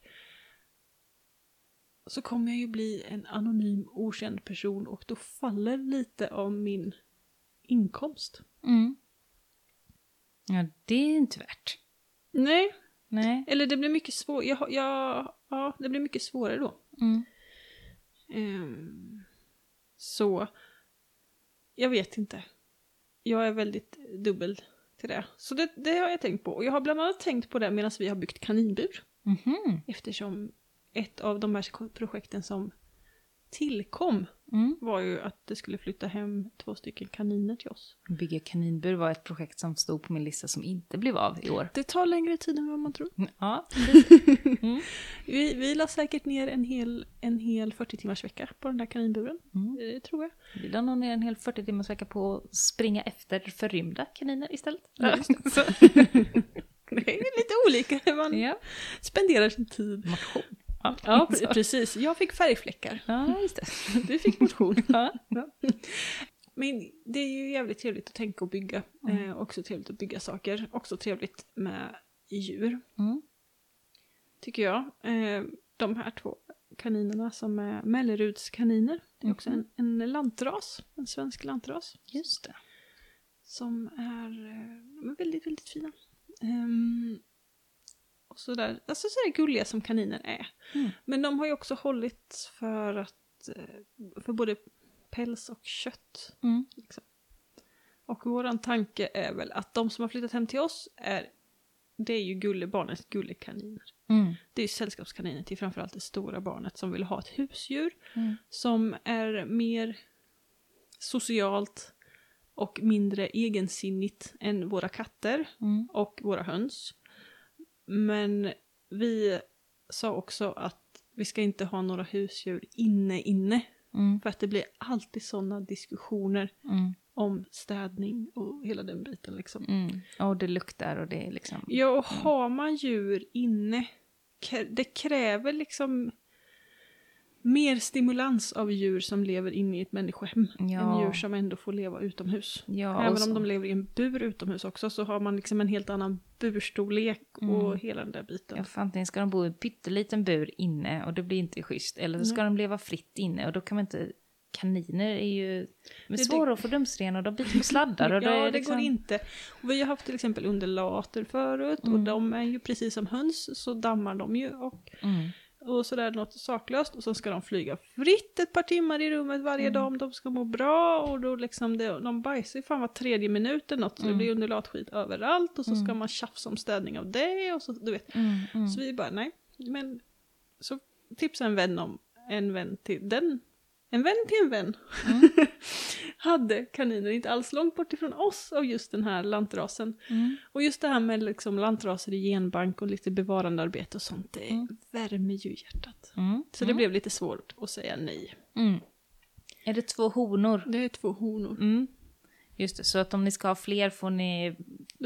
så 2.07 2.21
kommer 2.21 2.51
jag 2.51 2.59
ju 2.59 2.67
bli 2.67 3.03
en 3.07 3.25
anonym 3.25 3.89
okänd 3.91 4.45
person 4.45 4.87
och 4.87 5.03
då 5.07 5.15
faller 5.15 5.77
lite 5.77 6.27
av 6.27 6.51
min 6.51 6.95
inkomst. 7.71 8.41
Mm. 8.63 8.95
Ja, 10.45 10.65
det 10.85 10.95
är 10.95 11.17
inte 11.17 11.39
värt. 11.39 11.79
Nej, 12.31 12.75
Nej. 13.07 13.43
eller 13.47 13.65
det 13.67 13.77
blir 13.77 13.89
mycket 13.89 14.13
svårare. 14.13 14.45
Jag, 14.45 14.71
jag, 14.71 15.33
ja, 15.49 15.75
det 15.79 15.89
blir 15.89 15.99
mycket 15.99 16.21
svårare 16.21 16.57
då. 16.57 16.77
Mm. 17.01 17.23
Ehm, 18.33 19.23
Så 19.97 20.47
jag 21.75 21.89
vet 21.89 22.17
inte. 22.17 22.43
Jag 23.23 23.47
är 23.47 23.51
väldigt 23.51 23.97
dubbel 24.23 24.61
till 24.97 25.09
det. 25.09 25.25
Så 25.37 25.55
det, 25.55 25.73
det 25.77 25.97
har 25.97 26.09
jag 26.09 26.21
tänkt 26.21 26.43
på. 26.43 26.51
Och 26.51 26.65
jag 26.65 26.71
har 26.71 26.81
bland 26.81 27.01
annat 27.01 27.19
tänkt 27.19 27.49
på 27.49 27.59
det 27.59 27.71
medan 27.71 27.91
vi 27.99 28.07
har 28.07 28.15
byggt 28.15 28.39
kaninbur. 28.39 29.03
Mhm. 29.23 29.81
Eftersom 29.87 30.51
ett 30.93 31.21
av 31.21 31.39
de 31.39 31.55
här 31.55 31.87
projekten 31.89 32.43
som 32.43 32.71
tillkom 33.49 34.25
Mm. 34.51 34.77
var 34.81 34.99
ju 34.99 35.21
att 35.21 35.47
det 35.47 35.55
skulle 35.55 35.77
flytta 35.77 36.07
hem 36.07 36.49
två 36.57 36.75
stycken 36.75 37.07
kaniner 37.07 37.55
till 37.55 37.69
oss. 37.69 37.97
Bygga 38.09 38.39
kaninbur 38.39 38.93
var 38.93 39.11
ett 39.11 39.23
projekt 39.23 39.59
som 39.59 39.75
stod 39.75 40.03
på 40.03 40.13
min 40.13 40.23
lista 40.23 40.47
som 40.47 40.63
inte 40.63 40.97
blev 40.97 41.17
av 41.17 41.39
i 41.43 41.49
år. 41.49 41.69
Det 41.73 41.83
tar 41.83 42.05
längre 42.05 42.37
tid 42.37 42.57
än 42.57 42.69
vad 42.69 42.79
man 42.79 42.93
tror. 42.93 43.09
Ja, 43.39 43.67
mm. 44.61 44.81
Vi, 45.25 45.53
vi 45.53 45.75
la 45.75 45.87
säkert 45.87 46.25
ner 46.25 46.47
en 46.47 46.63
hel, 46.63 47.05
en 47.21 47.39
hel 47.39 47.73
40 47.73 47.97
timmars 47.97 48.23
vecka 48.23 48.49
på 48.59 48.67
den 48.67 48.77
där 48.77 48.85
kaninburen. 48.85 49.39
Mm. 49.55 49.75
Det 49.75 49.99
tror 49.99 50.23
jag. 50.23 50.31
Vi 50.61 50.69
la 50.69 50.81
nog 50.81 50.97
ner 50.97 51.13
en 51.13 51.21
hel 51.21 51.35
40 51.35 51.65
timmars 51.65 51.89
vecka 51.89 52.05
på 52.05 52.35
att 52.35 52.55
springa 52.55 53.01
efter 53.01 53.39
förrymda 53.39 54.05
kaniner 54.05 54.53
istället. 54.53 54.81
Ja, 54.93 55.17
Det 56.95 57.11
är 57.11 57.37
lite 57.37 57.53
olika 57.67 57.99
hur 58.05 58.15
man 58.15 58.39
ja. 58.39 58.59
spenderar 59.01 59.49
sin 59.49 59.65
tid. 59.65 60.05
Motion. 60.05 60.43
Ja, 60.83 61.27
precis. 61.53 61.95
Jag 61.97 62.17
fick 62.17 62.31
färgfläckar. 62.33 63.03
ja 63.05 63.41
just 63.41 63.55
det. 63.55 63.65
Du 64.07 64.19
fick 64.19 64.39
motion. 64.39 64.75
Ja. 64.87 65.47
Men 66.55 66.91
det 67.05 67.19
är 67.19 67.27
ju 67.27 67.51
jävligt 67.51 67.79
trevligt 67.79 68.07
att 68.09 68.15
tänka 68.15 68.45
och 68.45 68.49
bygga. 68.51 68.83
Mm. 69.09 69.29
Eh, 69.29 69.37
också 69.37 69.63
trevligt 69.63 69.89
att 69.89 69.97
bygga 69.97 70.19
saker. 70.19 70.69
Också 70.71 70.97
trevligt 70.97 71.45
med 71.53 71.95
djur, 72.29 72.79
Mm. 72.99 73.21
tycker 74.39 74.63
jag. 74.63 74.77
Eh, 75.03 75.43
de 75.77 75.95
här 75.95 76.11
två 76.11 76.37
kaninerna 76.77 77.31
som 77.31 77.59
är 77.59 77.83
Mellerudskaniner. 77.83 78.99
Det 79.17 79.27
är 79.27 79.31
också 79.31 79.49
Mhm. 79.49 79.65
en, 79.75 80.01
en 80.01 80.11
lantras, 80.11 80.81
en 80.95 81.07
svensk 81.07 81.43
lantras. 81.43 81.95
Just 82.05 82.43
det. 82.43 82.55
Som 83.43 83.87
är 83.87 84.29
eh, 84.49 85.01
de 85.01 85.09
är 85.09 85.15
väldigt, 85.17 85.47
väldigt 85.47 85.69
fina. 85.69 85.91
Ehm, 86.41 87.19
och 88.31 88.39
sådär, 88.39 88.79
alltså 88.87 89.07
sådär 89.09 89.33
gulliga 89.35 89.65
som 89.65 89.81
kaniner 89.81 90.21
är. 90.23 90.47
Mm. 90.73 90.89
Men 91.05 91.21
de 91.21 91.39
har 91.39 91.45
ju 91.45 91.51
också 91.53 91.73
hållit 91.73 92.51
för 92.59 92.95
att, 92.95 93.49
eh, 93.55 94.21
för 94.21 94.33
både 94.33 94.55
päls 95.11 95.49
och 95.49 95.59
kött. 95.63 96.35
Mm. 96.43 96.65
Liksom. 96.75 97.03
Och 98.05 98.25
våran 98.25 98.59
tanke 98.59 99.09
är 99.13 99.33
väl 99.33 99.51
att 99.51 99.73
de 99.73 99.89
som 99.89 100.01
har 100.01 100.09
flyttat 100.09 100.31
hem 100.31 100.47
till 100.47 100.59
oss 100.59 100.89
är, 100.97 101.29
det 101.97 102.13
är 102.13 102.23
ju 102.23 102.33
gullebarnens 102.33 103.05
gullekaniner. 103.09 103.83
Mm. 104.09 104.33
Det 104.53 104.61
är 104.61 104.63
ju 104.63 104.67
sällskapskaniner 104.67 105.43
till 105.43 105.57
framförallt 105.57 105.93
det 105.93 105.99
stora 105.99 106.41
barnet 106.41 106.77
som 106.77 106.91
vill 106.91 107.03
ha 107.03 107.19
ett 107.19 107.27
husdjur 107.27 107.93
Mm. 108.15 108.35
som 108.49 108.95
är 109.03 109.45
mer 109.45 109.97
socialt 110.99 111.93
och 112.53 112.79
mindre 112.83 113.27
egensinnigt 113.27 114.33
än 114.39 114.69
våra 114.69 114.89
katter 114.89 115.49
Mm. 115.61 115.89
och 115.93 116.19
våra 116.23 116.43
höns. 116.43 116.93
Men 117.85 118.53
vi 118.89 119.39
sa 119.89 120.11
också 120.11 120.51
att 120.51 120.77
vi 121.15 121.25
ska 121.25 121.41
inte 121.41 121.65
ha 121.65 121.81
några 121.81 122.03
husdjur 122.03 122.63
inne 122.75 123.21
inne. 123.21 123.61
Mm. 123.93 124.21
För 124.21 124.29
att 124.29 124.39
det 124.39 124.47
blir 124.47 124.63
alltid 124.77 125.23
sådana 125.23 125.61
diskussioner 125.61 126.49
Mm. 126.63 126.93
om 127.13 127.45
städning 127.51 128.31
och 128.35 128.65
hela 128.65 128.83
den 128.83 129.03
biten 129.03 129.35
liksom. 129.35 129.65
Mm. 129.65 130.01
Och 130.19 130.37
det 130.37 130.47
luktar 130.47 130.97
och 130.97 131.07
det 131.07 131.27
är 131.27 131.31
liksom... 131.31 131.65
Ja, 131.67 131.89
och 131.89 132.05
har 132.05 132.49
man 132.49 132.75
djur 132.75 133.25
inne, 133.33 133.87
det 134.69 134.83
kräver 134.83 135.53
liksom 135.53 136.11
mer 137.41 137.75
stimulans 137.75 138.53
av 138.53 138.71
djur 138.71 138.99
som 138.99 139.23
lever 139.23 139.51
inne 139.51 139.77
i 139.77 139.81
ett 139.81 139.91
människohem 139.91 140.47
Ja. 140.59 140.79
än 140.79 140.99
djur 141.05 141.13
som 141.13 141.33
ändå 141.33 141.55
får 141.55 141.73
leva 141.73 141.99
utomhus. 142.01 142.63
Ja, 142.67 142.95
och 142.97 143.03
Även 143.03 143.21
om 143.23 143.33
de 143.33 143.45
lever 143.45 143.65
i 143.67 143.71
en 143.71 143.85
bur 143.95 144.23
utomhus 144.23 144.65
också 144.65 144.89
så 144.89 145.03
har 145.03 145.19
man 145.19 145.35
liksom 145.35 145.61
en 145.61 145.67
helt 145.67 145.89
annan 145.89 146.19
burstorlek 146.39 147.21
och 147.37 147.65
Mm. 147.67 147.79
hela 147.79 148.01
den 148.03 148.11
där 148.11 148.23
biten. 148.23 148.57
Ja, 148.57 148.63
för 148.63 148.81
antingen 148.81 149.05
ska 149.05 149.19
de 149.19 149.29
bo 149.29 149.43
i 149.43 149.47
en 149.47 149.53
pytteliten 149.53 150.23
bur 150.23 150.51
inne 150.57 151.03
och 151.05 151.13
det 151.13 151.23
blir 151.23 151.37
inte 151.37 151.63
schysst. 151.63 151.97
Eller 151.97 152.19
så 152.19 152.25
ska 152.25 152.43
de 152.43 152.57
leva 152.57 152.77
fritt 152.77 153.11
inne 153.17 153.47
och 153.47 153.53
då 153.53 153.61
kan 153.61 153.75
man 153.75 153.81
inte... 153.83 154.11
Kaniner 154.59 155.09
är 155.09 155.27
ju 155.33 155.59
är 155.61 155.67
Det- 156.07 156.17
svåra 156.17 156.53
att 156.53 156.59
få 156.59 156.67
dumsren 156.67 157.15
och 157.15 157.23
de 157.23 157.35
biter 157.35 157.57
på 157.57 157.63
sladdar. 157.63 158.11
Och 158.13 158.23
ja, 158.23 158.45
det 158.45 158.51
liksom... 158.51 158.75
går 158.75 158.83
inte. 158.85 159.19
Och 159.63 159.69
vi 159.69 159.79
har 159.79 159.87
haft 159.87 160.05
till 160.05 160.15
exempel 160.15 160.45
undulater 160.45 161.23
förut 161.23 161.79
och 161.79 161.87
Mm. 161.87 162.03
de 162.03 162.33
är 162.33 162.43
ju 162.43 162.59
precis 162.59 162.93
som 162.93 163.07
höns 163.07 163.59
så 163.63 163.73
dammar 163.73 164.15
de 164.15 164.35
ju 164.35 164.49
och, 164.49 164.89
Mm. 165.01 165.29
Och 165.61 165.85
sådär 165.85 166.11
något 166.11 166.33
saklöst 166.33 166.95
och 166.95 167.03
så 167.03 167.13
ska 167.13 167.29
de 167.29 167.41
flyga 167.41 167.77
fritt 167.95 168.39
ett 168.39 168.53
par 168.53 168.63
timmar 168.63 169.01
i 169.01 169.11
rummet 169.11 169.41
varje 169.41 169.61
Mm. 169.67 169.73
dag 169.73 169.87
om 169.87 169.97
de 169.97 170.13
ska 170.13 170.29
må 170.29 170.43
bra 170.45 171.01
och 171.01 171.19
då 171.21 171.35
liksom 171.35 171.77
det, 171.77 171.99
de 171.99 172.21
bajsar 172.21 172.59
ju 172.59 172.63
fan 172.63 172.79
var 172.81 172.87
tredje 172.87 173.29
minut 173.29 173.71
eller 173.71 173.81
något 173.81 173.97
så 173.97 174.03
det 174.03 174.07
Mm. 174.09 174.17
blir 174.17 174.31
undulatskit 174.31 174.89
överallt 174.89 175.59
och 175.59 175.65
så 175.65 175.75
ska 175.75 175.85
Mm. 175.85 175.97
man 175.97 176.07
tjafsa 176.07 176.49
om 176.49 176.57
städning 176.57 176.99
av 176.99 177.11
det 177.11 177.53
och 177.53 177.61
så 177.61 177.71
du 177.71 177.91
vet. 177.91 178.15
Mm. 178.15 178.35
Mm. 178.53 178.67
Så 178.67 178.79
vi 178.79 178.93
bara 178.93 179.09
nej, 179.11 179.31
men 179.57 179.99
så 180.59 180.79
tipsade 181.17 181.49
en 181.49 181.55
vän 181.55 181.79
om 181.79 181.97
en 182.29 182.53
vän 182.53 182.77
till 182.83 183.09
den. 183.09 183.39
En 183.93 184.03
vän 184.03 184.15
till 184.27 184.37
en 184.43 184.49
vän 184.49 184.77
Mm. 185.05 185.29
hade 186.17 186.65
kaniner 186.65 187.09
inte 187.11 187.29
alls 187.31 187.53
långt 187.53 187.75
bort 187.75 187.93
ifrån 187.93 188.13
oss 188.13 188.51
av 188.51 188.65
just 188.65 188.91
den 188.91 189.03
här 189.03 189.23
lantrasen. 189.23 189.97
Mm. 190.09 190.37
Och 190.51 190.63
just 190.63 190.81
det 190.81 190.87
här 190.87 190.99
med 190.99 191.23
liksom 191.23 191.59
lantraser 191.59 192.13
i 192.13 192.21
genbank 192.29 192.81
och 192.81 192.87
lite 192.87 193.11
bevarandearbete 193.11 193.97
och 193.97 194.01
sånt, 194.01 194.33
det 194.33 194.49
Mm. 194.49 194.67
värmer 194.91 195.33
ju 195.33 195.49
hjärtat. 195.49 196.13
Mm. 196.17 196.43
Så 196.51 196.65
det 196.65 196.73
blev 196.73 196.91
lite 196.91 197.09
svårt 197.09 197.53
att 197.57 197.69
säga 197.69 197.95
nej. 197.97 198.35
Mm. 198.55 198.79
Är 199.65 199.73
det 199.73 199.81
två 199.87 200.09
honor? 200.09 200.63
Det 200.67 200.77
är 200.77 200.89
två 200.89 201.11
honor. 201.11 201.51
Mm. 201.51 201.87
Just 202.55 202.77
det, 202.77 202.83
så 202.83 202.99
att 202.99 203.13
om 203.13 203.23
ni 203.23 203.31
ska 203.31 203.47
ha 203.47 203.55
fler 203.55 203.89
får 203.89 204.09
ni 204.09 204.55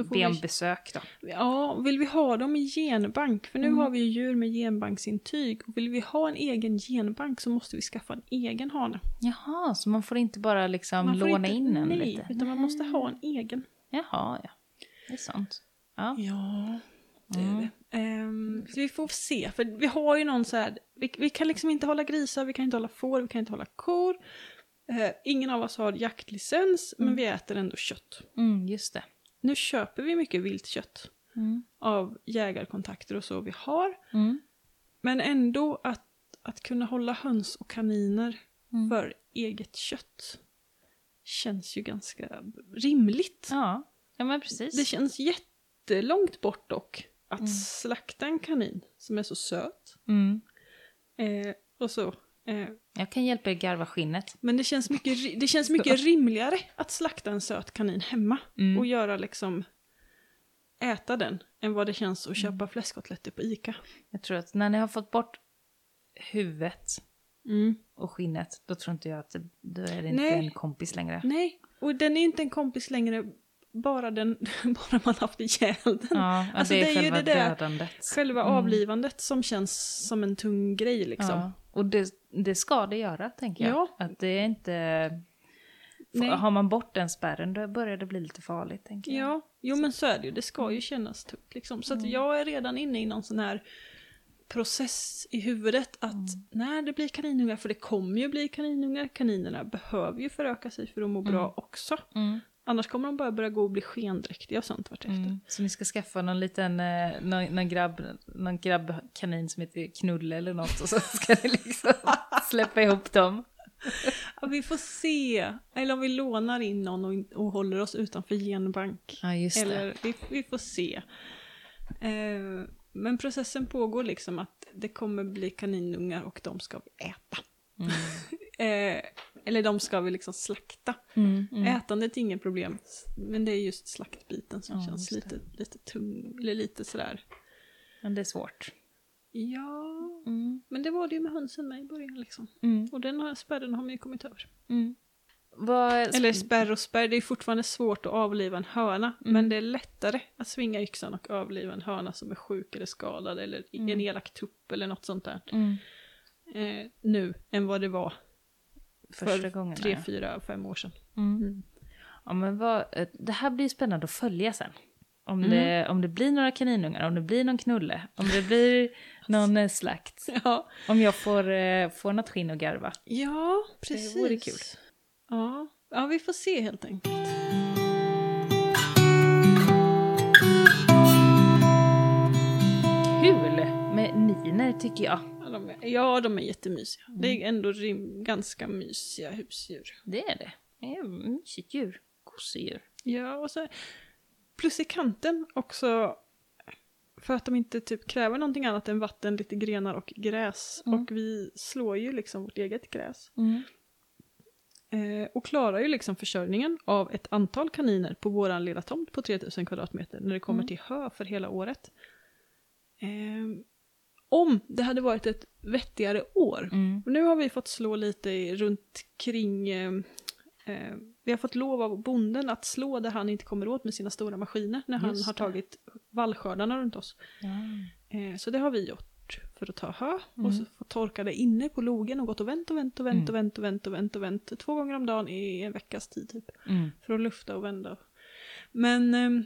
be 0.03 0.25
om 0.25 0.33
vi- 0.33 0.41
besök 0.41 0.91
då. 0.93 0.99
Ja, 1.21 1.75
vill 1.75 1.99
vi 1.99 2.05
ha 2.05 2.37
dem 2.37 2.55
i 2.55 2.65
genbank? 2.69 3.47
För 3.47 3.59
nu 3.59 3.67
Mm. 3.67 3.77
har 3.79 3.89
vi 3.89 3.99
ju 3.99 4.05
djur 4.05 4.35
med 4.35 4.49
genbanksintyg. 4.53 5.61
Och 5.67 5.77
vill 5.77 5.89
vi 5.89 5.99
ha 5.99 6.29
en 6.29 6.35
egen 6.35 6.77
genbank 6.79 7.41
så 7.41 7.49
måste 7.49 7.75
vi 7.75 7.81
skaffa 7.81 8.13
en 8.13 8.21
egen 8.29 8.71
hane. 8.71 8.99
Jaha, 9.21 9.75
så 9.75 9.89
man 9.89 10.03
får 10.03 10.17
inte 10.17 10.39
bara 10.39 10.67
liksom 10.67 11.13
låna 11.13 11.47
inte- 11.47 11.57
in 11.57 11.77
en 11.77 11.87
nej, 11.87 11.97
lite? 11.97 12.27
utan 12.29 12.47
man 12.47 12.57
måste 12.57 12.83
ha 12.83 13.09
en 13.09 13.19
egen. 13.21 13.63
Jaha, 13.89 14.39
ja. 14.43 14.49
Det 15.07 15.13
är 15.13 15.17
sånt. 15.17 15.61
Ja. 15.97 16.15
Ja, 16.17 16.79
det 17.27 17.39
Mm. 17.39 17.57
är 17.57 17.61
det. 17.61 17.97
Ehm, 17.97 18.65
så 18.69 18.79
vi 18.79 18.89
får 18.89 19.07
se, 19.07 19.51
för 19.55 19.79
vi 19.79 19.85
har 19.87 20.17
ju 20.17 20.23
någon 20.23 20.45
så 20.45 20.57
här, 20.57 20.77
vi, 20.95 21.11
vi 21.17 21.29
kan 21.29 21.47
liksom 21.47 21.69
inte 21.69 21.87
hålla 21.87 22.03
grisar, 22.03 22.45
vi 22.45 22.53
kan 22.53 22.65
inte 22.65 22.77
hålla 22.77 22.87
får, 22.87 23.21
vi 23.21 23.27
kan 23.27 23.39
inte 23.39 23.51
hålla 23.51 23.65
kor. 23.75 24.15
Eh, 24.91 25.11
ingen 25.25 25.49
av 25.49 25.61
oss 25.61 25.77
har 25.77 25.93
jaktlicens, 25.93 26.95
men 26.97 27.07
Mm. 27.07 27.15
vi 27.17 27.25
äter 27.25 27.57
ändå 27.57 27.75
kött. 27.75 28.21
Mm, 28.37 28.67
just 28.67 28.93
det. 28.93 29.03
Nu 29.45 29.55
köper 29.55 30.03
vi 30.03 30.15
mycket 30.15 30.41
viltkött 30.41 31.11
Mm. 31.35 31.63
av 31.79 32.17
jägarkontakter 32.25 33.15
och 33.15 33.23
så 33.23 33.41
vi 33.41 33.51
har. 33.55 33.97
Mm. 34.13 34.41
Men 35.01 35.21
ändå 35.21 35.81
att, 35.83 36.07
att 36.41 36.59
kunna 36.61 36.85
hålla 36.85 37.13
höns 37.13 37.55
och 37.55 37.69
kaniner 37.69 38.39
Mm. 38.73 38.89
för 38.89 39.13
eget 39.33 39.75
kött 39.75 40.39
känns 41.23 41.77
ju 41.77 41.81
ganska 41.81 42.43
rimligt. 42.73 43.47
Ja. 43.51 43.93
ja, 44.17 44.25
men 44.25 44.41
precis. 44.41 44.77
Det 44.77 44.85
känns 44.85 45.19
jättelångt 45.19 46.41
bort 46.41 46.69
dock 46.69 47.07
att 47.27 47.39
Mm. 47.39 47.51
slakta 47.51 48.25
en 48.25 48.39
kanin 48.39 48.81
som 48.97 49.17
är 49.17 49.23
så 49.23 49.35
söt. 49.35 49.95
Mm. 50.07 50.41
Eh, 51.17 51.53
och 51.79 51.91
så. 51.91 52.07
Eh, 52.47 52.69
Jag 52.97 53.09
kan 53.11 53.25
hjälpa 53.25 53.49
er 53.49 53.53
garva 53.55 53.85
skinnet. 53.85 54.35
men 54.39 54.57
det 54.57 54.63
känns, 54.63 54.89
mycket, 54.89 55.39
det 55.39 55.47
känns 55.47 55.69
mycket 55.69 55.99
rimligare 56.05 56.55
att 56.75 56.91
slakta 56.91 57.31
en 57.31 57.41
söt 57.41 57.71
kanin 57.71 57.99
hemma 58.01 58.37
Mm. 58.57 58.77
och 58.77 58.85
göra 58.85 59.17
liksom 59.17 59.63
äta 60.83 61.17
den 61.17 61.43
än 61.61 61.73
vad 61.73 61.87
det 61.87 61.93
känns 61.93 62.27
att 62.27 62.37
köpa 62.37 62.67
fläskkotletter 62.67 63.31
på 63.31 63.41
Ica. 63.41 63.75
Jag 64.09 64.21
tror 64.23 64.37
att 64.37 64.53
när 64.53 64.69
ni 64.69 64.77
har 64.77 64.87
fått 64.87 65.11
bort 65.11 65.39
huvudet 66.31 66.91
Mm. 67.45 67.75
och 67.95 68.11
skinnet, 68.11 68.61
då 68.65 68.75
tror 68.75 68.93
inte 68.93 69.09
jag 69.09 69.19
att 69.19 69.29
det, 69.31 69.49
då 69.61 69.81
är 69.81 70.01
det 70.01 70.07
inte 70.09 70.21
Nej. 70.23 70.33
en 70.45 70.51
kompis 70.51 70.95
längre. 70.95 71.21
Nej, 71.23 71.59
och 71.81 71.95
den 71.95 72.17
är 72.17 72.21
inte 72.23 72.41
en 72.41 72.49
kompis 72.49 72.91
längre 72.91 73.23
bara, 73.81 74.11
den, 74.11 74.37
bara 74.63 74.99
man 75.05 75.15
haft 75.19 75.39
ihjäl 75.39 75.75
den. 75.83 75.99
Ja, 76.11 76.45
Alltså, 76.53 76.73
det 76.73 76.81
är, 76.81 76.93
det 76.93 76.99
är 76.99 77.03
ju 77.03 77.09
det 77.11 77.21
där- 77.21 77.49
dödandet. 77.49 77.89
Själva 78.15 78.41
Mm. 78.41 78.53
avlivandet 78.53 79.21
som 79.21 79.43
känns 79.43 79.97
som 80.07 80.23
en 80.23 80.35
tung 80.35 80.75
grej 80.75 81.05
liksom. 81.05 81.39
Ja. 81.39 81.51
Och 81.71 81.85
det, 81.85 82.09
det 82.31 82.55
ska 82.55 82.87
det 82.87 82.97
göra, 82.97 83.29
tänker 83.29 83.63
jag. 83.63 83.73
Ja. 83.73 83.95
Att 84.05 84.19
det 84.19 84.27
är 84.27 84.45
inte... 84.45 85.09
Nej. 86.11 86.29
Har 86.29 86.51
man 86.51 86.69
bort 86.69 86.93
den 86.95 87.09
spärren, 87.09 87.53
då 87.53 87.67
börjar 87.67 87.97
det 87.97 88.05
bli 88.05 88.19
lite 88.19 88.41
farligt, 88.41 88.85
tänker 88.85 89.11
jag. 89.11 89.29
Ja, 89.29 89.41
jo 89.61 89.75
men 89.75 89.91
så 89.91 90.05
är 90.05 90.19
det 90.19 90.25
ju. 90.25 90.31
Det 90.31 90.41
ska 90.41 90.71
ju 90.71 90.81
kännas 90.81 91.23
tungt 91.25 91.55
liksom. 91.55 91.83
Så 91.83 91.93
Mm. 91.93 92.09
jag 92.09 92.41
är 92.41 92.45
redan 92.45 92.77
inne 92.77 93.01
i 93.01 93.05
någon 93.05 93.23
sån 93.23 93.39
här 93.39 93.63
process 94.47 95.27
i 95.31 95.39
huvudet 95.39 95.97
att 95.99 96.13
Mm. 96.13 96.25
när 96.51 96.81
det 96.81 96.93
blir 96.93 97.07
kaninungar, 97.07 97.55
för 97.55 97.69
det 97.69 97.73
kommer 97.75 98.21
ju 98.21 98.27
bli 98.29 98.47
kaninungar, 98.47 99.07
kaninerna 99.07 99.63
behöver 99.63 100.19
ju 100.21 100.29
föröka 100.29 100.71
sig 100.71 100.87
för 100.87 101.01
att 101.01 101.09
må 101.09 101.21
bra 101.21 101.39
Mm. 101.43 101.53
också. 101.57 101.97
Mm. 102.15 102.39
Annars 102.67 102.87
kommer 102.87 103.07
de 103.07 103.17
bara 103.17 103.31
börja 103.31 103.49
gå 103.49 103.63
och 103.63 103.71
bli 103.71 103.81
skendräktiga 103.81 104.57
och 104.57 104.65
sånt 104.65 104.91
vartefter. 104.91 105.15
Mm. 105.15 105.39
Så 105.47 105.61
ni 105.61 105.69
ska 105.69 105.85
skaffa 105.85 106.21
någon 106.21 106.39
liten 106.39 106.79
eh, 106.79 107.11
någon, 107.21 107.45
någon, 107.45 107.69
grabb, 107.69 108.01
någon 108.25 108.59
grabbkanin 108.59 109.49
som 109.49 109.61
heter 109.61 109.91
Knulle 109.99 110.35
eller 110.35 110.53
något 110.53 110.81
och 110.81 110.89
så 110.89 110.99
ska 110.99 111.35
ni 111.43 111.49
liksom 111.49 111.93
släppa 112.49 112.81
ihop 112.81 113.11
dem. 113.11 113.43
Ja, 114.41 114.47
vi 114.47 114.63
får 114.63 114.77
se. 114.77 115.53
Eller 115.75 115.93
om 115.93 115.99
vi 115.99 116.07
lånar 116.07 116.59
in 116.59 116.81
någon 116.81 117.05
och, 117.05 117.37
och 117.41 117.51
håller 117.51 117.79
oss 117.79 117.95
utanför 117.95 118.35
genbank. 118.35 119.19
Ja, 119.21 119.35
just 119.35 119.55
det. 119.55 119.61
Eller 119.61 119.93
vi, 120.03 120.13
vi 120.29 120.43
får 120.43 120.57
se. 120.57 121.01
Eh, 122.01 122.67
men 122.91 123.17
processen 123.17 123.65
pågår 123.65 124.03
liksom 124.03 124.39
att 124.39 124.67
det 124.73 124.87
kommer 124.87 125.23
bli 125.23 125.49
kaninungar 125.49 126.23
och 126.23 126.41
de 126.43 126.59
ska 126.59 126.81
vi 126.85 127.05
äta. 127.05 127.37
Mm. 127.79 127.91
Eh, 128.57 129.01
eller 129.45 129.63
de 129.63 129.79
ska 129.79 130.01
vi 130.01 130.11
liksom 130.11 130.33
slakta. 130.33 130.93
Mm, 131.13 131.47
mm. 131.51 131.63
Ätandet 131.77 132.17
är 132.17 132.21
inget 132.21 132.41
problem, 132.41 132.77
men 133.17 133.45
det 133.45 133.51
är 133.51 133.61
just 133.65 133.87
slaktbiten 133.87 134.61
som 134.61 134.79
Ja, 134.79 134.85
känns 134.85 135.09
det. 135.09 135.15
lite, 135.15 135.39
lite 135.57 135.77
tung, 135.77 136.37
eller 136.41 136.55
lite 136.55 136.85
sådär. 136.85 137.23
Men 138.01 138.15
det 138.15 138.21
är 138.21 138.25
svårt. 138.25 138.71
Ja, 139.31 139.81
Mm. 140.25 140.61
men 140.69 140.83
det 140.83 140.91
var 140.91 141.07
det 141.07 141.15
ju 141.15 141.21
med 141.21 141.31
hönsen 141.31 141.67
med 141.67 141.81
i 141.81 141.83
början 141.85 142.13
liksom. 142.19 142.47
Mm. 142.61 142.87
Och 142.91 143.01
den 143.01 143.19
här 143.19 143.35
spärren 143.35 143.73
har 143.73 143.81
man 143.81 143.89
ju 143.91 143.97
kommit 143.97 144.25
över. 144.25 144.47
Mm. 144.69 144.95
Vad, 145.57 146.15
Eller 146.15 146.33
spärr 146.33 146.71
och 146.71 146.79
spärr, 146.79 147.07
det 147.07 147.15
är 147.15 147.21
fortfarande 147.21 147.63
svårt 147.63 148.05
att 148.05 148.11
avliva 148.11 148.57
en 148.57 148.63
höna. 148.63 149.13
Mm. 149.21 149.33
Men 149.33 149.49
det 149.49 149.55
är 149.55 149.61
lättare 149.61 150.19
att 150.37 150.47
svinga 150.47 150.81
yxan 150.81 151.13
och 151.13 151.29
avliva 151.29 151.73
en 151.73 151.81
höna 151.81 152.13
som 152.13 152.31
är 152.31 152.35
sjuk 152.35 152.75
eller 152.75 152.85
skadad 152.85 153.39
eller 153.39 153.63
Mm. 153.73 153.89
en 153.89 154.01
elak 154.01 154.33
tupp 154.33 154.71
eller 154.71 154.87
något 154.87 155.05
sånt 155.05 155.23
där. 155.23 155.41
Mm. 155.51 155.75
Eh, 156.53 156.91
nu 157.01 157.33
än 157.51 157.67
vad 157.67 157.81
det 157.81 157.87
var 157.87 158.13
Första 159.13 159.37
för 159.37 159.49
gången. 159.49 159.75
tre, 159.75 159.91
ja. 159.91 159.97
fyra, 160.05 160.39
fem 160.39 160.65
år 160.65 160.75
sedan. 160.75 160.91
Mm. 161.17 161.41
Mm. 161.41 161.63
Ja, 162.25 162.33
men 162.33 162.57
vad, 162.57 162.85
eh, 162.91 163.07
det 163.13 163.31
här 163.31 163.49
blir 163.49 163.69
spännande 163.69 164.03
att 164.03 164.11
följa 164.11 164.53
sen. 164.53 164.71
Om, 165.27 165.39
Mm. 165.43 165.49
det, 165.51 165.87
om 165.89 166.01
det 166.01 166.07
blir 166.07 166.31
några 166.31 166.51
kaninungar, 166.51 167.07
om 167.07 167.15
det 167.15 167.21
blir 167.21 167.43
någon 167.43 167.57
knulle, 167.57 168.01
om 168.15 168.27
det 168.27 168.41
blir 168.47 168.89
någon 169.27 169.57
eh, 169.57 169.67
slakt. 169.69 170.29
Ja, 170.43 170.69
Om 170.89 171.01
jag 171.01 171.15
får, 171.15 171.49
eh, 171.51 171.89
får 171.89 172.13
något 172.13 172.29
skinn 172.29 172.49
och 172.49 172.57
garva. 172.57 172.91
ja 173.03 173.63
precis. 173.81 174.15
vore 174.15 174.37
kul. 174.37 174.53
Ja. 175.29 175.67
ja, 175.89 176.05
vi 176.05 176.19
får 176.19 176.33
se 176.33 176.61
helt 176.61 176.85
enkelt. 176.85 177.15
Kul 183.23 183.65
med 183.95 184.11
niner 184.17 184.71
tycker 184.79 185.03
jag. 185.03 185.19
Ja, 185.45 185.51
de 185.51 185.69
är, 185.69 185.77
ja, 185.87 186.21
de 186.21 186.37
är 186.37 186.41
jättemysiga. 186.43 187.03
Det 187.07 187.27
Mm. 187.31 187.41
är 187.43 187.47
ändå 187.49 187.71
rim, 187.71 188.23
ganska 188.23 188.67
mysiga 188.67 189.31
husdjur. 189.31 189.93
Det 190.03 190.23
är 190.29 190.37
det. 190.37 190.51
Det 190.79 190.85
är 190.95 191.03
mysigt 191.03 191.73
djur. 191.73 192.01
Gosedjur. 192.23 192.81
Ja, 193.03 193.37
och 193.37 193.51
så 193.51 193.67
plus 194.57 194.79
i 194.79 194.83
kanten 194.83 195.45
också 195.53 196.15
för 197.17 197.33
att 197.33 197.45
de 197.45 197.55
inte 197.55 197.81
typ 197.81 198.07
kräver 198.07 198.37
någonting 198.37 198.65
annat 198.65 198.89
än 198.89 198.99
vatten, 198.99 199.35
lite 199.35 199.55
grenar 199.55 199.93
och 199.93 200.13
gräs. 200.15 200.83
Mm. 200.85 200.99
Och 200.99 201.11
vi 201.11 201.51
slår 201.55 201.97
ju 201.97 202.11
liksom 202.11 202.43
vårt 202.43 202.57
eget 202.57 202.89
gräs. 202.89 203.31
Mm. 203.37 203.61
Eh, 204.89 205.27
och 205.33 205.45
klarar 205.45 205.79
ju 205.79 205.87
liksom 205.87 206.15
försörjningen 206.15 206.77
av 206.85 207.13
ett 207.13 207.27
antal 207.31 207.69
kaniner 207.69 208.13
på 208.19 208.29
våran 208.29 208.65
lilla 208.65 208.81
tomt 208.81 209.11
på 209.11 209.21
3000 209.21 209.65
kvadratmeter 209.65 210.19
när 210.19 210.33
det 210.33 210.39
kommer 210.39 210.59
Mm. 210.59 210.67
till 210.67 210.79
hö 210.79 211.09
för 211.09 211.25
hela 211.25 211.49
året. 211.49 211.91
Eh, 213.01 213.07
om 214.29 214.59
det 214.67 214.83
hade 214.83 215.01
varit 215.01 215.25
ett 215.27 215.45
vettigare 215.61 216.23
år. 216.33 216.69
Mm. 216.71 217.03
Nu 217.05 217.21
har 217.23 217.35
vi 217.35 217.49
fått 217.49 217.67
slå 217.67 217.95
lite 217.95 218.55
runt 218.55 219.05
kring 219.17 219.69
eh, 219.69 219.91
eh, 220.65 220.95
vi 221.23 221.31
har 221.31 221.37
fått 221.37 221.55
lov 221.55 221.81
av 221.81 222.01
bonden 222.03 222.49
att 222.49 222.65
slå 222.65 222.99
där 222.99 223.11
han 223.11 223.29
inte 223.29 223.45
kommer 223.45 223.67
åt 223.67 223.83
med 223.83 223.93
sina 223.93 224.09
stora 224.09 224.37
maskiner 224.37 224.81
när 224.87 224.97
han 224.97 225.09
Just 225.09 225.25
har 225.25 225.33
det. 225.33 225.37
tagit 225.37 225.77
vallskördarna 226.09 226.77
runt 226.79 226.95
oss. 226.95 227.15
Ja. 227.41 227.49
Eh, 228.19 228.35
så 228.37 228.51
det 228.51 228.57
har 228.59 228.71
vi 228.71 228.89
gjort 228.89 229.39
för 229.55 229.69
att 229.69 229.75
ta 229.75 229.91
hö 229.91 230.19
Mm. 230.37 230.45
och 230.45 230.53
så 230.53 230.65
torka 230.87 231.23
det 231.23 231.33
inne 231.33 231.69
på 231.69 231.81
logen 231.81 232.19
och 232.19 232.27
gått 232.27 232.41
och 232.41 232.47
vänt 232.47 232.71
och 232.71 232.77
vänt 232.77 232.99
och 232.99 233.05
vänt 233.05 233.29
Mm. 233.29 233.29
och 233.29 233.35
vänt 233.35 233.57
och 233.57 233.63
vänt 233.63 233.87
och 233.87 233.93
vänt 233.93 234.15
och 234.15 234.23
vänt 234.23 234.59
två 234.59 234.75
gånger 234.75 234.93
om 234.95 235.05
dagen 235.05 235.27
i 235.27 235.61
en 235.61 235.71
veckas 235.71 236.07
tid 236.07 236.29
typ. 236.29 236.45
Mm. 236.69 236.91
För 237.05 237.13
att 237.13 237.21
lufta 237.21 237.57
och 237.57 237.63
vända. 237.63 237.97
Men, 238.71 239.13
ehm, 239.13 239.43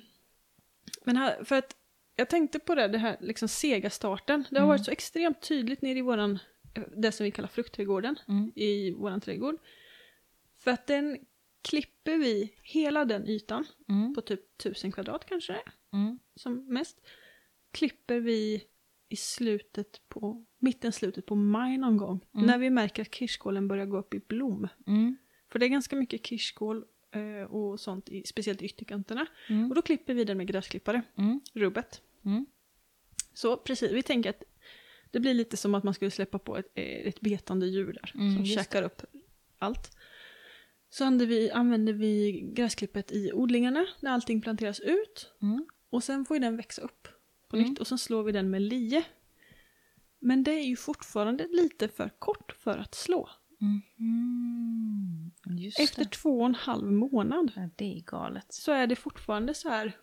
men 1.05 1.17
här, 1.17 1.43
för 1.43 1.55
att 1.55 1.75
jag 2.19 2.29
tänkte 2.29 2.59
på 2.59 2.75
det, 2.75 2.87
det 2.87 2.97
här 2.97 3.17
liksom 3.21 3.47
sega 3.47 3.89
starten. 3.89 4.43
Det 4.49 4.55
har 4.55 4.65
Mm. 4.65 4.67
varit 4.69 4.85
så 4.85 4.91
extremt 4.91 5.41
tydligt 5.41 5.81
nere 5.81 5.97
i 5.99 6.01
våran, 6.01 6.39
eh, 6.75 6.83
det 6.97 7.11
som 7.11 7.23
vi 7.23 7.31
kallar 7.31 7.49
fruktträdgården, 7.49 8.15
Mm. 8.27 8.51
i 8.55 8.91
våran 8.91 9.21
trädgård. 9.21 9.55
För 10.57 10.71
att 10.71 10.87
den 10.87 11.17
klipper 11.61 12.17
vi 12.17 12.53
hela 12.63 13.05
den 13.05 13.27
ytan, 13.27 13.65
Mm. 13.89 14.13
på 14.15 14.21
typ 14.21 14.57
1000 14.57 14.91
kvadrat 14.91 15.25
kanske 15.25 15.53
det 15.53 15.61
Mm. 15.97 16.19
som 16.35 16.73
mest, 16.73 16.97
klipper 17.71 18.19
vi 18.19 18.63
i 19.09 19.15
slutet 19.15 20.01
på, 20.09 20.45
mitten 20.59 20.91
slutet 20.91 21.25
på 21.25 21.35
maj 21.35 21.77
någon 21.77 21.97
gång. 21.97 22.19
Mm. 22.33 22.45
När 22.45 22.57
vi 22.57 22.69
märker 22.69 23.01
att 23.01 23.15
kirskålen 23.15 23.67
börjar 23.67 23.85
gå 23.85 23.97
upp 23.97 24.13
i 24.13 24.19
blom. 24.19 24.67
Mm. 24.87 25.17
För 25.51 25.59
det 25.59 25.65
är 25.65 25.67
ganska 25.69 25.95
mycket 25.95 26.25
kirskål 26.25 26.85
eh, 27.11 27.43
och 27.51 27.79
sånt, 27.79 28.09
speciellt 28.25 28.61
i 28.61 28.65
ytterkanterna. 28.65 29.25
Mm. 29.49 29.69
Och 29.69 29.75
då 29.75 29.81
klipper 29.81 30.13
vi 30.13 30.23
den 30.23 30.37
med 30.37 30.47
gräsklippare, 30.47 31.01
Mm. 31.17 31.41
rubbet. 31.53 32.01
Mm. 32.29 32.45
Så 33.33 33.57
precis, 33.57 33.91
vi 33.91 34.03
tänker 34.03 34.29
att 34.29 34.43
det 35.11 35.19
blir 35.19 35.33
lite 35.33 35.57
som 35.57 35.75
att 35.75 35.83
man 35.83 35.93
skulle 35.93 36.11
släppa 36.11 36.39
på 36.39 36.57
ett, 36.57 36.71
eh, 36.75 36.83
ett 36.83 37.21
betande 37.21 37.67
djur 37.67 37.93
där 37.93 38.11
Mm, 38.15 38.35
som 38.35 38.45
käkar 38.45 38.83
upp 38.83 39.01
allt. 39.59 39.91
Så 40.89 41.03
använder 41.05 41.25
vi, 41.25 41.51
använder 41.51 41.93
vi 41.93 42.41
gräsklippet 42.53 43.11
i 43.11 43.31
odlingarna 43.33 43.85
när 43.99 44.11
allting 44.11 44.41
planteras 44.41 44.79
ut. 44.79 45.31
Mm. 45.41 45.65
Och 45.89 46.03
sen 46.03 46.25
får 46.25 46.37
ju 46.37 46.41
den 46.41 46.57
växa 46.57 46.81
upp 46.81 47.07
på 47.49 47.55
Mm. 47.57 47.69
nytt 47.69 47.79
och 47.79 47.87
sen 47.87 47.97
slår 47.97 48.23
vi 48.23 48.31
den 48.31 48.49
med 48.49 48.61
lie. 48.61 49.03
Men 50.19 50.43
det 50.43 50.51
är 50.51 50.65
ju 50.65 50.75
fortfarande 50.75 51.47
lite 51.47 51.87
för 51.87 52.09
kort 52.19 52.51
för 52.59 52.77
att 52.77 52.95
slå. 52.95 53.29
Mm. 53.61 53.81
Just 55.59 55.79
Efter 55.79 56.03
det. 56.03 56.09
två 56.11 56.39
och 56.39 56.45
en 56.45 56.55
halv 56.55 56.91
månad 56.91 57.51
Ja, 57.55 57.69
det 57.75 57.97
är 57.97 58.01
galet. 58.01 58.45
så 58.49 58.71
är 58.71 58.87
det 58.87 58.95
fortfarande 58.95 59.53
så 59.53 59.69
här 59.69 59.97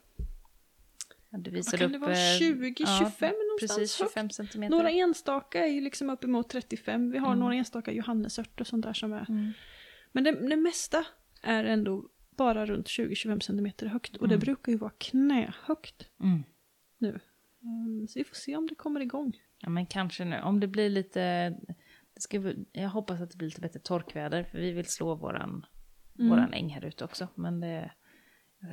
Du 1.30 1.50
Vad 1.50 1.52
visade 1.56 1.78
kan 1.78 1.86
upp... 1.86 1.92
det 1.92 1.98
vara? 1.98 2.12
eh, 2.12 2.38
20, 2.38 2.74
ja, 2.78 2.98
25 3.00 3.34
någonstans 3.48 3.78
Precis, 3.78 4.00
högt. 4.00 4.10
25 4.12 4.30
centimeter. 4.30 4.70
Några 4.76 4.90
enstaka 4.90 5.66
är 5.66 5.70
ju 5.72 5.80
liksom 5.80 6.10
uppemot 6.10 6.48
35. 6.48 7.10
Vi 7.10 7.18
har 7.18 7.26
Mm. 7.26 7.38
några 7.38 7.54
enstaka 7.54 7.92
johannesört 7.92 8.60
och 8.60 8.66
sånt 8.66 8.84
där 8.84 8.92
som 8.92 9.12
är. 9.12 9.26
Mm. 9.30 9.52
Men 10.12 10.24
det, 10.24 10.48
det 10.48 10.56
mesta 10.56 11.04
är 11.42 11.64
ändå 11.64 12.08
bara 12.30 12.66
runt 12.66 12.86
20-25 12.86 13.40
centimeter 13.40 13.86
högt. 13.86 14.16
Och 14.16 14.28
det 14.28 14.34
Mm. 14.34 14.44
brukar 14.44 14.72
ju 14.72 14.78
vara 14.78 14.92
knähögt 14.98 16.08
Mm. 16.22 16.42
nu. 16.98 17.20
Mm, 17.62 18.08
Så 18.08 18.18
vi 18.18 18.24
får 18.24 18.34
se 18.34 18.56
om 18.56 18.66
det 18.66 18.74
kommer 18.74 19.00
igång. 19.00 19.32
Ja, 19.58 19.68
men 19.68 19.86
kanske 19.86 20.24
nu. 20.24 20.40
Om 20.40 20.60
det 20.60 20.66
blir 20.66 20.90
lite... 20.90 21.48
Det 22.14 22.20
ska, 22.20 22.54
jag 22.72 22.88
hoppas 22.88 23.20
att 23.20 23.30
det 23.30 23.36
blir 23.36 23.48
lite 23.48 23.60
bättre 23.60 23.80
torkväder, 23.80 24.44
för 24.44 24.58
vi 24.58 24.72
vill 24.72 24.84
slå 24.86 25.14
våran, 25.14 25.66
Mm. 26.18 26.30
våran 26.30 26.52
äng 26.52 26.68
här 26.68 26.84
ute 26.84 27.04
också. 27.04 27.28
Men 27.34 27.60
det... 27.60 27.90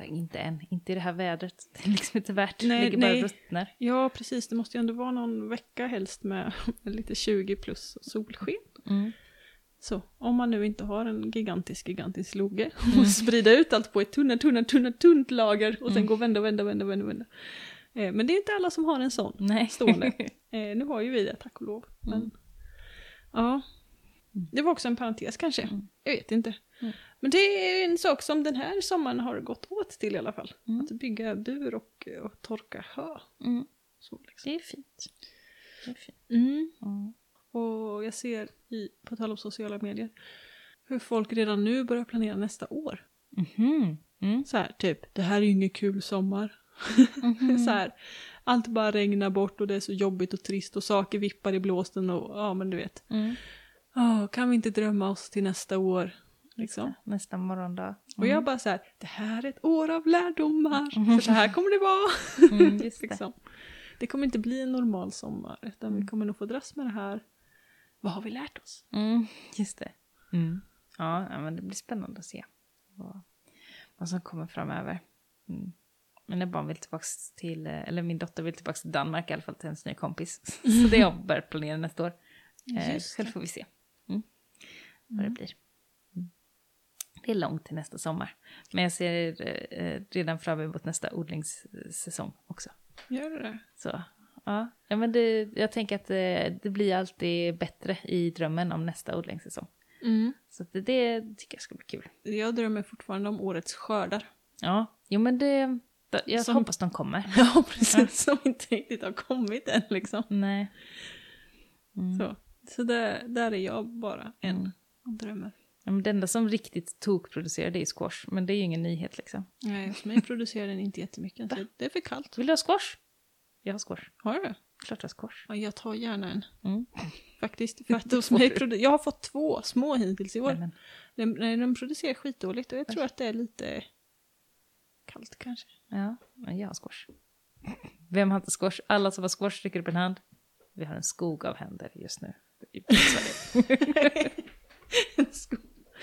Inte 0.06 0.38
än. 0.38 0.60
Inte 0.70 0.92
i 0.92 0.94
det 0.94 1.00
här 1.00 1.12
vädret. 1.12 1.54
Det 1.72 1.86
är 1.86 1.90
liksom 1.90 2.18
inte 2.18 2.32
värt. 2.32 2.58
Det 2.58 2.66
Nej, 2.68 2.84
ligger 2.84 2.98
bara 2.98 3.06
nej. 3.12 3.24
och 3.24 3.30
ruttnar. 3.30 3.74
Ja, 3.78 4.08
precis. 4.08 4.48
Det 4.48 4.56
måste 4.56 4.76
ju 4.76 4.80
ändå 4.80 4.94
vara 4.94 5.10
någon 5.10 5.48
vecka 5.48 5.86
helst 5.86 6.24
med 6.24 6.52
lite 6.82 7.14
20 7.14 7.56
plus 7.56 7.98
solsken. 8.02 8.54
Mm. 8.90 9.12
Så 9.80 10.02
om 10.18 10.34
man 10.36 10.50
nu 10.50 10.66
inte 10.66 10.84
har 10.84 11.06
en 11.06 11.30
gigantisk, 11.30 11.88
gigantisk 11.88 12.34
loge 12.34 12.70
Mm. 12.86 13.00
och 13.00 13.06
sprida 13.08 13.52
ut 13.52 13.72
allt 13.72 13.92
på 13.92 14.00
ett 14.00 14.12
tunnare, 14.12 14.38
tunnare, 14.38 14.64
tunnare, 14.64 14.92
tunt 14.92 15.30
lager 15.30 15.82
och 15.82 15.88
sen 15.88 15.96
Mm. 15.96 16.06
gå 16.06 16.14
och 16.14 16.22
vända, 16.22 16.40
vända, 16.40 16.64
vända, 16.64 16.84
vända, 16.84 17.04
vända. 17.06 17.24
Eh, 17.94 18.12
men 18.12 18.26
det 18.26 18.32
är 18.32 18.36
inte 18.36 18.52
alla 18.52 18.70
som 18.70 18.84
har 18.84 19.00
en 19.00 19.10
sån. 19.10 19.36
Nej. 19.38 19.68
Stående. 19.68 20.06
Eh, 20.50 20.76
nu 20.76 20.84
har 20.84 21.00
ju 21.00 21.10
vi 21.10 21.24
det, 21.24 21.36
tack 21.36 21.60
och 21.60 21.66
lov. 21.66 21.84
Men, 22.00 22.14
Mm. 22.14 22.30
ja. 23.32 23.60
Det 24.52 24.62
var 24.62 24.72
också 24.72 24.88
en 24.88 24.96
parentes 24.96 25.36
kanske. 25.36 25.62
Mm. 25.62 25.88
Jag 26.04 26.12
vet 26.12 26.32
inte. 26.32 26.54
Mm. 27.24 27.30
Men 27.30 27.30
det 27.30 27.38
är 27.82 27.84
en 27.84 27.98
sak 27.98 28.22
som 28.22 28.42
den 28.42 28.56
här 28.56 28.80
sommaren 28.80 29.20
har 29.20 29.40
gått 29.40 29.66
åt 29.70 29.90
till 29.90 30.14
i 30.14 30.18
alla 30.18 30.32
fall. 30.32 30.52
Mm. 30.68 30.80
Att 30.80 30.90
bygga 30.90 31.34
bur 31.34 31.74
och, 31.74 32.08
och 32.22 32.42
torka 32.42 32.84
hö. 32.88 33.18
Mm. 33.44 33.66
Så 33.98 34.20
liksom. 34.26 34.52
Det 34.52 34.56
är 34.56 34.60
fint. 34.60 35.06
Det 35.84 35.90
är 35.90 35.94
fint. 35.94 36.18
mm. 36.30 36.72
Mm. 36.82 37.12
Och 37.50 38.04
jag 38.04 38.14
ser, 38.14 38.48
i, 38.68 38.88
på 39.06 39.16
tal 39.16 39.30
om 39.30 39.36
sociala 39.36 39.78
medier, 39.82 40.10
hur 40.84 40.98
folk 40.98 41.32
redan 41.32 41.64
nu 41.64 41.84
börjar 41.84 42.04
planera 42.04 42.36
nästa 42.36 42.66
år. 42.70 43.06
Mhm. 43.36 43.96
Mm. 44.22 44.44
Så 44.44 44.56
här, 44.56 44.72
typ, 44.78 45.14
det 45.14 45.22
här 45.22 45.36
är 45.36 45.40
ju 45.40 45.50
ingen 45.50 45.70
kul 45.70 46.02
sommar. 46.02 46.60
Mhm. 47.22 47.58
så 47.64 47.70
här, 47.70 47.94
allt 48.44 48.68
bara 48.68 48.90
regnar 48.90 49.30
bort 49.30 49.60
och 49.60 49.66
det 49.66 49.74
är 49.74 49.80
så 49.80 49.92
jobbigt 49.92 50.34
och 50.34 50.42
trist 50.42 50.76
och 50.76 50.84
saker 50.84 51.18
vippar 51.18 51.52
i 51.52 51.60
blåsten 51.60 52.10
och 52.10 52.38
ja 52.38 52.54
men 52.54 52.70
du 52.70 52.76
vet. 52.76 53.10
Mm. 53.10 53.34
Åh, 53.96 54.26
kan 54.26 54.50
vi 54.50 54.56
inte 54.56 54.70
drömma 54.70 55.10
oss 55.10 55.30
till 55.30 55.42
nästa 55.42 55.78
år? 55.78 56.10
Liksom. 56.56 56.92
Nästa 57.04 57.36
morgondag. 57.36 57.94
Och 58.16 58.26
jag 58.26 58.44
bara 58.44 58.58
så 58.58 58.68
här, 58.68 58.82
det 58.98 59.06
här 59.06 59.44
är 59.44 59.48
ett 59.48 59.64
år 59.64 59.90
av 59.90 60.06
lärdomar. 60.06 60.90
För 61.16 61.20
så 61.22 61.32
här 61.32 61.52
kommer 61.52 61.70
det 61.70 61.78
vara. 61.78 62.60
Mm, 62.62 62.76
just 62.84 63.00
det. 63.00 63.06
liksom. 63.06 63.32
det 64.00 64.06
kommer 64.06 64.24
inte 64.24 64.38
bli 64.38 64.60
en 64.62 64.72
normal 64.72 65.12
sommar, 65.12 65.58
utan 65.62 65.90
vi 65.92 65.96
Mm. 65.96 66.06
kommer 66.06 66.26
nog 66.26 66.36
få 66.38 66.46
dras 66.46 66.76
med 66.76 66.86
det 66.86 66.90
här. 66.92 67.20
Vad 68.00 68.12
har 68.12 68.22
vi 68.22 68.30
lärt 68.30 68.58
oss? 68.58 68.84
Mm, 68.92 69.26
just 69.56 69.78
det. 69.78 69.92
Mm. 70.32 70.60
Ja, 70.98 71.40
men 71.40 71.56
det 71.56 71.62
blir 71.62 71.74
spännande 71.76 72.18
att 72.18 72.24
se 72.24 72.44
vad, 72.94 73.20
vad 73.96 74.08
som 74.08 74.20
kommer 74.20 74.46
framöver. 74.46 75.00
Mm. 75.48 75.72
Mina 76.26 76.46
barn 76.46 76.66
vill 76.66 76.76
tillbaka 76.76 77.04
till, 77.36 77.66
eller 77.66 78.02
min 78.02 78.18
dotter 78.18 78.42
vill 78.42 78.54
tillbaka 78.54 78.76
till 78.76 78.92
Danmark 78.92 79.30
i 79.30 79.32
alla 79.32 79.42
fall 79.42 79.54
till 79.54 79.66
hennes 79.66 79.84
nya 79.84 79.94
kompis. 79.94 80.40
Så 80.62 80.88
det 80.90 81.00
har 81.00 81.10
jag 81.12 81.24
börjat 81.26 81.50
planera 81.50 81.76
nästa 81.76 82.04
år. 82.04 82.12
Eh, 82.78 82.98
själv 83.16 83.26
får 83.26 83.40
vi 83.40 83.46
se 83.46 83.66
mm. 84.08 84.22
vad 85.06 85.18
det 85.18 85.22
Mm. 85.22 85.34
blir. 85.34 85.48
Det 87.22 87.30
är 87.30 87.34
långt 87.34 87.64
till 87.64 87.74
nästa 87.74 87.98
sommar. 87.98 88.34
Men 88.72 88.82
jag 88.82 88.92
ser 88.92 89.36
eh, 89.70 90.00
redan 90.10 90.38
fram 90.38 90.60
emot 90.60 90.84
nästa 90.84 91.14
odlingssäsong 91.14 92.32
också. 92.46 92.70
Gör 93.08 93.30
du 93.30 93.38
det? 93.38 93.58
Så 93.76 94.02
ja, 94.44 94.70
ja 94.88 94.96
men 94.96 95.12
det, 95.12 95.42
jag 95.56 95.72
tänker 95.72 95.96
att 95.96 96.06
det, 96.06 96.58
det 96.62 96.70
blir 96.70 96.94
alltid 96.96 97.58
bättre 97.58 97.98
i 98.02 98.30
drömmen 98.30 98.72
om 98.72 98.86
nästa 98.86 99.16
odlingssäsong. 99.18 99.66
Mm. 100.02 100.32
Så 100.50 100.64
det, 100.72 100.80
det 100.80 101.20
tycker 101.36 101.54
jag 101.56 101.62
ska 101.62 101.74
bli 101.74 101.84
kul. 101.86 102.08
Jag 102.22 102.54
drömmer 102.54 102.82
fortfarande 102.82 103.28
om 103.28 103.40
årets 103.40 103.74
skördar. 103.74 104.28
Ja, 104.60 104.86
jo 105.08 105.20
men 105.20 105.38
det, 105.38 105.78
jag 106.26 106.44
Som- 106.44 106.54
hoppas 106.56 106.78
de 106.78 106.90
kommer. 106.90 107.24
Ja, 107.36 107.64
precis. 107.68 108.22
Som 108.24 108.38
inte 108.44 108.66
riktigt 108.74 109.02
har 109.02 109.12
kommit 109.12 109.68
än 109.68 109.82
liksom. 109.90 110.22
Nej. 110.28 110.72
Mm. 111.96 112.18
Så, 112.18 112.36
så 112.74 112.82
där, 112.82 113.22
där 113.28 113.52
är 113.52 113.56
jag 113.58 113.86
bara 113.88 114.32
en 114.40 114.56
Mm. 114.56 114.70
och 115.04 115.12
drömmer. 115.12 115.52
Det 115.84 116.10
enda 116.10 116.26
som 116.26 116.48
riktigt 116.48 117.00
tokproducerar 117.00 117.70
det 117.70 117.80
är 117.80 117.86
squash, 117.86 118.24
men 118.26 118.46
det 118.46 118.52
är 118.52 118.54
ju 118.54 118.62
ingen 118.62 118.82
nyhet 118.82 119.18
liksom. 119.18 119.46
Nej, 119.62 119.88
hos 119.88 120.04
mig 120.04 120.20
producerar 120.22 120.66
den 120.66 120.80
inte 120.80 121.00
jättemycket. 121.00 121.50
Så 121.50 121.66
det 121.76 121.84
är 121.84 121.88
för 121.88 122.00
kallt. 122.00 122.38
Vill 122.38 122.46
du 122.46 122.52
ha 122.52 122.56
squash? 122.56 122.96
Jag 123.62 123.74
har 123.74 123.78
squash. 123.78 124.04
Har 124.16 124.34
du? 124.34 124.54
Klart 124.86 125.02
jag 125.02 125.08
har 125.08 125.14
squash. 125.14 125.44
Ja, 125.48 125.56
jag 125.56 125.74
tar 125.74 125.94
gärna 125.94 126.30
en. 126.32 126.44
Mm. 126.64 126.86
Faktiskt. 127.40 127.86
För 127.86 127.94
att 127.94 128.12
hos 128.12 128.30
mig 128.30 128.82
jag 128.82 128.90
har 128.90 128.98
fått 128.98 129.22
två 129.22 129.62
små 129.62 129.94
hittills 129.94 130.36
i 130.36 130.40
år. 130.40 130.54
Nej, 130.54 130.70
men, 131.14 131.30
nej, 131.30 131.56
den 131.56 131.74
producerar 131.74 132.14
skitdåligt 132.14 132.72
och 132.72 132.78
jag 132.78 132.88
tror 132.88 133.04
att 133.04 133.16
det 133.16 133.26
är 133.26 133.32
lite 133.32 133.84
kallt 135.04 135.36
kanske. 135.38 135.66
ja, 135.88 136.16
men 136.34 136.58
jag 136.58 136.68
har 136.68 136.74
squash. 136.74 137.08
Vem 138.10 138.30
har 138.30 138.36
inte 138.38 138.50
squash? 138.50 138.80
Alla 138.86 139.10
som 139.10 139.24
har 139.24 139.28
squash 139.28 139.64
räcker 139.64 139.80
upp 139.80 139.88
en 139.88 139.96
hand. 139.96 140.20
Vi 140.72 140.84
har 140.84 140.94
en 140.94 141.02
skog 141.02 141.46
av 141.46 141.56
händer 141.56 141.90
just 141.94 142.20
nu. 142.20 142.32
En 145.16 145.26
sko- 145.32 145.56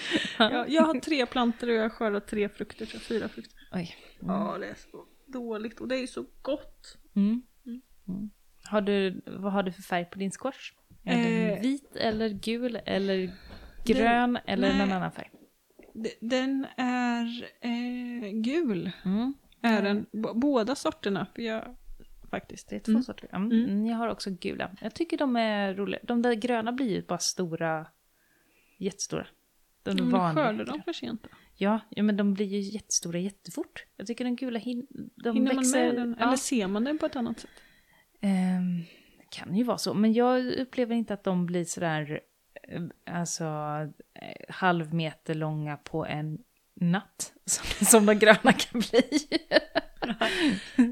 jag, 0.39 0.69
jag 0.69 0.83
har 0.83 0.99
tre 0.99 1.25
plantor 1.25 1.69
och 1.69 1.75
jag 1.75 1.81
har 1.81 1.89
skördat 1.89 2.27
tre 2.27 2.49
frukter, 2.49 2.85
så 2.85 2.99
fyra 2.99 3.27
frukter. 3.29 3.59
Oj. 3.71 3.95
Ja, 4.19 4.57
det 4.59 4.67
är 4.67 4.75
så 4.91 5.05
dåligt 5.27 5.79
och 5.79 5.87
det 5.87 5.95
är 5.95 6.07
så 6.07 6.25
gott. 6.41 6.97
Mm. 7.15 7.41
Mm. 7.65 7.81
Mm. 8.07 8.29
Har 8.63 8.81
du, 8.81 9.21
vad 9.25 9.51
har 9.53 9.63
du 9.63 9.71
för 9.71 9.81
färg 9.81 10.05
på 10.05 10.19
din 10.19 10.31
squash? 10.31 10.73
Är 11.05 11.15
den 11.17 11.49
Eh, 11.57 11.61
vit 11.61 11.95
eller 11.95 12.29
gul 12.29 12.79
eller 12.85 13.31
grön 13.85 14.37
eller 14.45 14.69
nej. 14.69 14.77
någon 14.77 14.91
annan 14.91 15.11
färg? 15.11 15.29
Den 16.21 16.65
är 16.77 17.49
eh, 17.61 18.29
gul. 18.31 18.91
Mm. 19.05 19.33
Är 19.61 19.81
den, 19.81 20.05
båda 20.35 20.75
sorterna. 20.75 21.27
För 21.35 21.41
jag, 21.41 21.75
faktiskt. 22.29 22.69
Det 22.69 22.75
är 22.75 22.79
två 22.79 22.91
Mm. 22.91 23.03
sorter. 23.03 23.29
Mm. 23.33 23.51
Mm. 23.51 23.65
Mm. 23.69 23.85
Jag 23.85 23.97
har 23.97 24.07
också 24.07 24.29
gula. 24.31 24.71
Jag 24.81 24.93
tycker 24.95 25.17
de 25.17 25.35
är 25.35 25.73
roliga. 25.73 25.99
De 26.03 26.21
där 26.21 26.33
gröna 26.33 26.71
blir 26.71 26.89
ju 26.89 27.01
bara 27.01 27.19
stora, 27.19 27.87
jättestora. 28.77 29.27
De 29.83 29.93
Men 29.95 30.09
vanliga. 30.09 30.45
skördar 30.45 30.65
de 30.65 30.81
för 30.83 30.93
sent 30.93 31.23
då? 31.23 31.29
Ja, 31.57 31.79
ja, 31.89 32.03
men 32.03 32.17
de 32.17 32.33
blir 32.33 32.45
ju 32.45 32.59
jättestora 32.59 33.19
jättefort. 33.19 33.85
Jag 33.97 34.07
tycker 34.07 34.23
den 34.23 34.35
gula 34.35 34.59
hin 34.59 34.87
de 35.15 35.33
Hinner 35.35 35.53
man 35.53 35.63
växer... 35.63 35.85
med 35.85 35.95
den? 35.95 36.15
Ja. 36.19 36.25
Eller 36.27 36.37
ser 36.37 36.67
man 36.67 36.83
den 36.83 36.97
på 36.97 37.05
ett 37.05 37.15
annat 37.15 37.39
sätt? 37.39 37.49
Det 39.19 39.25
kan 39.37 39.55
ju 39.55 39.63
vara 39.63 39.77
så, 39.77 39.93
men 39.93 40.13
jag 40.13 40.45
upplever 40.45 40.95
inte 40.95 41.13
att 41.13 41.23
de 41.23 41.45
blir 41.45 41.65
sådär 41.65 42.19
eh, 42.67 42.81
alltså 43.05 43.43
eh, 44.13 44.45
halv 44.53 44.93
meter 44.93 45.35
långa 45.35 45.77
på 45.77 46.05
en 46.05 46.39
natt 46.75 47.33
som, 47.45 47.85
som 47.85 48.05
de 48.05 48.19
gröna 48.19 48.53
kan 48.53 48.81
bli. 48.91 49.01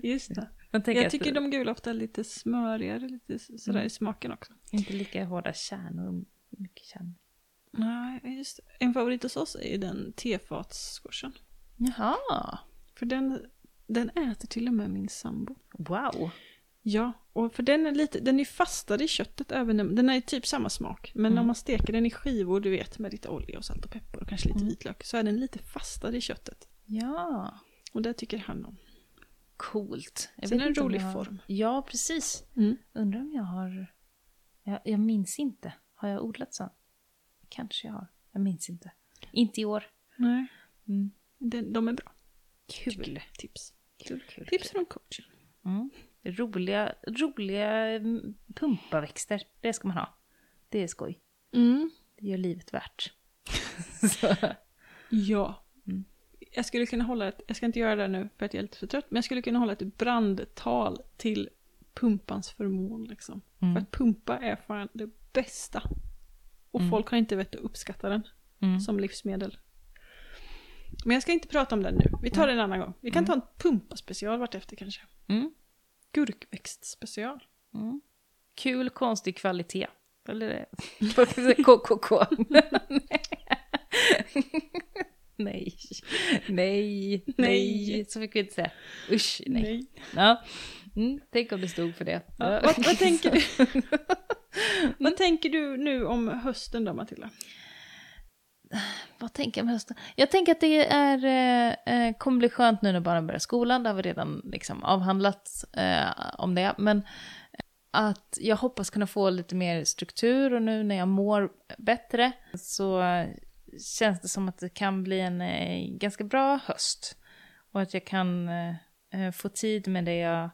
Just 0.04 0.36
det. 0.36 0.50
jag 0.72 0.88
Jag 0.88 1.06
att 1.06 1.12
tycker 1.12 1.34
de 1.34 1.52
gula 1.52 1.72
ofta 1.72 1.90
är 1.90 1.94
lite 1.94 2.24
smörigare, 2.24 3.08
lite 3.08 3.40
sådär 3.40 3.78
Mm. 3.78 3.88
i 3.88 3.90
smaken 3.90 4.32
också. 4.32 4.54
inte 4.72 4.94
lika 4.94 5.26
hårda 5.26 5.54
kärnor, 5.54 6.26
mycket 6.50 6.86
kärnor. 6.86 7.14
Nej, 7.72 8.20
just. 8.38 8.60
En 8.80 8.94
favorit 8.94 9.24
hos 9.24 9.38
oss 9.38 9.56
är 9.62 9.78
den 9.78 10.14
tefatssquashen. 10.14 11.34
Jaha, 11.78 12.60
För 12.96 13.06
den, 13.06 13.46
den 13.88 14.10
äter 14.10 14.48
till 14.48 14.68
och 14.68 14.74
med 14.74 14.90
min 14.90 15.10
sambo. 15.10 15.56
wow. 15.78 16.32
Ja, 16.82 17.14
och 17.34 17.54
för 17.54 17.64
den 17.64 17.86
är 17.86 17.92
lite, 17.92 18.20
den 18.20 18.40
är 18.40 18.46
fastare 18.46 19.04
i 19.04 19.08
köttet 19.08 19.52
även, 19.52 19.78
när- 19.78 19.84
den 19.84 20.10
är 20.10 20.22
typ 20.22 20.46
samma 20.48 20.70
smak. 20.70 21.12
Men 21.16 21.26
Mm. 21.32 21.38
om 21.42 21.46
man 21.48 21.56
steker 21.56 21.94
den 21.94 22.06
i 22.06 22.12
skivor, 22.12 22.60
du 22.60 22.70
vet, 22.70 23.00
med 23.00 23.12
lite 23.12 23.30
olja 23.30 23.58
och 23.58 23.66
salt 23.66 23.86
och 23.86 23.92
peppar 23.92 24.22
och 24.22 24.30
kanske 24.30 24.48
lite 24.48 24.60
Mm. 24.60 24.70
vitlök, 24.70 25.04
så 25.04 25.18
är 25.18 25.24
den 25.24 25.40
lite 25.40 25.60
fastare 25.60 26.18
i 26.18 26.22
köttet. 26.22 26.68
Ja, 26.86 27.60
Och 27.94 28.02
det 28.02 28.14
tycker 28.14 28.38
han 28.38 28.66
om. 28.66 28.78
coolt. 29.58 30.30
Jag 30.38 30.50
Sen 30.50 30.62
är 30.62 30.68
en 30.68 30.76
rolig 30.76 31.00
har- 31.00 31.14
form. 31.14 31.42
Ja, 31.48 31.82
precis. 31.90 32.44
Mm. 32.56 32.78
Undrar 32.94 33.20
om 33.20 33.32
jag 33.34 33.44
har... 33.44 33.94
Jag, 34.64 34.80
jag 34.86 35.00
minns 35.00 35.40
inte. 35.40 35.74
Har 35.96 36.10
jag 36.10 36.24
odlat 36.24 36.54
sånt? 36.54 36.72
Kanske 37.50 37.88
jag 37.88 37.94
har. 37.94 38.08
Jag 38.32 38.42
minns 38.42 38.70
inte. 38.70 38.92
Inte 39.32 39.62
i 39.62 39.66
år. 39.66 39.84
Nej, 40.16 40.48
Mm. 40.88 41.12
den, 41.38 41.74
de 41.74 41.88
är 41.88 41.94
bra. 41.94 42.12
Kul. 42.68 43.20
Tips. 43.38 43.74
Kul, 43.98 44.24
kul. 44.30 44.48
Tips 44.48 44.70
från 44.72 44.86
coachen. 44.86 45.26
Mm. 45.66 45.90
Roliga, 46.24 46.96
roliga 47.08 47.72
mm, 47.96 48.36
pumpaväxter, 48.56 49.44
det 49.62 49.74
ska 49.74 49.88
man 49.88 49.98
ha. 49.98 50.18
Det 50.70 50.84
är 50.84 50.88
skoj. 50.88 51.20
Mm. 51.54 51.92
Det 52.16 52.26
gör 52.28 52.38
livet 52.38 52.74
värt. 52.74 53.14
Ja. 55.10 55.64
Mm. 55.88 56.04
Jag 56.52 56.66
skulle 56.66 56.86
kunna 56.86 57.04
hålla 57.04 57.28
ett, 57.28 57.42
jag 57.48 57.58
ska 57.58 57.66
inte 57.66 57.80
göra 57.80 57.96
det 57.96 58.08
nu 58.08 58.30
för 58.38 58.46
att 58.46 58.54
jag 58.54 58.60
är 58.60 58.64
lite 58.64 58.78
för 58.78 58.88
trött, 58.88 59.06
men 59.10 59.16
jag 59.18 59.24
skulle 59.24 59.42
kunna 59.42 59.60
hålla 59.60 59.74
ett 59.74 59.98
brandtal 59.98 61.02
till 61.18 61.50
pumpans 61.94 62.50
förmån 62.52 63.04
liksom. 63.06 63.42
Mm. 63.62 63.74
För 63.76 63.82
att 63.82 63.92
pumpa 63.92 64.38
är 64.38 64.56
fan 64.56 64.88
det 64.94 65.10
bästa. 65.34 65.84
Och 66.72 66.80
Mm. 66.80 66.90
folk 66.92 67.08
har 67.10 67.18
inte 67.18 67.36
vett 67.36 67.56
att 67.56 67.62
uppskatta 67.62 68.10
den 68.10 68.28
Mm. 68.62 68.80
som 68.80 69.00
livsmedel. 69.00 69.58
Men 71.06 71.14
jag 71.14 71.22
ska 71.24 71.32
inte 71.32 71.48
prata 71.48 71.76
om 71.76 71.84
den 71.84 71.96
nu, 71.96 72.06
vi 72.24 72.30
tar 72.30 72.48
det 72.48 72.54
en 72.54 72.60
annan 72.60 72.80
gång. 72.80 72.94
Vi 73.02 73.12
kan 73.12 73.26
ta 73.26 73.34
en 73.34 73.42
pumpaspecial 73.58 74.40
vartefter 74.40 74.76
kanske. 74.76 75.02
Mm. 75.28 75.52
Gurkväxtspecial. 76.12 77.44
Mm. 77.74 78.02
Kul, 78.56 78.90
konstig 78.90 79.38
kvalitet. 79.38 79.88
Eller 80.30 80.66
KKK. 81.64 82.20
nej. 85.36 85.78
nej, 86.48 87.24
nej, 87.38 88.06
så 88.10 88.20
fick 88.20 88.36
vi 88.36 88.40
inte 88.40 88.54
säga. 88.54 88.72
Usch, 89.12 89.42
nej. 89.48 89.86
Ja. 90.16 90.44
Mm, 90.96 91.20
tänk 91.32 91.52
om 91.52 91.62
det 91.62 91.68
stod 91.68 91.96
för 91.96 92.06
det. 92.06 92.22
Ja, 92.38 92.62
vad, 92.64 92.86
vad 92.86 92.98
tänker 92.98 93.32
du? 93.32 93.42
vad 94.98 95.18
tänker 95.18 95.50
du 95.50 95.78
nu 95.78 96.06
om 96.06 96.28
hösten 96.28 96.86
då 96.86 96.94
Matilda? 96.94 97.30
Vad 99.20 99.34
tänker 99.34 99.62
jag 99.62 99.66
om 99.66 99.70
hösten? 99.70 99.98
Jag 100.16 100.32
tänker 100.32 100.52
att 100.52 100.60
det 100.60 100.88
är, 100.88 101.26
eh, 101.26 101.94
eh 101.94 102.16
kommer 102.18 102.38
bli 102.40 102.50
skönt 102.50 102.82
nu 102.82 102.92
när 102.92 103.00
barnen 103.00 103.28
börjar 103.28 103.40
skolan. 103.40 103.84
Det 103.84 103.90
har 103.90 103.96
vi 103.96 104.02
redan 104.02 104.42
liksom 104.44 104.84
avhandlat 104.84 105.50
eh, 105.74 106.10
om 106.38 106.56
det. 106.56 106.76
Men 106.78 106.98
eh, 106.98 107.04
att 107.92 108.38
jag 108.42 108.56
hoppas 108.56 108.90
kunna 108.90 109.08
få 109.08 109.30
lite 109.30 109.56
mer 109.56 109.84
struktur 109.84 110.54
och 110.54 110.62
nu 110.62 110.84
när 110.84 110.96
jag 110.96 111.08
mår 111.08 111.50
bättre 111.78 112.32
så 112.58 113.04
känns 113.78 114.22
det 114.22 114.28
som 114.28 114.50
att 114.50 114.58
det 114.58 114.70
kan 114.70 115.04
bli 115.04 115.20
en 115.20 115.42
eh, 115.42 115.98
ganska 115.98 116.24
bra 116.24 116.60
höst. 116.66 117.16
Och 117.72 117.82
att 117.82 117.94
jag 117.94 118.06
kan 118.06 118.50
eh, 118.50 118.76
eh 119.14 119.32
få 119.32 119.50
tid 119.50 119.88
med 119.88 120.06
det 120.06 120.18
jag, 120.18 120.50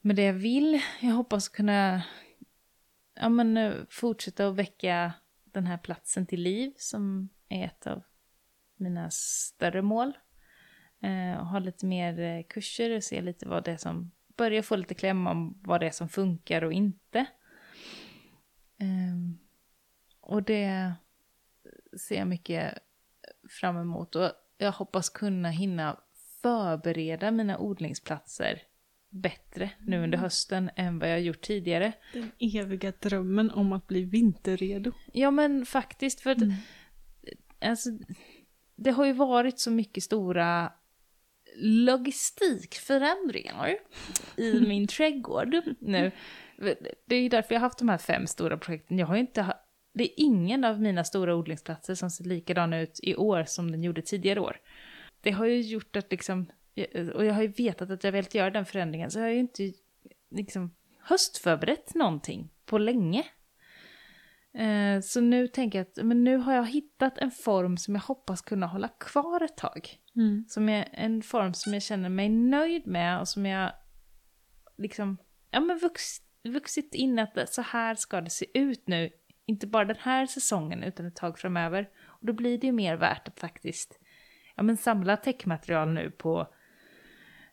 med 0.00 0.16
det 0.16 0.22
jag 0.22 0.32
vill. 0.32 0.80
Jag 1.00 1.10
hoppas 1.10 1.48
kunna 1.48 2.02
ja, 3.20 3.28
men, 3.28 3.56
eh, 3.56 3.74
fortsätta 3.90 4.48
att 4.48 4.56
väcka 4.56 5.12
den 5.44 5.66
här 5.66 5.78
platsen 5.78 6.26
till 6.26 6.40
liv 6.40 6.72
som 6.76 7.28
är 7.48 7.64
ett 7.64 7.86
av 7.86 8.02
mina 8.76 9.10
större 9.10 9.82
mål. 9.82 10.12
Eh, 11.00 11.40
och 11.40 11.46
ha 11.46 11.58
lite 11.58 11.86
mer 11.86 12.20
eh, 12.20 12.42
kurser 12.48 12.96
och 12.96 13.04
se 13.04 13.20
lite 13.20 13.48
vad 13.48 13.64
det 13.64 13.72
är 13.72 13.76
som, 13.76 14.10
börja 14.36 14.62
få 14.62 14.76
lite 14.76 14.94
kläm 14.94 15.26
om 15.26 15.60
vad 15.64 15.80
det 15.80 15.86
är 15.86 15.90
som 15.90 16.08
funkar 16.08 16.64
och 16.64 16.72
inte. 16.72 17.18
Eh, 18.78 19.16
och 20.20 20.42
det 20.42 20.92
ser 22.08 22.18
jag 22.18 22.28
mycket 22.28 22.78
fram 23.60 23.76
emot 23.76 24.16
och 24.16 24.32
jag 24.58 24.72
hoppas 24.72 25.10
kunna 25.10 25.50
hinna 25.50 26.00
förbereda 26.42 27.30
mina 27.30 27.58
odlingsplatser 27.58 28.62
bättre 29.10 29.70
nu 29.78 30.02
under 30.02 30.18
hösten 30.18 30.70
än 30.76 30.98
vad 30.98 31.10
jag 31.10 31.20
gjort 31.20 31.40
tidigare. 31.40 31.92
Den 32.12 32.30
eviga 32.38 32.92
drömmen 33.00 33.50
om 33.50 33.72
att 33.72 33.86
bli 33.86 34.04
vinterredo. 34.04 34.92
Ja 35.12 35.30
men 35.30 35.66
faktiskt, 35.66 36.20
för 36.20 36.30
att 36.30 36.38
alltså, 37.60 37.90
det 38.76 38.90
har 38.90 39.06
ju 39.06 39.12
varit 39.12 39.58
så 39.58 39.70
mycket 39.70 40.02
stora 40.02 40.72
logistikförändringar 41.60 43.78
i 44.36 44.60
min 44.60 44.86
trädgård 44.86 45.56
nu. 45.80 46.10
Det 47.06 47.16
är 47.16 47.20
ju 47.20 47.28
därför 47.28 47.54
jag 47.54 47.60
har 47.60 47.66
haft 47.66 47.78
de 47.78 47.88
här 47.88 47.98
fem 47.98 48.26
stora 48.26 48.58
projekten. 48.58 48.98
Jag 48.98 49.06
har 49.06 49.16
inte 49.16 49.42
ha, 49.42 49.64
det 49.92 50.04
är 50.04 50.10
ingen 50.16 50.64
av 50.64 50.80
mina 50.80 51.04
stora 51.04 51.36
odlingsplatser 51.36 51.94
som 51.94 52.10
ser 52.10 52.24
likadan 52.24 52.72
ut 52.72 53.00
i 53.02 53.16
år 53.16 53.44
som 53.44 53.70
den 53.70 53.82
gjorde 53.82 54.02
tidigare 54.02 54.40
år. 54.40 54.56
Det 55.20 55.30
har 55.30 55.46
ju 55.46 55.60
gjort 55.60 55.96
att 55.96 56.10
liksom, 56.10 56.46
och 57.14 57.24
jag 57.24 57.34
har 57.34 57.42
ju 57.42 57.48
vetat 57.48 57.90
att 57.90 58.04
jag 58.04 58.12
velat 58.12 58.34
göra 58.34 58.50
den 58.50 58.64
förändringen, 58.64 59.10
så 59.10 59.18
jag 59.18 59.24
har 59.24 59.30
ju 59.30 59.38
inte 59.38 59.72
liksom 60.30 60.74
höstförberett 61.00 61.94
någonting 61.94 62.50
på 62.66 62.78
länge. 62.78 63.24
Eh, 64.54 65.00
så 65.00 65.20
nu 65.20 65.48
tänker 65.48 65.78
jag 65.78 65.86
att 65.86 66.06
men 66.06 66.24
nu 66.24 66.36
har 66.36 66.54
jag 66.54 66.66
hittat 66.66 67.18
en 67.18 67.30
form 67.30 67.76
som 67.76 67.94
jag 67.94 68.02
hoppas 68.02 68.42
kunna 68.42 68.66
hålla 68.66 68.88
kvar 68.88 69.44
ett 69.44 69.56
tag. 69.56 69.98
Mm. 70.16 70.44
Som 70.48 70.68
är 70.68 70.88
en 70.92 71.22
form 71.22 71.54
som 71.54 71.74
jag 71.74 71.82
känner 71.82 72.08
mig 72.08 72.28
nöjd 72.28 72.86
med 72.86 73.20
och 73.20 73.28
som 73.28 73.46
jag 73.46 73.72
liksom, 74.78 75.18
ja 75.50 75.60
men 75.60 75.78
vux, 75.78 76.02
vuxit 76.44 76.94
in 76.94 77.18
att 77.18 77.54
så 77.54 77.62
här 77.62 77.94
ska 77.94 78.20
det 78.20 78.30
se 78.30 78.46
ut 78.58 78.88
nu. 78.88 79.10
Inte 79.46 79.66
bara 79.66 79.84
den 79.84 79.96
här 80.00 80.26
säsongen 80.26 80.82
utan 80.82 81.06
ett 81.06 81.16
tag 81.16 81.38
framöver. 81.38 81.88
Och 82.06 82.26
då 82.26 82.32
blir 82.32 82.58
det 82.58 82.66
ju 82.66 82.72
mer 82.72 82.96
värt 82.96 83.28
att 83.28 83.40
faktiskt, 83.40 83.98
ja 84.56 84.62
men 84.62 84.76
samla 84.76 85.16
täckmaterial 85.16 85.88
nu 85.88 86.10
på, 86.10 86.46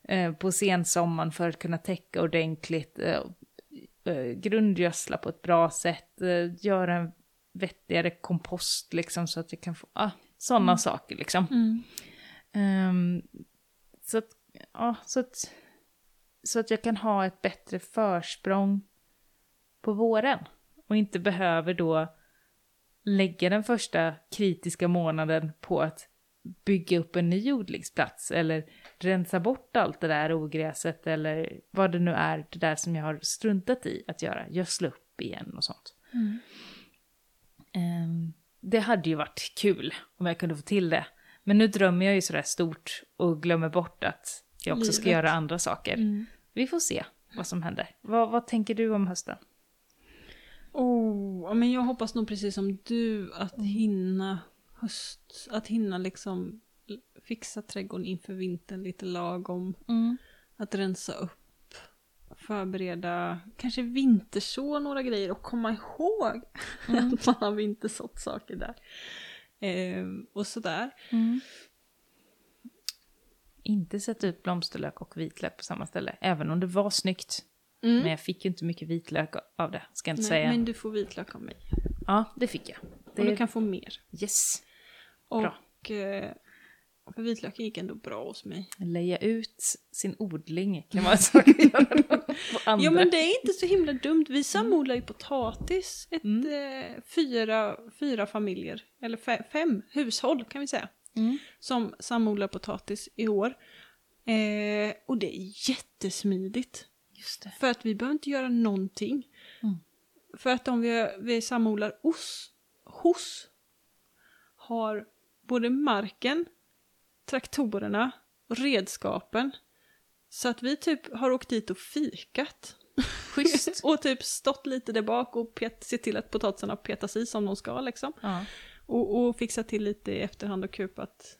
eh, 0.07 0.33
på 0.33 0.51
sensommaren 0.51 1.31
för 1.31 1.49
att 1.49 1.59
kunna 1.59 1.77
täcka 1.77 2.21
ordentligt. 2.21 2.99
Eh, 2.99 3.21
eh, 4.05 4.31
grundgödsla 4.31 5.17
på 5.17 5.29
ett 5.29 5.41
bra 5.41 5.69
sätt, 5.69 6.21
eh, 6.21 6.65
göra 6.65 6.95
en 6.95 7.11
vettigare 7.53 8.09
kompost 8.09 8.93
liksom 8.93 9.27
så 9.27 9.39
att 9.39 9.51
jag 9.51 9.61
kan 9.61 9.75
få, 9.75 9.87
ah, 9.93 10.11
sådana 10.37 10.71
Mm. 10.71 10.77
saker 10.77 11.15
liksom. 11.15 11.47
Mm. 11.51 11.83
Ehm, 12.51 13.21
så, 14.01 14.17
att, 14.17 14.29
ja, 14.73 14.95
så, 15.05 15.19
att, 15.19 15.51
så 16.43 16.59
att 16.59 16.71
jag 16.71 16.81
kan 16.83 16.97
ha 16.97 17.25
ett 17.25 17.41
bättre 17.41 17.79
försprång 17.79 18.81
på 19.81 19.93
våren. 19.93 20.39
Och 20.87 20.95
inte 20.95 21.19
behöver 21.19 21.73
då 21.73 22.15
lägga 23.03 23.49
den 23.49 23.63
första 23.63 24.13
kritiska 24.31 24.87
månaden 24.87 25.51
på 25.61 25.81
att 25.81 26.09
bygga 26.65 26.99
upp 26.99 27.15
en 27.15 27.29
ny 27.29 27.53
odlingsplats 27.53 28.31
eller 28.31 28.65
rensa 28.99 29.39
bort 29.39 29.75
allt 29.75 30.01
det 30.01 30.07
där 30.07 30.33
ogräset 30.33 31.07
eller 31.07 31.59
vad 31.71 31.91
det 31.91 31.99
nu 31.99 32.11
är, 32.11 32.45
det 32.49 32.59
där 32.59 32.75
som 32.75 32.95
jag 32.95 33.03
har 33.03 33.19
struntat 33.21 33.85
i 33.85 34.03
att 34.07 34.21
göra, 34.21 34.49
gödsla 34.49 34.87
upp 34.87 35.21
igen 35.21 35.53
och 35.55 35.63
sånt. 35.63 35.95
Mm. 36.13 36.39
Ehm, 37.73 38.33
det 38.59 38.79
hade 38.79 39.09
ju 39.09 39.15
varit 39.15 39.53
kul 39.57 39.93
om 40.17 40.25
jag 40.25 40.37
kunde 40.37 40.55
få 40.55 40.61
till 40.61 40.89
det. 40.89 41.05
Men 41.43 41.57
nu 41.57 41.67
drömmer 41.67 42.05
jag 42.05 42.15
ju 42.15 42.21
sådär 42.21 42.41
stort 42.41 43.03
och 43.17 43.43
glömmer 43.43 43.69
bort 43.69 44.03
att 44.03 44.43
jag 44.65 44.77
också 44.77 44.91
ska 44.91 45.03
Livet. 45.03 45.13
göra 45.13 45.31
andra 45.31 45.59
saker. 45.59 45.93
Mm. 45.93 46.25
Vi 46.53 46.67
får 46.67 46.79
se 46.79 47.03
vad 47.35 47.47
som 47.47 47.63
händer. 47.63 47.89
Vad, 48.01 48.31
vad 48.31 48.47
tänker 48.47 48.75
du 48.75 48.89
om 48.93 49.07
hösten? 49.07 49.37
Oh, 50.71 51.53
men 51.53 51.71
jag 51.71 51.81
hoppas 51.81 52.15
nog 52.15 52.27
precis 52.27 52.55
som 52.55 52.77
du 52.83 53.33
att 53.33 53.61
hinna 53.61 54.39
höst, 54.75 55.47
att 55.51 55.67
hinna 55.67 55.97
liksom 55.97 56.61
fixa 57.21 57.61
trädgården 57.61 58.05
inför 58.05 58.33
vintern 58.33 58.83
lite 58.83 59.05
lagom. 59.05 59.75
Att 60.57 60.75
rensa 60.75 61.13
upp, 61.13 61.73
förbereda, 62.35 63.39
kanske 63.57 63.81
vinterså 63.81 64.79
några 64.79 65.03
grejer 65.03 65.31
och 65.31 65.41
komma 65.41 65.71
ihåg 65.71 66.41
att 66.87 67.25
man 67.25 67.35
har 67.39 67.51
vintersått 67.51 68.19
saker 68.19 68.55
där. 68.55 68.75
Ehm, 69.59 70.27
och 70.33 70.47
sådär. 70.47 70.91
Inte 73.63 73.99
sätta 73.99 74.27
ut 74.27 74.43
blomsterlök 74.43 75.01
och 75.01 75.17
vitlök 75.17 75.57
på 75.57 75.63
samma 75.63 75.85
ställe, 75.85 76.17
även 76.21 76.51
om 76.51 76.59
det 76.59 76.67
var 76.67 76.89
snyggt. 76.89 77.43
Mm. 77.83 77.97
Men 77.99 78.09
jag 78.09 78.19
fick 78.19 78.45
ju 78.45 78.49
inte 78.49 78.65
mycket 78.65 78.87
vitlök 78.87 79.35
av 79.57 79.71
det, 79.71 79.83
ska 79.93 80.09
jag 80.09 80.13
inte 80.13 80.21
Nej, 80.21 80.29
säga. 80.29 80.49
men 80.51 80.65
du 80.65 80.73
får 80.73 80.91
vitlök 80.91 81.35
av 81.35 81.41
mig. 81.41 81.57
Ja, 82.07 82.33
det 82.35 82.47
fick 82.47 82.69
jag. 82.69 82.77
Det... 83.15 83.21
Och 83.21 83.27
du 83.27 83.35
kan 83.37 83.47
få 83.47 83.59
mer. 83.59 84.01
Yes. 84.21 84.63
Och 85.27 85.41
Bra. 85.41 85.57
eh, 85.89 86.31
för 87.15 87.21
vitlöken 87.21 87.65
gick 87.65 87.77
ändå 87.77 87.95
bra 87.95 88.23
hos 88.23 88.45
mig. 88.45 88.69
Leja 88.77 89.17
ut 89.17 89.63
sin 89.91 90.15
odling 90.19 90.87
kan 90.89 91.03
göra 91.03 91.15
på 91.85 92.59
andra. 92.65 92.85
Jo 92.85 92.91
men 92.91 93.09
det 93.09 93.17
är 93.17 93.41
inte 93.41 93.53
så 93.53 93.65
himla 93.65 93.93
dumt. 93.93 94.25
Vi 94.29 94.43
samodlar 94.43 94.95
ju 94.95 95.01
potatis. 95.01 96.07
Ett, 96.11 96.23
Mm. 96.23 96.47
eh, 96.53 97.01
fyra, 97.15 97.77
fyra 97.99 98.25
familjer, 98.25 98.83
eller 99.01 99.17
fe, 99.17 99.43
fem 99.51 99.81
hushåll 99.91 100.43
kan 100.43 100.61
vi 100.61 100.67
säga. 100.67 100.89
Mm. 101.15 101.37
Som 101.59 101.95
samodlar 101.99 102.47
potatis 102.47 103.09
i 103.15 103.27
år. 103.27 103.47
Eh, 104.25 104.93
och 105.07 105.17
det 105.17 105.37
är 105.37 105.69
jättesmidigt. 105.69 106.85
För 107.59 107.67
att 107.67 107.85
vi 107.85 107.95
behöver 107.95 108.13
inte 108.13 108.29
göra 108.29 108.49
någonting. 108.49 109.27
Mm. 109.63 109.75
För 110.37 110.49
att 110.49 110.67
om 110.67 110.81
vi, 110.81 111.07
vi 111.19 111.41
samodlar 111.41 111.99
os, 112.03 112.51
hos 112.95 113.47
har 114.55 115.05
både 115.41 115.69
marken, 115.69 116.45
traktorerna 117.25 118.11
och 118.49 118.57
redskapen. 118.57 119.51
Så 120.29 120.49
att 120.49 120.63
vi 120.63 120.77
typ 120.77 121.13
har 121.13 121.31
åkt 121.31 121.49
dit 121.49 121.69
och 121.69 121.77
fikat. 121.77 122.75
Schysst. 123.33 123.79
och 123.83 124.01
typ 124.01 124.23
stått 124.23 124.65
lite 124.65 124.91
där 124.91 125.01
bak 125.01 125.35
och 125.35 125.55
pet, 125.55 125.83
sett 125.83 126.03
till 126.03 126.17
att 126.17 126.31
potatisarna 126.31 126.75
petas 126.75 127.15
i 127.15 127.25
som 127.25 127.45
de 127.45 127.55
ska 127.55 127.81
liksom. 127.81 128.13
ja. 128.21 128.45
Och, 128.87 129.19
och 129.19 129.37
fixat 129.37 129.67
till 129.67 129.83
lite 129.83 130.11
i 130.11 130.21
efterhand 130.21 130.63
och 130.63 130.71
kupat 130.71 131.39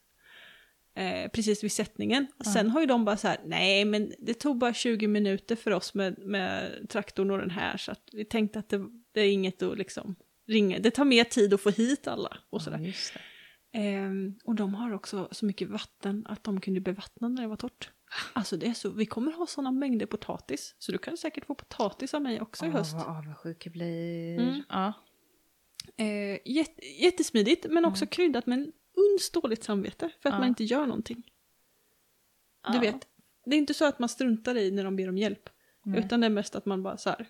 eh, 0.95 1.32
precis 1.32 1.64
vid 1.64 1.72
sättningen. 1.72 2.28
Ja. 2.38 2.51
Sen 2.51 2.70
har 2.70 2.82
ju 2.82 2.86
de 2.86 3.06
bara 3.06 3.18
så 3.18 3.28
här, 3.28 3.39
nej 3.45 3.86
men 3.86 4.14
det 4.20 4.34
tog 4.34 4.58
bara 4.58 4.74
20 4.74 5.08
minuter 5.08 5.56
för 5.56 5.72
oss 5.72 5.93
med, 5.93 6.18
med 6.20 6.86
traktorn 6.89 7.32
och 7.32 7.38
den 7.38 7.49
här 7.49 7.78
så 7.78 7.91
att 7.91 8.10
vi 8.12 8.26
tänkte 8.26 8.60
att 8.60 8.70
det, 8.70 8.86
det 9.12 9.22
är 9.22 9.32
inget 9.32 9.62
att 9.62 9.78
liksom 9.78 10.16
ringa. 10.48 10.80
Det 10.80 10.91
tar 10.91 11.06
mer 11.06 11.24
tid 11.24 11.54
att 11.54 11.62
få 11.62 11.70
hit 11.70 12.08
alla 12.08 12.38
och 12.50 12.62
sådär. 12.62 12.80
Ja. 13.14 13.20
Ehm, 13.80 14.39
och 14.43 14.56
de 14.56 14.74
har 14.76 14.93
också 14.93 15.28
så 15.32 15.46
mycket 15.46 15.70
vatten 15.70 16.26
att 16.30 16.43
de 16.43 16.62
kunde 16.62 16.80
bevattna 16.82 17.28
när 17.28 17.41
det 17.41 17.48
var 17.48 17.56
torrt. 17.56 17.91
Alltså 18.34 18.58
det 18.58 18.68
är 18.68 18.74
så, 18.74 18.89
vi 18.89 19.06
kommer 19.06 19.32
ha 19.32 19.48
sådana 19.48 19.72
mängder 19.72 20.06
potatis. 20.06 20.76
Så 20.80 20.91
du 20.91 20.98
kan 20.98 21.18
säkert 21.18 21.46
få 21.46 21.56
potatis 21.56 22.14
av 22.14 22.22
mig 22.22 22.41
också 22.41 22.66
i 22.66 22.70
höst. 22.70 22.93
Vad 22.93 23.18
avundsjuk 23.18 23.66
jag 23.66 23.72
blir. 23.74 24.39
Mm. 24.39 24.64
Ja. 24.70 24.93
Eh, 25.98 26.39
jätte, 26.46 26.86
jättesmidigt 26.86 27.66
men 27.70 27.86
också 27.86 28.06
kryddat 28.06 28.46
med 28.46 28.60
en 28.60 28.72
uns 28.98 29.32
dåligt 29.32 29.64
samvete 29.64 30.10
för 30.22 30.30
att 30.30 30.36
Ja. 30.36 30.39
man 30.39 30.48
inte 30.48 30.64
gör 30.64 30.86
någonting. 30.86 31.24
Du 32.68 32.74
Ja. 32.76 32.80
vet, 32.82 33.08
det 33.46 33.56
är 33.56 33.58
inte 33.58 33.74
så 33.74 33.86
att 33.86 34.00
man 34.00 34.10
struntar 34.10 34.58
i 34.58 34.72
när 34.72 34.84
de 34.84 34.96
ber 34.96 35.10
om 35.10 35.18
hjälp. 35.18 35.50
Nej. 35.84 36.00
Utan 36.00 36.20
det 36.20 36.26
är 36.26 36.30
mest 36.30 36.56
att 36.56 36.66
man 36.66 36.84
bara 36.84 36.98
så 36.98 37.10
här. 37.10 37.28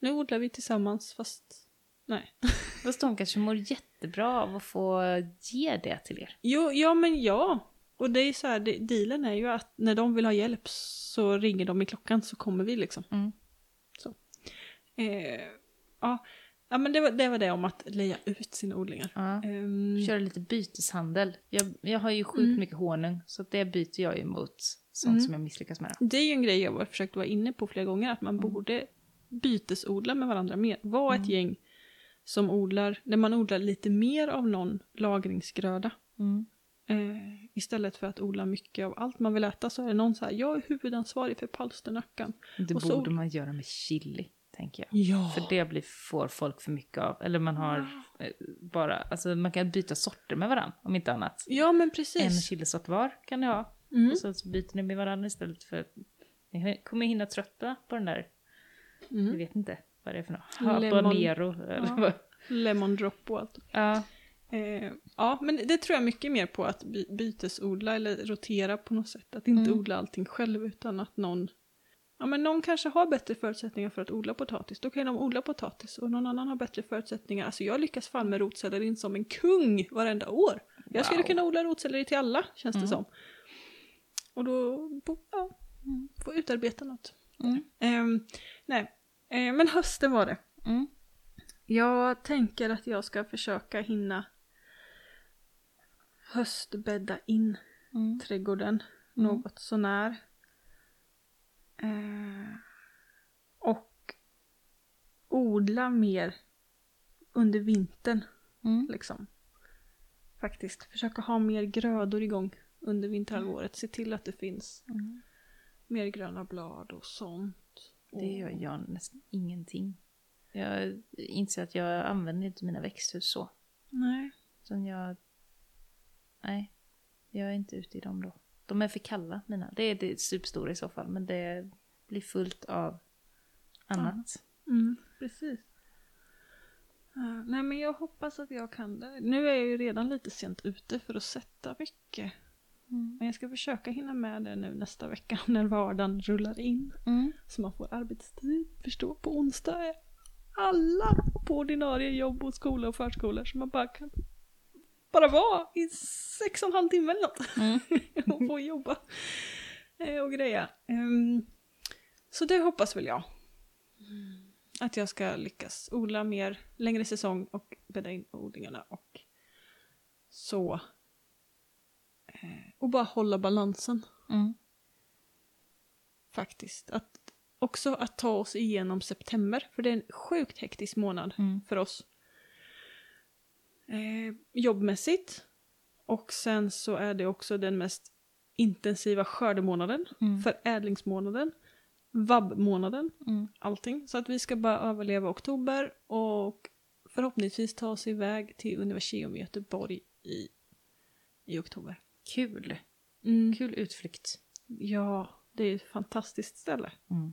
Nu 0.00 0.12
odlar 0.12 0.38
vi 0.38 0.48
tillsammans 0.48 1.12
fast 1.12 1.68
nej. 2.12 2.32
Fast 2.84 3.00
de 3.00 3.16
kanske 3.16 3.38
mår 3.38 3.56
jättebra 3.56 4.42
av 4.42 4.56
att 4.56 4.62
få 4.62 5.02
ge 5.40 5.76
det 5.76 5.98
till 6.04 6.18
er. 6.18 6.36
Jo, 6.42 6.70
ja 6.72 6.94
men 6.94 7.22
ja. 7.22 7.68
Och 7.96 8.10
det 8.10 8.20
är 8.20 8.32
så 8.32 8.46
här, 8.46 8.60
det, 8.60 8.78
dealen 8.78 9.24
är 9.24 9.32
ju 9.34 9.48
att 9.48 9.72
när 9.76 9.94
de 9.94 10.14
vill 10.14 10.24
ha 10.24 10.32
hjälp 10.32 10.68
så 10.68 11.38
ringer 11.38 11.64
de 11.64 11.82
i 11.82 11.86
klockan 11.86 12.22
så 12.22 12.36
kommer 12.36 12.64
vi 12.64 12.76
liksom. 12.76 13.04
Mm. 13.10 13.32
Eh, 14.96 15.40
ja. 16.00 16.18
ja, 16.68 16.78
men 16.78 16.92
det 16.92 17.00
var, 17.00 17.10
det 17.10 17.28
var 17.28 17.38
det 17.38 17.50
om 17.50 17.64
att 17.64 17.82
leja 17.86 18.16
ut 18.24 18.54
sina 18.54 18.76
odlingar. 18.76 19.12
Ja. 19.14 19.42
Ehm, 19.44 20.04
Köra 20.06 20.18
lite 20.18 20.40
byteshandel. 20.40 21.36
Jag, 21.50 21.74
jag 21.80 21.98
har 21.98 22.10
ju 22.10 22.24
sjukt 22.24 22.44
Mm. 22.46 22.60
mycket 22.60 22.76
honung, 22.76 23.20
så 23.26 23.44
det 23.50 23.64
byter 23.64 24.00
jag 24.00 24.18
ju 24.18 24.24
mot 24.24 24.54
sånt 24.92 25.12
Mm. 25.12 25.20
som 25.20 25.32
jag 25.32 25.40
misslyckas 25.40 25.80
med. 25.80 25.96
Det 26.00 26.16
är 26.16 26.24
ju 26.26 26.32
en 26.32 26.42
grej 26.42 26.60
jag 26.60 26.72
har 26.72 26.84
försökt 26.84 27.16
vara 27.16 27.26
inne 27.26 27.52
på 27.52 27.66
flera 27.66 27.84
gånger, 27.84 28.12
att 28.12 28.20
man 28.20 28.34
Mm. 28.38 28.52
borde 28.52 28.86
bytesodla 29.28 30.14
med 30.14 30.28
varandra 30.28 30.56
mer. 30.56 30.78
Var 30.82 31.12
Mm. 31.14 31.22
ett 31.22 31.28
gäng 31.28 31.56
som 32.24 32.50
odlar, 32.50 33.00
där 33.04 33.16
man 33.16 33.34
odlar 33.34 33.58
lite 33.58 33.90
mer 33.90 34.28
av 34.28 34.48
någon 34.48 34.78
lagringsgröda. 34.92 35.90
Mm. 36.18 36.46
Eh, 36.86 37.16
istället 37.54 37.96
för 37.96 38.06
att 38.06 38.20
odla 38.20 38.46
mycket 38.46 38.84
av 38.86 38.94
allt 38.96 39.18
man 39.18 39.34
vill 39.34 39.44
äta 39.44 39.70
så 39.70 39.82
är 39.84 39.88
det 39.88 39.94
någon 39.94 40.14
så 40.14 40.24
här, 40.24 40.32
jag 40.32 40.56
är 40.56 40.62
huvudansvarig 40.68 41.38
för 41.38 41.46
palsternackan. 41.46 42.32
Det 42.58 42.74
Och 42.74 42.82
så- 42.82 42.96
borde 42.98 43.10
man 43.10 43.28
göra 43.28 43.52
med 43.52 43.64
chili, 43.64 44.28
tänker 44.56 44.82
jag. 44.90 45.00
Ja. 45.02 45.32
För 45.34 45.42
det 45.50 45.64
blir, 45.64 45.82
får 46.10 46.28
folk 46.28 46.60
för 46.62 46.72
mycket 46.72 46.98
av. 46.98 47.22
Eller 47.22 47.38
man 47.38 47.56
har 47.56 47.78
eh, 48.18 48.30
bara, 48.60 48.96
alltså 48.96 49.34
man 49.34 49.52
kan 49.52 49.70
byta 49.70 49.94
sorter 49.94 50.36
med 50.36 50.48
varandra, 50.48 50.72
om 50.82 50.96
inte 50.96 51.12
annat. 51.12 51.44
Ja 51.46 51.72
men 51.72 51.82
En 51.82 51.90
precis. 51.90 52.48
chilisort 52.48 52.88
var 52.88 53.10
kan 53.26 53.40
ni 53.40 53.46
ha. 53.46 53.76
Mm. 53.92 54.10
Och 54.10 54.18
så 54.36 54.50
byter 54.50 54.74
ni 54.76 54.82
med 54.82 54.96
varandra 54.96 55.26
istället 55.26 55.64
för 55.64 55.86
ni 56.50 56.80
kommer 56.84 57.06
hinna 57.06 57.26
trötta 57.26 57.76
på 57.88 57.94
den 57.94 58.04
där, 58.04 58.26
jag 59.08 59.20
Mm. 59.20 59.36
vet 59.36 59.56
inte 59.56 59.78
vad 60.04 60.14
det 60.14 60.18
är 60.18 60.22
för 60.22 60.32
något. 60.32 60.54
Habanero 60.54 61.52
eller 61.62 62.02
Ja. 62.02 62.12
Lemon 62.48 62.96
drop 62.96 63.30
och 63.30 63.40
allt. 63.40 63.58
Ja. 63.72 64.02
Eh, 64.50 64.90
ja, 65.16 65.38
men 65.42 65.56
det 65.64 65.76
tror 65.76 65.94
jag 65.94 66.04
mycket 66.04 66.32
mer 66.32 66.46
på 66.46 66.64
att 66.64 66.84
by- 66.84 67.16
bytesodla 67.18 67.94
eller 67.94 68.16
rotera 68.16 68.76
på 68.76 68.94
något 68.94 69.08
sätt. 69.08 69.36
Att 69.36 69.48
inte 69.48 69.70
Mm. 69.70 69.78
odla 69.80 69.96
allting 69.96 70.24
själv 70.24 70.64
utan 70.66 71.00
att 71.00 71.16
någon 71.16 71.48
Ja 72.18 72.26
men 72.26 72.42
någon 72.42 72.62
kanske 72.62 72.88
har 72.88 73.06
bättre 73.06 73.34
förutsättningar 73.34 73.90
för 73.90 74.02
att 74.02 74.10
odla 74.10 74.34
potatis. 74.34 74.80
Då 74.80 74.90
kan 74.90 75.06
de 75.06 75.16
odla 75.16 75.42
potatis 75.42 75.98
och 75.98 76.10
någon 76.10 76.26
annan 76.26 76.48
har 76.48 76.56
bättre 76.56 76.82
förutsättningar. 76.82 77.46
Alltså 77.46 77.64
jag 77.64 77.80
lyckas 77.80 78.08
fan 78.08 78.28
med 78.30 78.40
rotsellerin 78.40 78.96
som 78.96 79.14
en 79.14 79.24
kung 79.24 79.88
varenda 79.90 80.28
år. 80.28 80.62
Jag 80.90 81.06
skulle 81.06 81.22
kunna 81.22 81.42
odla 81.44 81.64
rotselleri 81.64 82.04
till 82.04 82.16
alla 82.16 82.44
känns 82.54 82.74
det 82.74 82.78
Mm. 82.78 82.88
som. 82.88 83.04
Och 84.34 84.44
då, 84.44 84.78
ja, 85.32 85.58
få 86.24 86.34
utarbeta 86.34 86.84
något. 86.84 87.14
Mm. 87.44 87.64
Ehm, 87.80 88.26
nej, 88.66 88.90
Eh, 89.32 89.52
men 89.52 89.68
hösten 89.68 90.12
var 90.12 90.26
det. 90.26 90.36
Mm. 90.64 90.86
Jag 91.66 92.24
tänker 92.24 92.70
att 92.70 92.86
jag 92.86 93.04
ska 93.04 93.24
försöka 93.24 93.80
hinna 93.80 94.26
höstbädda 96.32 97.18
in 97.26 97.56
Mm. 97.94 98.18
trädgården 98.18 98.82
något 99.14 99.58
sånär. 99.58 100.16
Eh, 101.76 102.56
och 103.58 104.14
odla 105.28 105.90
mer 105.90 106.34
under 107.32 107.60
vintern. 107.60 108.24
Mm. 108.64 108.88
Liksom. 108.90 109.26
Faktiskt. 110.40 110.84
Försöka 110.84 111.22
ha 111.22 111.38
mer 111.38 111.62
grödor 111.62 112.22
igång 112.22 112.54
under 112.80 113.08
vinterhalvåret. 113.08 113.76
Se 113.76 113.88
till 113.88 114.12
att 114.12 114.24
det 114.24 114.32
finns 114.32 114.84
Mm. 114.88 115.22
mer 115.86 116.06
gröna 116.06 116.44
blad 116.44 116.92
och 116.92 117.04
sånt. 117.04 117.56
Det 118.12 118.32
gör 118.32 118.50
jag 118.50 118.88
nästan 118.88 119.22
ingenting. 119.30 119.96
Jag 120.52 121.02
inser 121.12 121.62
att 121.62 121.74
jag 121.74 122.06
använder 122.06 122.46
inte 122.46 122.64
mina 122.64 122.80
växthus 122.80 123.30
så. 123.30 123.50
Nej. 123.90 124.30
Utan 124.62 124.84
jag... 124.84 125.16
Nej, 126.40 126.72
jag 127.30 127.48
är 127.48 127.52
inte 127.52 127.76
ute 127.76 127.98
i 127.98 128.00
dem 128.00 128.22
då. 128.22 128.32
De 128.66 128.82
är 128.82 128.88
för 128.88 128.98
kalla 128.98 129.40
mina. 129.46 129.70
Det 129.72 129.82
är 129.82 129.94
det 129.94 130.20
superstora 130.20 130.72
i 130.72 130.76
så 130.76 130.88
fall, 130.88 131.08
men 131.08 131.26
det 131.26 131.70
blir 132.06 132.20
fullt 132.20 132.64
av 132.64 132.98
annat. 133.86 134.44
Mm, 134.66 134.96
precis. 135.18 135.60
Ja, 137.14 137.42
nej 137.42 137.62
men 137.62 137.78
jag 137.78 137.92
hoppas 137.92 138.38
att 138.38 138.50
jag 138.50 138.72
kan 138.72 139.00
det. 139.00 139.20
Nu 139.20 139.48
är 139.48 139.54
jag 139.54 139.66
ju 139.66 139.76
redan 139.76 140.08
lite 140.08 140.30
sent 140.30 140.64
ute 140.64 140.98
för 140.98 141.14
att 141.14 141.22
sätta 141.22 141.76
mycket. 141.78 142.32
Mm. 142.90 143.16
Men 143.18 143.26
jag 143.26 143.34
ska 143.34 143.48
försöka 143.48 143.90
hinna 143.90 144.14
med 144.14 144.44
det 144.44 144.56
nu 144.56 144.74
nästa 144.74 145.08
vecka 145.08 145.38
när 145.46 145.64
vardagen 145.64 146.20
rullar 146.20 146.60
in. 146.60 146.92
Mm. 147.06 147.32
Så 147.46 147.62
man 147.62 147.72
får 147.72 147.94
arbetstid. 147.94 148.66
Förstå, 148.84 149.14
på 149.14 149.38
onsdag 149.38 149.84
är 149.84 149.94
alla 150.58 151.16
på 151.46 151.58
ordinarie 151.58 152.10
jobb 152.10 152.44
och 152.44 152.54
skola 152.54 152.88
och 152.88 152.96
förskolor. 152.96 153.44
Så 153.44 153.58
man 153.58 153.68
bara 153.68 153.86
kan 153.86 154.10
bara 155.12 155.28
vara 155.28 155.66
i 155.74 155.88
sex 156.38 156.62
och 156.62 156.68
en 156.68 156.72
halv 156.72 156.88
timme 156.88 157.12
eller 157.12 157.22
något. 157.22 157.56
Mm. 157.56 157.80
och 158.34 158.46
få 158.46 158.60
jobba 158.60 158.96
eh, 159.98 160.22
och 160.22 160.32
greja. 160.32 160.68
Ehm, 160.88 161.46
så 162.30 162.44
det 162.44 162.58
hoppas 162.58 162.96
väl 162.96 163.06
jag. 163.06 163.24
Att 164.80 164.96
jag 164.96 165.08
ska 165.08 165.36
lyckas 165.36 165.88
odla 165.92 166.24
mer, 166.24 166.58
längre 166.76 167.04
säsong 167.04 167.48
och 167.52 167.76
bädda 167.88 168.10
in 168.10 168.24
odlingarna 168.30 168.82
och 168.82 169.20
så. 170.28 170.80
Och 172.78 172.88
bara 172.88 173.02
hålla 173.02 173.38
balansen 173.38 174.02
Mm. 174.30 174.54
faktiskt. 176.32 176.90
Att, 176.90 177.18
också 177.58 177.94
att 177.94 178.18
ta 178.18 178.30
oss 178.30 178.56
igenom 178.56 179.00
september, 179.00 179.68
för 179.72 179.82
det 179.82 179.90
är 179.90 179.94
en 179.94 180.02
sjukt 180.12 180.58
hektisk 180.58 180.96
månad 180.96 181.34
Mm. 181.38 181.60
för 181.68 181.76
oss. 181.76 182.06
Eh, 183.86 184.34
jobbmässigt. 184.52 185.46
Och 186.06 186.32
sen 186.32 186.70
så 186.70 186.96
är 186.96 187.14
det 187.14 187.26
också 187.26 187.58
den 187.58 187.78
mest 187.78 188.12
intensiva 188.56 189.24
skördemånaden, 189.24 190.06
Mm. 190.20 190.40
förädlingsmånaden, 190.42 191.52
vabbmånaden, 192.10 193.10
Mm. 193.26 193.48
allting. 193.58 194.08
Så 194.08 194.18
att 194.18 194.28
vi 194.28 194.38
ska 194.38 194.56
bara 194.56 194.78
överleva 194.78 195.28
oktober 195.30 195.92
och 196.06 196.70
förhoppningsvis 197.08 197.74
ta 197.74 197.88
oss 197.88 198.06
iväg 198.06 198.56
till 198.56 198.80
Universium 198.80 199.36
i 199.36 199.40
Göteborg 199.40 200.00
i, 200.22 200.48
i 201.44 201.58
oktober. 201.58 202.00
Kul. 202.24 202.76
Mm. 203.24 203.54
Kul 203.54 203.74
utflykt. 203.74 204.38
Ja, 204.66 205.28
det 205.52 205.64
är 205.64 205.76
ett 205.76 205.82
fantastiskt 205.88 206.56
ställe. 206.56 206.92
Mm. 207.10 207.32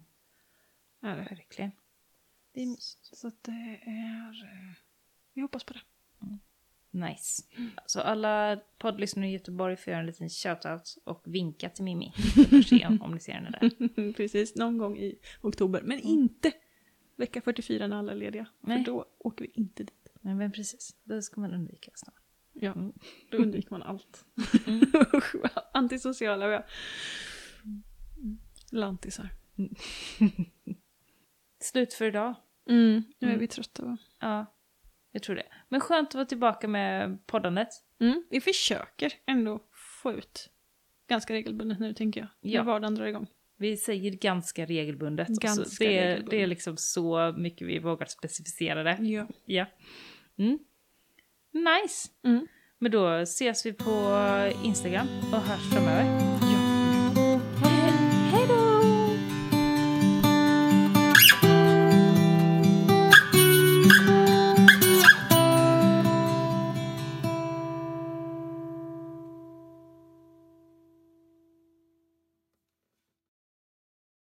Är 1.01 1.15
det. 1.17 1.23
Verkligen. 1.35 1.71
Det 2.53 2.63
är. 2.63 2.75
Så 3.15 3.31
det 3.41 3.79
är... 3.85 4.43
eh, 4.43 4.75
Vi 5.33 5.41
hoppas 5.41 5.63
på 5.63 5.73
det. 5.73 5.79
Nice. 6.91 7.43
Så 7.85 8.01
alla 8.01 8.59
poddlyssnare 8.77 9.27
i 9.27 9.31
Göteborg 9.31 9.77
får 9.77 9.91
göra 9.91 9.99
en 9.99 10.05
liten 10.07 10.29
shoutout 10.29 10.97
och 11.03 11.21
vinka 11.25 11.69
till 11.69 11.83
Mimmi. 11.83 12.13
Om, 12.87 13.01
om 13.01 13.11
ni 13.11 13.19
ser 13.19 13.33
henne 13.33 13.49
där. 13.61 14.13
Precis, 14.13 14.55
någon 14.55 14.77
gång 14.77 14.97
i 14.97 15.19
oktober. 15.41 15.81
Men 15.81 15.99
inte 15.99 16.51
vecka 17.15 17.41
44 17.41 17.87
när 17.87 17.95
alla 17.97 18.11
är 18.11 18.15
lediga. 18.15 18.47
Nej. 18.61 18.77
För 18.85 18.91
då 18.91 19.05
åker 19.17 19.45
vi 19.45 19.51
inte 19.53 19.83
dit. 19.83 20.07
Men, 20.21 20.37
men 20.37 20.51
precis, 20.51 20.95
det 21.03 21.21
ska 21.21 21.41
man 21.41 21.53
undvika 21.53 21.91
snart. 21.95 22.18
Ja, 22.61 22.71
Mm. 22.71 22.93
då 23.31 23.37
undviker 23.37 23.71
man 23.71 23.83
allt. 23.83 24.25
Mm. 24.67 24.81
Antisociala 25.73 26.47
vi 26.47 26.53
är. 26.55 26.65
Lantisar. 28.71 29.29
Slut 31.61 31.93
för 31.93 32.05
idag. 32.05 32.35
Mm, 32.69 33.03
nu 33.19 33.27
är 33.27 33.31
Mm. 33.31 33.39
vi 33.39 33.47
trötta 33.47 33.85
va? 33.85 33.97
Ja, 34.19 34.45
jag 35.11 35.23
tror 35.23 35.35
det. 35.35 35.45
Men 35.69 35.79
skönt 35.81 36.09
att 36.09 36.15
vara 36.15 36.25
tillbaka 36.25 36.67
med 36.67 37.25
poddandet. 37.27 37.67
Mm, 37.99 38.23
vi 38.29 38.41
försöker 38.41 39.13
ändå 39.25 39.63
få 40.01 40.11
ut 40.13 40.49
ganska 41.07 41.33
regelbundet 41.33 41.79
nu 41.79 41.93
tänker 41.93 42.19
jag. 42.21 42.29
Ja. 42.41 42.59
När 42.59 42.65
vardagen 42.65 42.95
drar 42.95 43.05
igång. 43.05 43.27
Vi 43.57 43.77
säger 43.77 44.11
ganska 44.11 44.65
regelbundet. 44.65 45.27
Ganska 45.27 45.63
det, 45.85 45.97
är, 45.97 46.01
regelbundet. 46.07 46.31
det 46.31 46.41
är 46.43 46.47
liksom 46.47 46.77
så 46.77 47.33
mycket 47.37 47.67
vi 47.67 47.79
vågar 47.79 48.05
specificera 48.05 48.83
det. 48.83 48.97
Ja. 49.01 49.27
Ja. 49.45 49.65
Mm. 50.37 50.59
Nice! 51.53 52.09
Mm. 52.25 52.47
Men 52.79 52.91
då 52.91 53.09
ses 53.09 53.65
vi 53.65 53.73
på 53.73 54.15
Instagram 54.63 55.07
och 55.33 55.39
hörs 55.39 55.69
framöver. 55.73 56.48